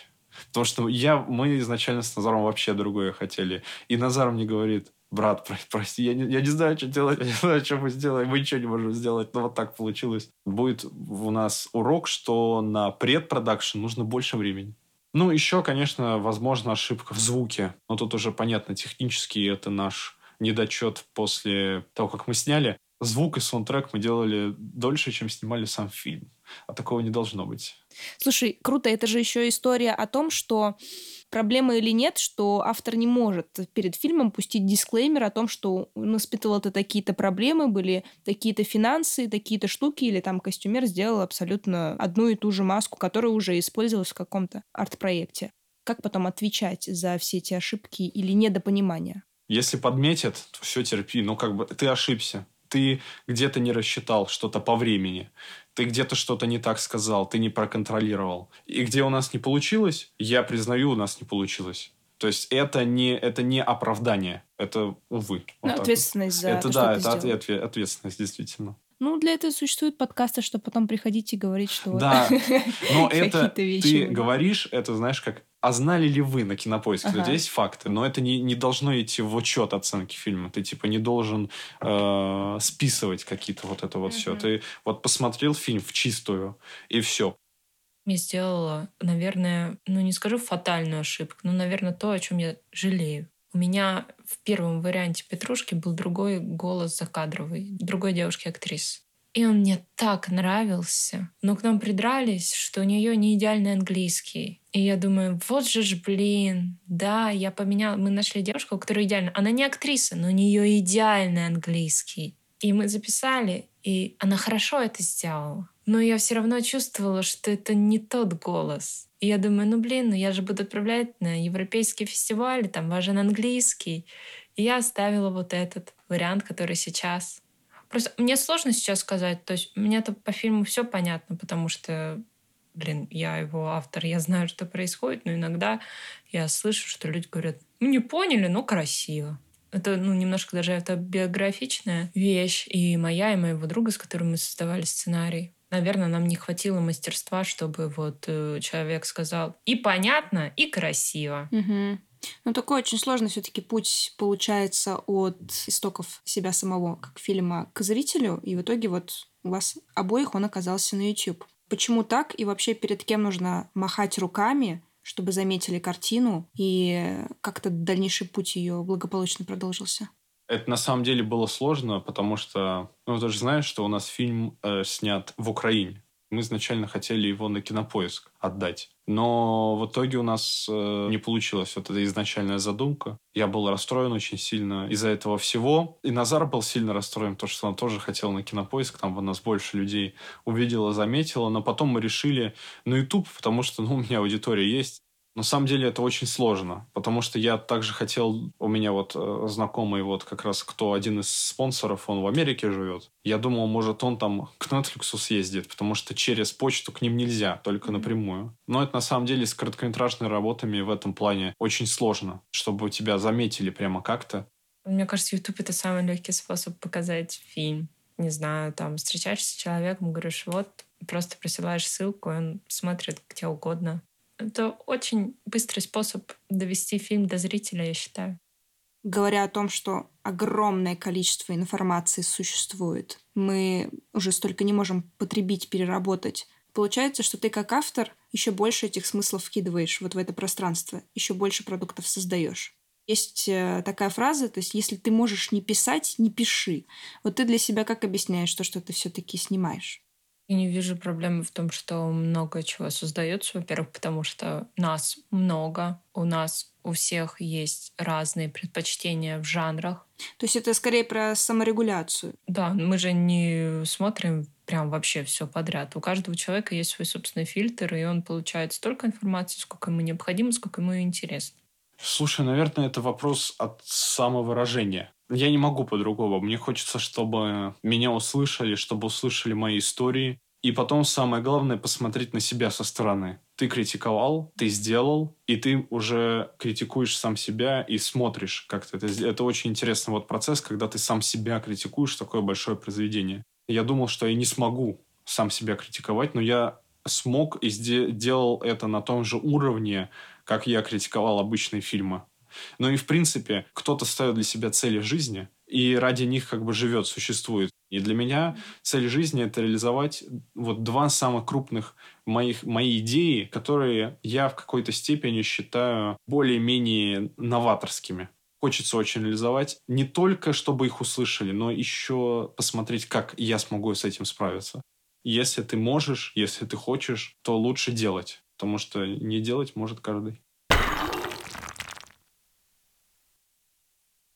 Потому 0.49 0.65
что 0.65 0.89
я, 0.89 1.19
мы 1.19 1.59
изначально 1.59 2.03
с 2.03 2.17
Назаром 2.17 2.45
вообще 2.45 2.73
другое 2.73 3.13
хотели. 3.13 3.63
И 3.89 3.97
Назар 3.97 4.31
мне 4.31 4.45
говорит, 4.45 4.93
брат, 5.11 5.49
прости, 5.71 6.03
я 6.05 6.15
не, 6.15 6.33
я 6.33 6.41
не 6.41 6.49
знаю, 6.49 6.77
что 6.77 6.87
делать, 6.87 7.19
я 7.19 7.27
не 7.27 7.33
знаю, 7.33 7.65
что 7.65 7.77
мы 7.77 7.91
сделаем, 7.91 8.29
мы 8.29 8.41
ничего 8.41 8.61
не 8.61 8.67
можем 8.67 8.93
сделать, 8.93 9.35
но 9.35 9.43
вот 9.43 9.55
так 9.55 9.77
получилось. 9.77 10.31
Будет 10.47 10.85
у 10.85 11.31
нас 11.31 11.69
урок, 11.73 12.07
что 12.07 12.63
на 12.63 12.91
предпродакшн 12.91 13.79
нужно 13.79 14.05
больше 14.05 14.37
времени. 14.37 14.75
Ну, 15.13 15.31
еще, 15.31 15.63
конечно, 15.63 16.19
возможно, 16.19 16.73
ошибка 16.73 17.15
в 17.15 17.19
звуке. 17.19 17.75
Но 17.89 17.97
тут 17.97 18.15
уже 18.15 18.31
понятно, 18.31 18.75
технически 18.75 19.51
это 19.51 19.71
наш 19.71 20.17
недочет 20.39 21.05
после 21.15 21.85
того, 21.95 22.09
как 22.09 22.27
мы 22.27 22.35
сняли. 22.35 22.77
Звук 23.01 23.39
и 23.39 23.41
саундтрек 23.41 23.93
мы 23.93 23.99
делали 23.99 24.55
дольше, 24.59 25.11
чем 25.11 25.29
снимали 25.29 25.65
сам 25.65 25.89
фильм. 25.89 26.31
А 26.67 26.75
такого 26.75 27.01
не 27.01 27.11
должно 27.11 27.47
быть. 27.47 27.75
Слушай, 28.19 28.59
круто, 28.63 28.89
это 28.91 29.07
же 29.07 29.19
еще 29.19 29.49
история 29.49 29.93
о 29.93 30.07
том, 30.07 30.31
что 30.31 30.77
проблема 31.31 31.77
или 31.77 31.91
нет, 31.91 32.19
что 32.19 32.63
автор 32.63 32.97
не 32.97 33.07
может 33.07 33.49
перед 33.73 33.97
фильмом 33.97 34.31
пустить 34.31 34.67
дисклеймер 34.67 35.25
о 35.25 35.31
том, 35.31 35.49
что 35.49 35.91
он 35.95 36.17
испытывал 36.17 36.59
это 36.59 36.71
такие-то 36.71 37.15
проблемы, 37.15 37.69
были 37.69 38.05
такие-то 38.25 38.65
финансы, 38.65 39.29
такие-то 39.29 39.69
штуки, 39.69 40.05
или 40.05 40.21
там 40.21 40.41
костюмер 40.41 40.87
сделал 40.87 41.21
абсолютно 41.21 41.95
одну 41.95 42.29
и 42.29 42.35
ту 42.35 42.51
же 42.51 42.65
маску, 42.65 42.99
которая 42.99 43.33
уже 43.33 43.59
использовалась 43.59 44.11
в 44.11 44.15
каком-то 44.15 44.65
арт-проекте. 44.73 45.53
Как 45.85 46.03
потом 46.03 46.27
отвечать 46.27 46.85
за 46.85 47.17
все 47.19 47.39
эти 47.39 47.55
ошибки 47.55 48.03
или 48.03 48.33
недопонимания? 48.33 49.25
Если 49.49 49.77
подметят, 49.77 50.35
то 50.53 50.61
все 50.61 50.85
терпи. 50.85 51.23
Ну, 51.23 51.37
как 51.37 51.57
бы 51.57 51.67
ты 51.67 51.87
ошибся 51.87 52.47
ты 52.71 53.03
где-то 53.27 53.61
не 53.61 53.73
рассчитал 53.73 54.27
что-то 54.29 54.61
по 54.61 54.77
времени, 54.77 55.31
ты 55.81 55.87
где-то 55.87 56.15
что-то 56.15 56.45
не 56.45 56.59
так 56.59 56.79
сказал, 56.79 57.27
ты 57.27 57.39
не 57.39 57.49
проконтролировал. 57.49 58.51
И 58.67 58.85
где 58.85 59.03
у 59.03 59.09
нас 59.09 59.33
не 59.33 59.39
получилось, 59.39 60.13
я 60.19 60.43
признаю, 60.43 60.91
у 60.91 60.95
нас 60.95 61.19
не 61.23 61.27
получилось. 61.27 61.95
То 62.19 62.27
есть 62.27 62.49
это 62.51 62.85
не, 62.85 63.17
это 63.17 63.43
не 63.43 63.63
оправдание, 63.63 64.45
это, 64.59 64.95
увы. 65.09 65.43
Вот 65.63 65.77
ну, 65.77 65.81
ответственность 65.81 66.39
за 66.39 66.51
это, 66.51 66.69
то, 66.69 66.75
да, 66.75 66.97
это 66.97 67.13
ответ, 67.13 67.49
ответственность, 67.49 68.19
действительно. 68.19 68.77
Ну, 69.01 69.19
для 69.19 69.33
этого 69.33 69.51
существуют 69.51 69.97
подкасты, 69.97 70.43
чтобы 70.43 70.63
потом 70.63 70.87
приходить 70.87 71.33
и 71.33 71.37
говорить, 71.37 71.71
что... 71.71 71.99
Да, 71.99 72.29
но 72.93 73.09
это 73.09 73.49
ты 73.49 74.07
говоришь, 74.07 74.69
это, 74.71 74.95
знаешь, 74.95 75.21
как 75.23 75.43
а 75.63 75.73
знали 75.73 76.09
ли 76.09 76.23
вы 76.23 76.45
на 76.45 76.57
кинопоиске? 76.57 77.09
Ага. 77.09 77.31
Есть 77.31 77.49
факты, 77.49 77.91
но 77.91 78.07
это 78.07 78.23
не, 78.23 78.41
не 78.41 78.55
должно 78.55 78.99
идти 78.99 79.21
в 79.21 79.35
учет 79.35 79.75
оценки 79.75 80.17
фильма. 80.17 80.51
Ты 80.51 80.63
типа 80.63 80.87
не 80.87 80.99
должен 80.99 81.51
э, 81.83 82.59
списывать 82.61 83.25
какие-то 83.25 83.67
вот 83.67 83.83
это 83.83 83.99
вот 83.99 84.13
угу. 84.13 84.19
все. 84.19 84.37
Ты 84.37 84.63
вот 84.87 85.03
посмотрел 85.03 85.55
фильм 85.55 85.81
в 85.81 85.93
чистую, 85.93 86.59
и 86.89 87.01
все. 87.03 87.37
Я 88.07 88.17
сделала, 88.17 88.89
наверное, 89.01 89.79
ну 89.87 90.01
не 90.01 90.13
скажу 90.13 90.39
фатальную 90.39 91.01
ошибку, 91.01 91.41
но, 91.43 91.53
наверное, 91.53 91.93
то, 91.93 92.11
о 92.11 92.19
чем 92.19 92.39
я 92.39 92.57
жалею. 92.73 93.29
У 93.53 93.59
меня 93.59 94.07
в 94.25 94.39
первом 94.45 94.81
варианте 94.81 95.25
Петрушки 95.29 95.75
был 95.75 95.93
другой 95.93 96.39
голос 96.39 96.97
закадровый, 96.97 97.77
другой 97.81 98.13
девушки-актрисы. 98.13 99.01
И 99.33 99.47
он 99.47 99.59
мне 99.59 99.87
так 99.95 100.29
нравился. 100.29 101.31
Но 101.41 101.55
к 101.55 101.63
нам 101.63 101.79
придрались, 101.79 102.53
что 102.53 102.81
у 102.81 102.85
нее 102.85 103.17
не 103.17 103.35
идеальный 103.35 103.73
английский. 103.75 104.61
И 104.73 104.81
я 104.81 104.97
думаю, 104.97 105.41
вот 105.49 105.69
же 105.69 105.83
ж, 105.83 106.01
блин, 106.03 106.79
да, 106.87 107.31
я 107.31 107.53
поменяла. 107.53 107.97
Мы 107.97 108.11
нашли 108.11 108.43
девушку, 108.43 108.79
которая 108.79 109.05
идеальна. 109.05 109.31
Она 109.35 109.51
не 109.53 109.65
актриса, 109.65 110.17
но 110.17 110.29
у 110.29 110.33
нее 110.33 110.79
идеальный 110.79 111.47
английский. 111.47 112.37
И 112.61 112.73
мы 112.73 112.89
записали, 112.89 113.69
и 113.83 114.17
она 114.19 114.37
хорошо 114.37 114.81
это 114.81 115.03
сделала. 115.03 115.69
Но 115.91 116.01
я 116.01 116.19
все 116.19 116.37
равно 116.37 116.61
чувствовала, 116.61 117.25
что 117.25 117.51
это 117.51 117.75
не 117.75 117.99
тот 117.99 118.35
голос. 118.35 119.09
И 119.19 119.27
я 119.27 119.39
думаю, 119.39 119.69
ну 119.69 119.81
блин, 119.81 120.11
ну 120.11 120.15
я 120.15 120.31
же 120.31 120.41
буду 120.41 120.63
отправлять 120.63 121.21
на 121.21 121.43
европейский 121.43 122.05
фестиваль, 122.05 122.69
там 122.69 122.89
важен 122.89 123.19
английский. 123.19 124.07
И 124.55 124.63
я 124.63 124.77
оставила 124.77 125.31
вот 125.31 125.53
этот 125.53 125.93
вариант, 126.09 126.45
который 126.45 126.77
сейчас 126.77 127.43
Просто 127.89 128.13
мне 128.19 128.37
сложно 128.37 128.73
сейчас 128.73 129.01
сказать. 129.01 129.45
То 129.45 129.55
есть 129.55 129.73
мне-то 129.75 130.13
по 130.13 130.31
фильму 130.31 130.63
все 130.63 130.85
понятно, 130.85 131.35
потому 131.35 131.69
что, 131.69 132.23
блин, 132.75 133.09
я 133.11 133.39
его 133.39 133.71
автор, 133.71 134.07
я 134.07 134.21
знаю, 134.21 134.47
что 134.47 134.67
происходит, 134.67 135.25
но 135.25 135.33
иногда 135.33 135.81
я 136.31 136.47
слышу, 136.47 136.87
что 136.87 137.09
люди 137.09 137.27
говорят, 137.29 137.57
ну 137.81 137.89
не 137.89 137.99
поняли, 137.99 138.47
но 138.47 138.63
красиво. 138.63 139.41
Это, 139.73 139.97
ну, 139.97 140.15
немножко 140.15 140.55
даже 140.55 140.71
это 140.71 140.95
биографичная 140.95 142.13
вещь. 142.15 142.69
И 142.69 142.97
моя, 142.97 143.33
и 143.33 143.37
моего 143.37 143.67
друга, 143.67 143.91
с 143.91 143.99
которым 143.99 144.31
мы 144.31 144.37
создавали 144.37 144.83
сценарий. 144.83 145.53
Наверное, 145.71 146.09
нам 146.09 146.27
не 146.27 146.37
хватило 146.37 146.81
мастерства, 146.81 147.45
чтобы 147.45 147.89
вот 147.89 148.25
э, 148.27 148.59
человек 148.61 149.05
сказал 149.05 149.57
и 149.65 149.77
понятно, 149.77 150.53
и 150.57 150.67
красиво. 150.67 151.49
Угу. 151.53 151.99
Ну, 152.45 152.53
такой 152.53 152.81
очень 152.81 152.99
сложный 152.99 153.29
все-таки 153.29 153.61
путь 153.61 154.15
получается 154.19 154.97
от 155.07 155.41
истоков 155.67 156.21
себя 156.25 156.53
самого, 156.53 156.97
как 156.97 157.19
фильма, 157.19 157.71
к 157.73 157.83
зрителю, 157.83 158.41
и 158.43 158.57
в 158.57 158.63
итоге 158.63 158.89
вот 158.89 159.29
у 159.43 159.51
вас 159.51 159.79
обоих 159.95 160.35
он 160.35 160.45
оказался 160.45 160.97
на 160.97 161.09
YouTube. 161.09 161.45
Почему 161.69 162.03
так? 162.03 162.39
И 162.39 162.45
вообще 162.45 162.75
перед 162.75 163.05
кем 163.05 163.23
нужно 163.23 163.71
махать 163.75 164.19
руками, 164.19 164.83
чтобы 165.03 165.33
заметили 165.33 165.79
картину, 165.79 166.51
и 166.59 167.17
как-то 167.41 167.71
дальнейший 167.71 168.29
путь 168.29 168.57
ее 168.57 168.83
благополучно 168.83 169.45
продолжился? 169.45 170.09
Это 170.51 170.69
на 170.69 170.77
самом 170.77 171.05
деле 171.05 171.23
было 171.23 171.47
сложно, 171.47 172.01
потому 172.01 172.37
что, 172.37 172.91
ну, 173.07 173.21
ты 173.21 173.29
же 173.29 173.39
знаешь, 173.39 173.65
что 173.65 173.85
у 173.85 173.89
нас 173.89 174.07
фильм 174.07 174.59
э, 174.65 174.83
снят 174.83 175.33
в 175.37 175.49
Украине. 175.49 176.03
Мы 176.33 176.41
изначально 176.41 176.89
хотели 176.89 177.29
его 177.29 177.49
на 177.49 177.63
кинопоиск 177.63 178.33
отдать. 178.41 178.91
Но 179.07 179.77
в 179.77 179.87
итоге 179.87 180.19
у 180.19 180.25
нас 180.25 180.67
э, 180.69 181.09
не 181.09 181.19
получилась 181.19 181.77
вот 181.77 181.89
эта 181.89 182.03
изначальная 182.03 182.59
задумка. 182.59 183.17
Я 183.33 183.47
был 183.47 183.71
расстроен 183.71 184.11
очень 184.11 184.39
сильно 184.39 184.89
из-за 184.89 185.11
этого 185.11 185.39
всего. 185.39 186.01
И 186.03 186.11
Назар 186.11 186.47
был 186.47 186.63
сильно 186.63 186.93
расстроен, 186.93 187.37
потому 187.37 187.51
что 187.51 187.69
он 187.69 187.77
тоже 187.77 188.01
хотел 188.01 188.33
на 188.33 188.43
кинопоиск, 188.43 188.99
там 188.99 189.17
у 189.19 189.21
нас 189.21 189.41
больше 189.41 189.77
людей 189.77 190.17
увидела, 190.45 190.93
заметила. 190.93 191.49
Но 191.49 191.63
потом 191.63 191.91
мы 191.91 192.01
решили 192.01 192.55
на 192.85 192.97
YouTube, 192.97 193.29
потому 193.37 193.63
что 193.63 193.83
ну, 193.83 193.95
у 193.95 193.99
меня 193.99 194.19
аудитория 194.19 194.69
есть. 194.69 195.05
На 195.37 195.45
самом 195.45 195.67
деле 195.67 195.89
это 195.89 196.03
очень 196.03 196.27
сложно, 196.27 196.89
потому 196.93 197.23
что 197.23 197.39
я 197.39 197.57
также 197.57 197.93
хотел, 197.93 198.53
у 198.59 198.69
меня 198.69 198.91
вот 198.91 199.13
э, 199.15 199.47
знакомый 199.49 200.03
вот 200.03 200.25
как 200.25 200.45
раз, 200.45 200.65
кто 200.65 200.93
один 200.93 201.21
из 201.21 201.31
спонсоров, 201.31 202.11
он 202.11 202.21
в 202.21 202.27
Америке 202.27 202.71
живет. 202.73 203.11
Я 203.23 203.39
думал, 203.39 203.69
может 203.69 204.03
он 204.03 204.19
там 204.19 204.51
к 204.59 204.67
Netflix 204.67 205.17
съездит, 205.17 205.69
потому 205.69 205.95
что 205.95 206.15
через 206.15 206.53
почту 206.53 206.91
к 206.91 207.01
ним 207.01 207.17
нельзя, 207.17 207.61
только 207.63 207.93
напрямую. 207.93 208.57
Но 208.67 208.83
это 208.83 208.95
на 208.95 209.01
самом 209.01 209.27
деле 209.27 209.47
с 209.47 209.55
короткометражными 209.55 210.29
работами 210.29 210.81
в 210.81 210.91
этом 210.91 211.15
плане 211.15 211.55
очень 211.59 211.87
сложно, 211.87 212.43
чтобы 212.51 212.91
тебя 212.91 213.19
заметили 213.19 213.71
прямо 213.71 214.03
как-то. 214.03 214.49
Мне 214.85 215.07
кажется, 215.07 215.37
YouTube 215.37 215.61
это 215.61 215.73
самый 215.73 216.03
легкий 216.03 216.33
способ 216.33 216.79
показать 216.81 217.41
фильм. 217.47 217.89
Не 218.19 218.31
знаю, 218.31 218.73
там 218.73 218.97
встречаешься 218.97 219.53
с 219.53 219.57
человеком, 219.57 220.13
говоришь, 220.13 220.43
вот, 220.47 220.85
просто 221.07 221.37
присылаешь 221.39 221.87
ссылку, 221.87 222.31
и 222.31 222.37
он 222.37 222.61
смотрит 222.69 223.23
где 223.29 223.47
угодно. 223.47 224.03
Это 224.41 224.71
очень 224.87 225.37
быстрый 225.45 225.81
способ 225.81 226.33
довести 226.49 226.97
фильм 226.97 227.27
до 227.27 227.37
зрителя, 227.37 227.87
я 227.87 227.95
считаю. 227.95 228.39
Говоря 229.03 229.45
о 229.45 229.49
том, 229.49 229.69
что 229.69 230.11
огромное 230.23 230.97
количество 230.97 231.55
информации 231.55 232.23
существует, 232.23 233.19
мы 233.35 233.91
уже 234.13 234.33
столько 234.33 234.65
не 234.65 234.73
можем 234.73 235.11
потребить, 235.19 235.69
переработать. 235.69 236.49
Получается, 236.73 237.23
что 237.23 237.37
ты 237.37 237.51
как 237.51 237.73
автор 237.73 238.15
еще 238.33 238.51
больше 238.51 238.87
этих 238.87 239.07
смыслов 239.07 239.45
вкидываешь 239.45 240.01
вот 240.01 240.15
в 240.15 240.19
это 240.19 240.33
пространство, 240.33 241.03
еще 241.15 241.35
больше 241.35 241.65
продуктов 241.65 242.07
создаешь. 242.07 242.77
Есть 243.07 243.49
э, 243.49 243.83
такая 243.85 244.09
фраза, 244.09 244.49
то 244.49 244.61
есть 244.61 244.75
если 244.75 244.97
ты 244.97 245.11
можешь 245.11 245.51
не 245.53 245.61
писать, 245.61 246.15
не 246.19 246.31
пиши. 246.31 246.87
Вот 247.25 247.37
ты 247.37 247.45
для 247.45 247.59
себя 247.59 247.85
как 247.85 248.05
объясняешь 248.05 248.55
то, 248.55 248.65
что 248.65 248.81
ты 248.81 248.93
все-таки 248.93 249.37
снимаешь? 249.37 250.03
Я 250.51 250.57
не 250.57 250.67
вижу 250.67 250.97
проблемы 250.97 251.45
в 251.45 251.53
том, 251.53 251.71
что 251.71 252.07
много 252.09 252.65
чего 252.65 252.91
создается. 252.91 253.59
Во-первых, 253.59 253.93
потому 253.93 254.25
что 254.25 254.67
нас 254.77 255.17
много, 255.31 256.03
у 256.13 256.25
нас 256.25 256.73
у 256.83 256.91
всех 256.91 257.41
есть 257.41 257.93
разные 257.97 258.49
предпочтения 258.49 259.39
в 259.39 259.45
жанрах. 259.45 260.05
То 260.39 260.47
есть 260.47 260.57
это 260.57 260.75
скорее 260.75 261.05
про 261.05 261.37
саморегуляцию? 261.37 262.35
Да, 262.49 262.71
мы 262.71 262.99
же 262.99 263.13
не 263.13 263.85
смотрим 263.85 264.49
прям 264.67 264.91
вообще 264.91 265.23
все 265.23 265.47
подряд. 265.47 265.95
У 265.95 266.01
каждого 266.01 266.37
человека 266.37 266.75
есть 266.75 266.91
свой 266.91 267.07
собственный 267.07 267.47
фильтр, 267.47 267.95
и 267.95 268.03
он 268.03 268.23
получает 268.23 268.73
столько 268.73 269.07
информации, 269.07 269.61
сколько 269.61 269.93
ему 269.93 270.01
необходимо, 270.01 270.51
сколько 270.51 270.81
ему 270.81 270.99
интересно. 270.99 271.61
Слушай, 271.97 272.45
наверное, 272.45 272.89
это 272.89 273.01
вопрос 273.01 273.55
от 273.59 273.83
самовыражения. 273.85 275.13
Я 275.31 275.51
не 275.51 275.59
могу 275.59 275.85
по-другому. 275.85 276.41
Мне 276.41 276.57
хочется, 276.57 276.99
чтобы 276.99 277.75
меня 277.83 278.11
услышали, 278.11 278.75
чтобы 278.75 279.07
услышали 279.07 279.53
мои 279.53 279.79
истории. 279.79 280.41
И 280.63 280.73
потом 280.73 281.05
самое 281.05 281.43
главное 281.43 281.79
посмотреть 281.79 282.35
на 282.35 282.41
себя 282.41 282.71
со 282.71 282.85
стороны. 282.85 283.39
Ты 283.57 283.67
критиковал, 283.69 284.53
ты 284.59 284.69
сделал, 284.69 285.35
и 285.47 285.57
ты 285.57 285.87
уже 285.89 286.51
критикуешь 286.59 287.17
сам 287.17 287.37
себя 287.37 287.81
и 287.81 287.97
смотришь 287.97 288.67
как-то. 288.69 288.99
Это, 288.99 289.07
это 289.07 289.45
очень 289.45 289.71
интересный 289.71 290.13
вот 290.13 290.29
процесс, 290.29 290.61
когда 290.61 290.87
ты 290.87 290.99
сам 290.99 291.23
себя 291.23 291.61
критикуешь, 291.61 292.17
такое 292.17 292.43
большое 292.43 292.77
произведение. 292.77 293.43
Я 293.69 293.85
думал, 293.85 294.09
что 294.09 294.27
я 294.27 294.35
не 294.35 294.45
смогу 294.45 295.01
сам 295.25 295.49
себя 295.49 295.77
критиковать, 295.77 296.35
но 296.35 296.43
я 296.43 296.81
смог 297.07 297.57
и 297.63 297.71
сделал 297.71 298.61
это 298.63 298.87
на 298.87 299.01
том 299.01 299.25
же 299.25 299.39
уровне, 299.39 300.11
как 300.45 300.67
я 300.67 300.83
критиковал 300.83 301.39
обычные 301.39 301.81
фильмы. 301.81 302.25
Но 302.79 302.91
и, 302.91 302.97
в 302.97 303.07
принципе, 303.07 303.67
кто-то 303.73 304.05
ставит 304.05 304.35
для 304.35 304.45
себя 304.45 304.71
цели 304.71 304.99
жизни, 304.99 305.49
и 305.67 305.95
ради 305.95 306.25
них 306.25 306.49
как 306.49 306.65
бы 306.65 306.73
живет, 306.73 307.07
существует. 307.07 307.71
И 307.91 307.99
для 307.99 308.15
меня 308.15 308.57
цель 308.83 309.09
жизни– 309.09 309.43
это 309.45 309.61
реализовать 309.61 310.25
вот 310.55 310.83
два 310.83 311.09
самых 311.09 311.47
крупных 311.47 311.97
моих, 312.27 312.63
мои 312.65 312.99
идеи, 312.99 313.45
которые 313.45 314.19
я 314.23 314.49
в 314.49 314.57
какой-то 314.57 314.93
степени 314.93 315.43
считаю 315.43 316.17
более-менее 316.27 317.33
новаторскими. 317.37 318.29
Хочется 318.61 318.97
очень 318.97 319.23
реализовать 319.23 319.79
не 319.89 320.05
только, 320.05 320.53
чтобы 320.53 320.87
их 320.87 321.01
услышали, 321.01 321.51
но 321.51 321.71
еще 321.71 322.53
посмотреть, 322.57 323.07
как 323.07 323.35
я 323.39 323.59
смогу 323.59 323.95
с 323.95 324.05
этим 324.05 324.25
справиться. 324.25 324.83
Если 325.25 325.63
ты 325.63 325.77
можешь, 325.77 326.33
если 326.35 326.67
ты 326.67 326.77
хочешь, 326.77 327.37
то 327.43 327.59
лучше 327.59 327.93
делать, 327.93 328.43
потому 328.57 328.79
что 328.79 329.07
не 329.07 329.41
делать 329.41 329.77
может 329.77 330.01
каждый. 330.01 330.43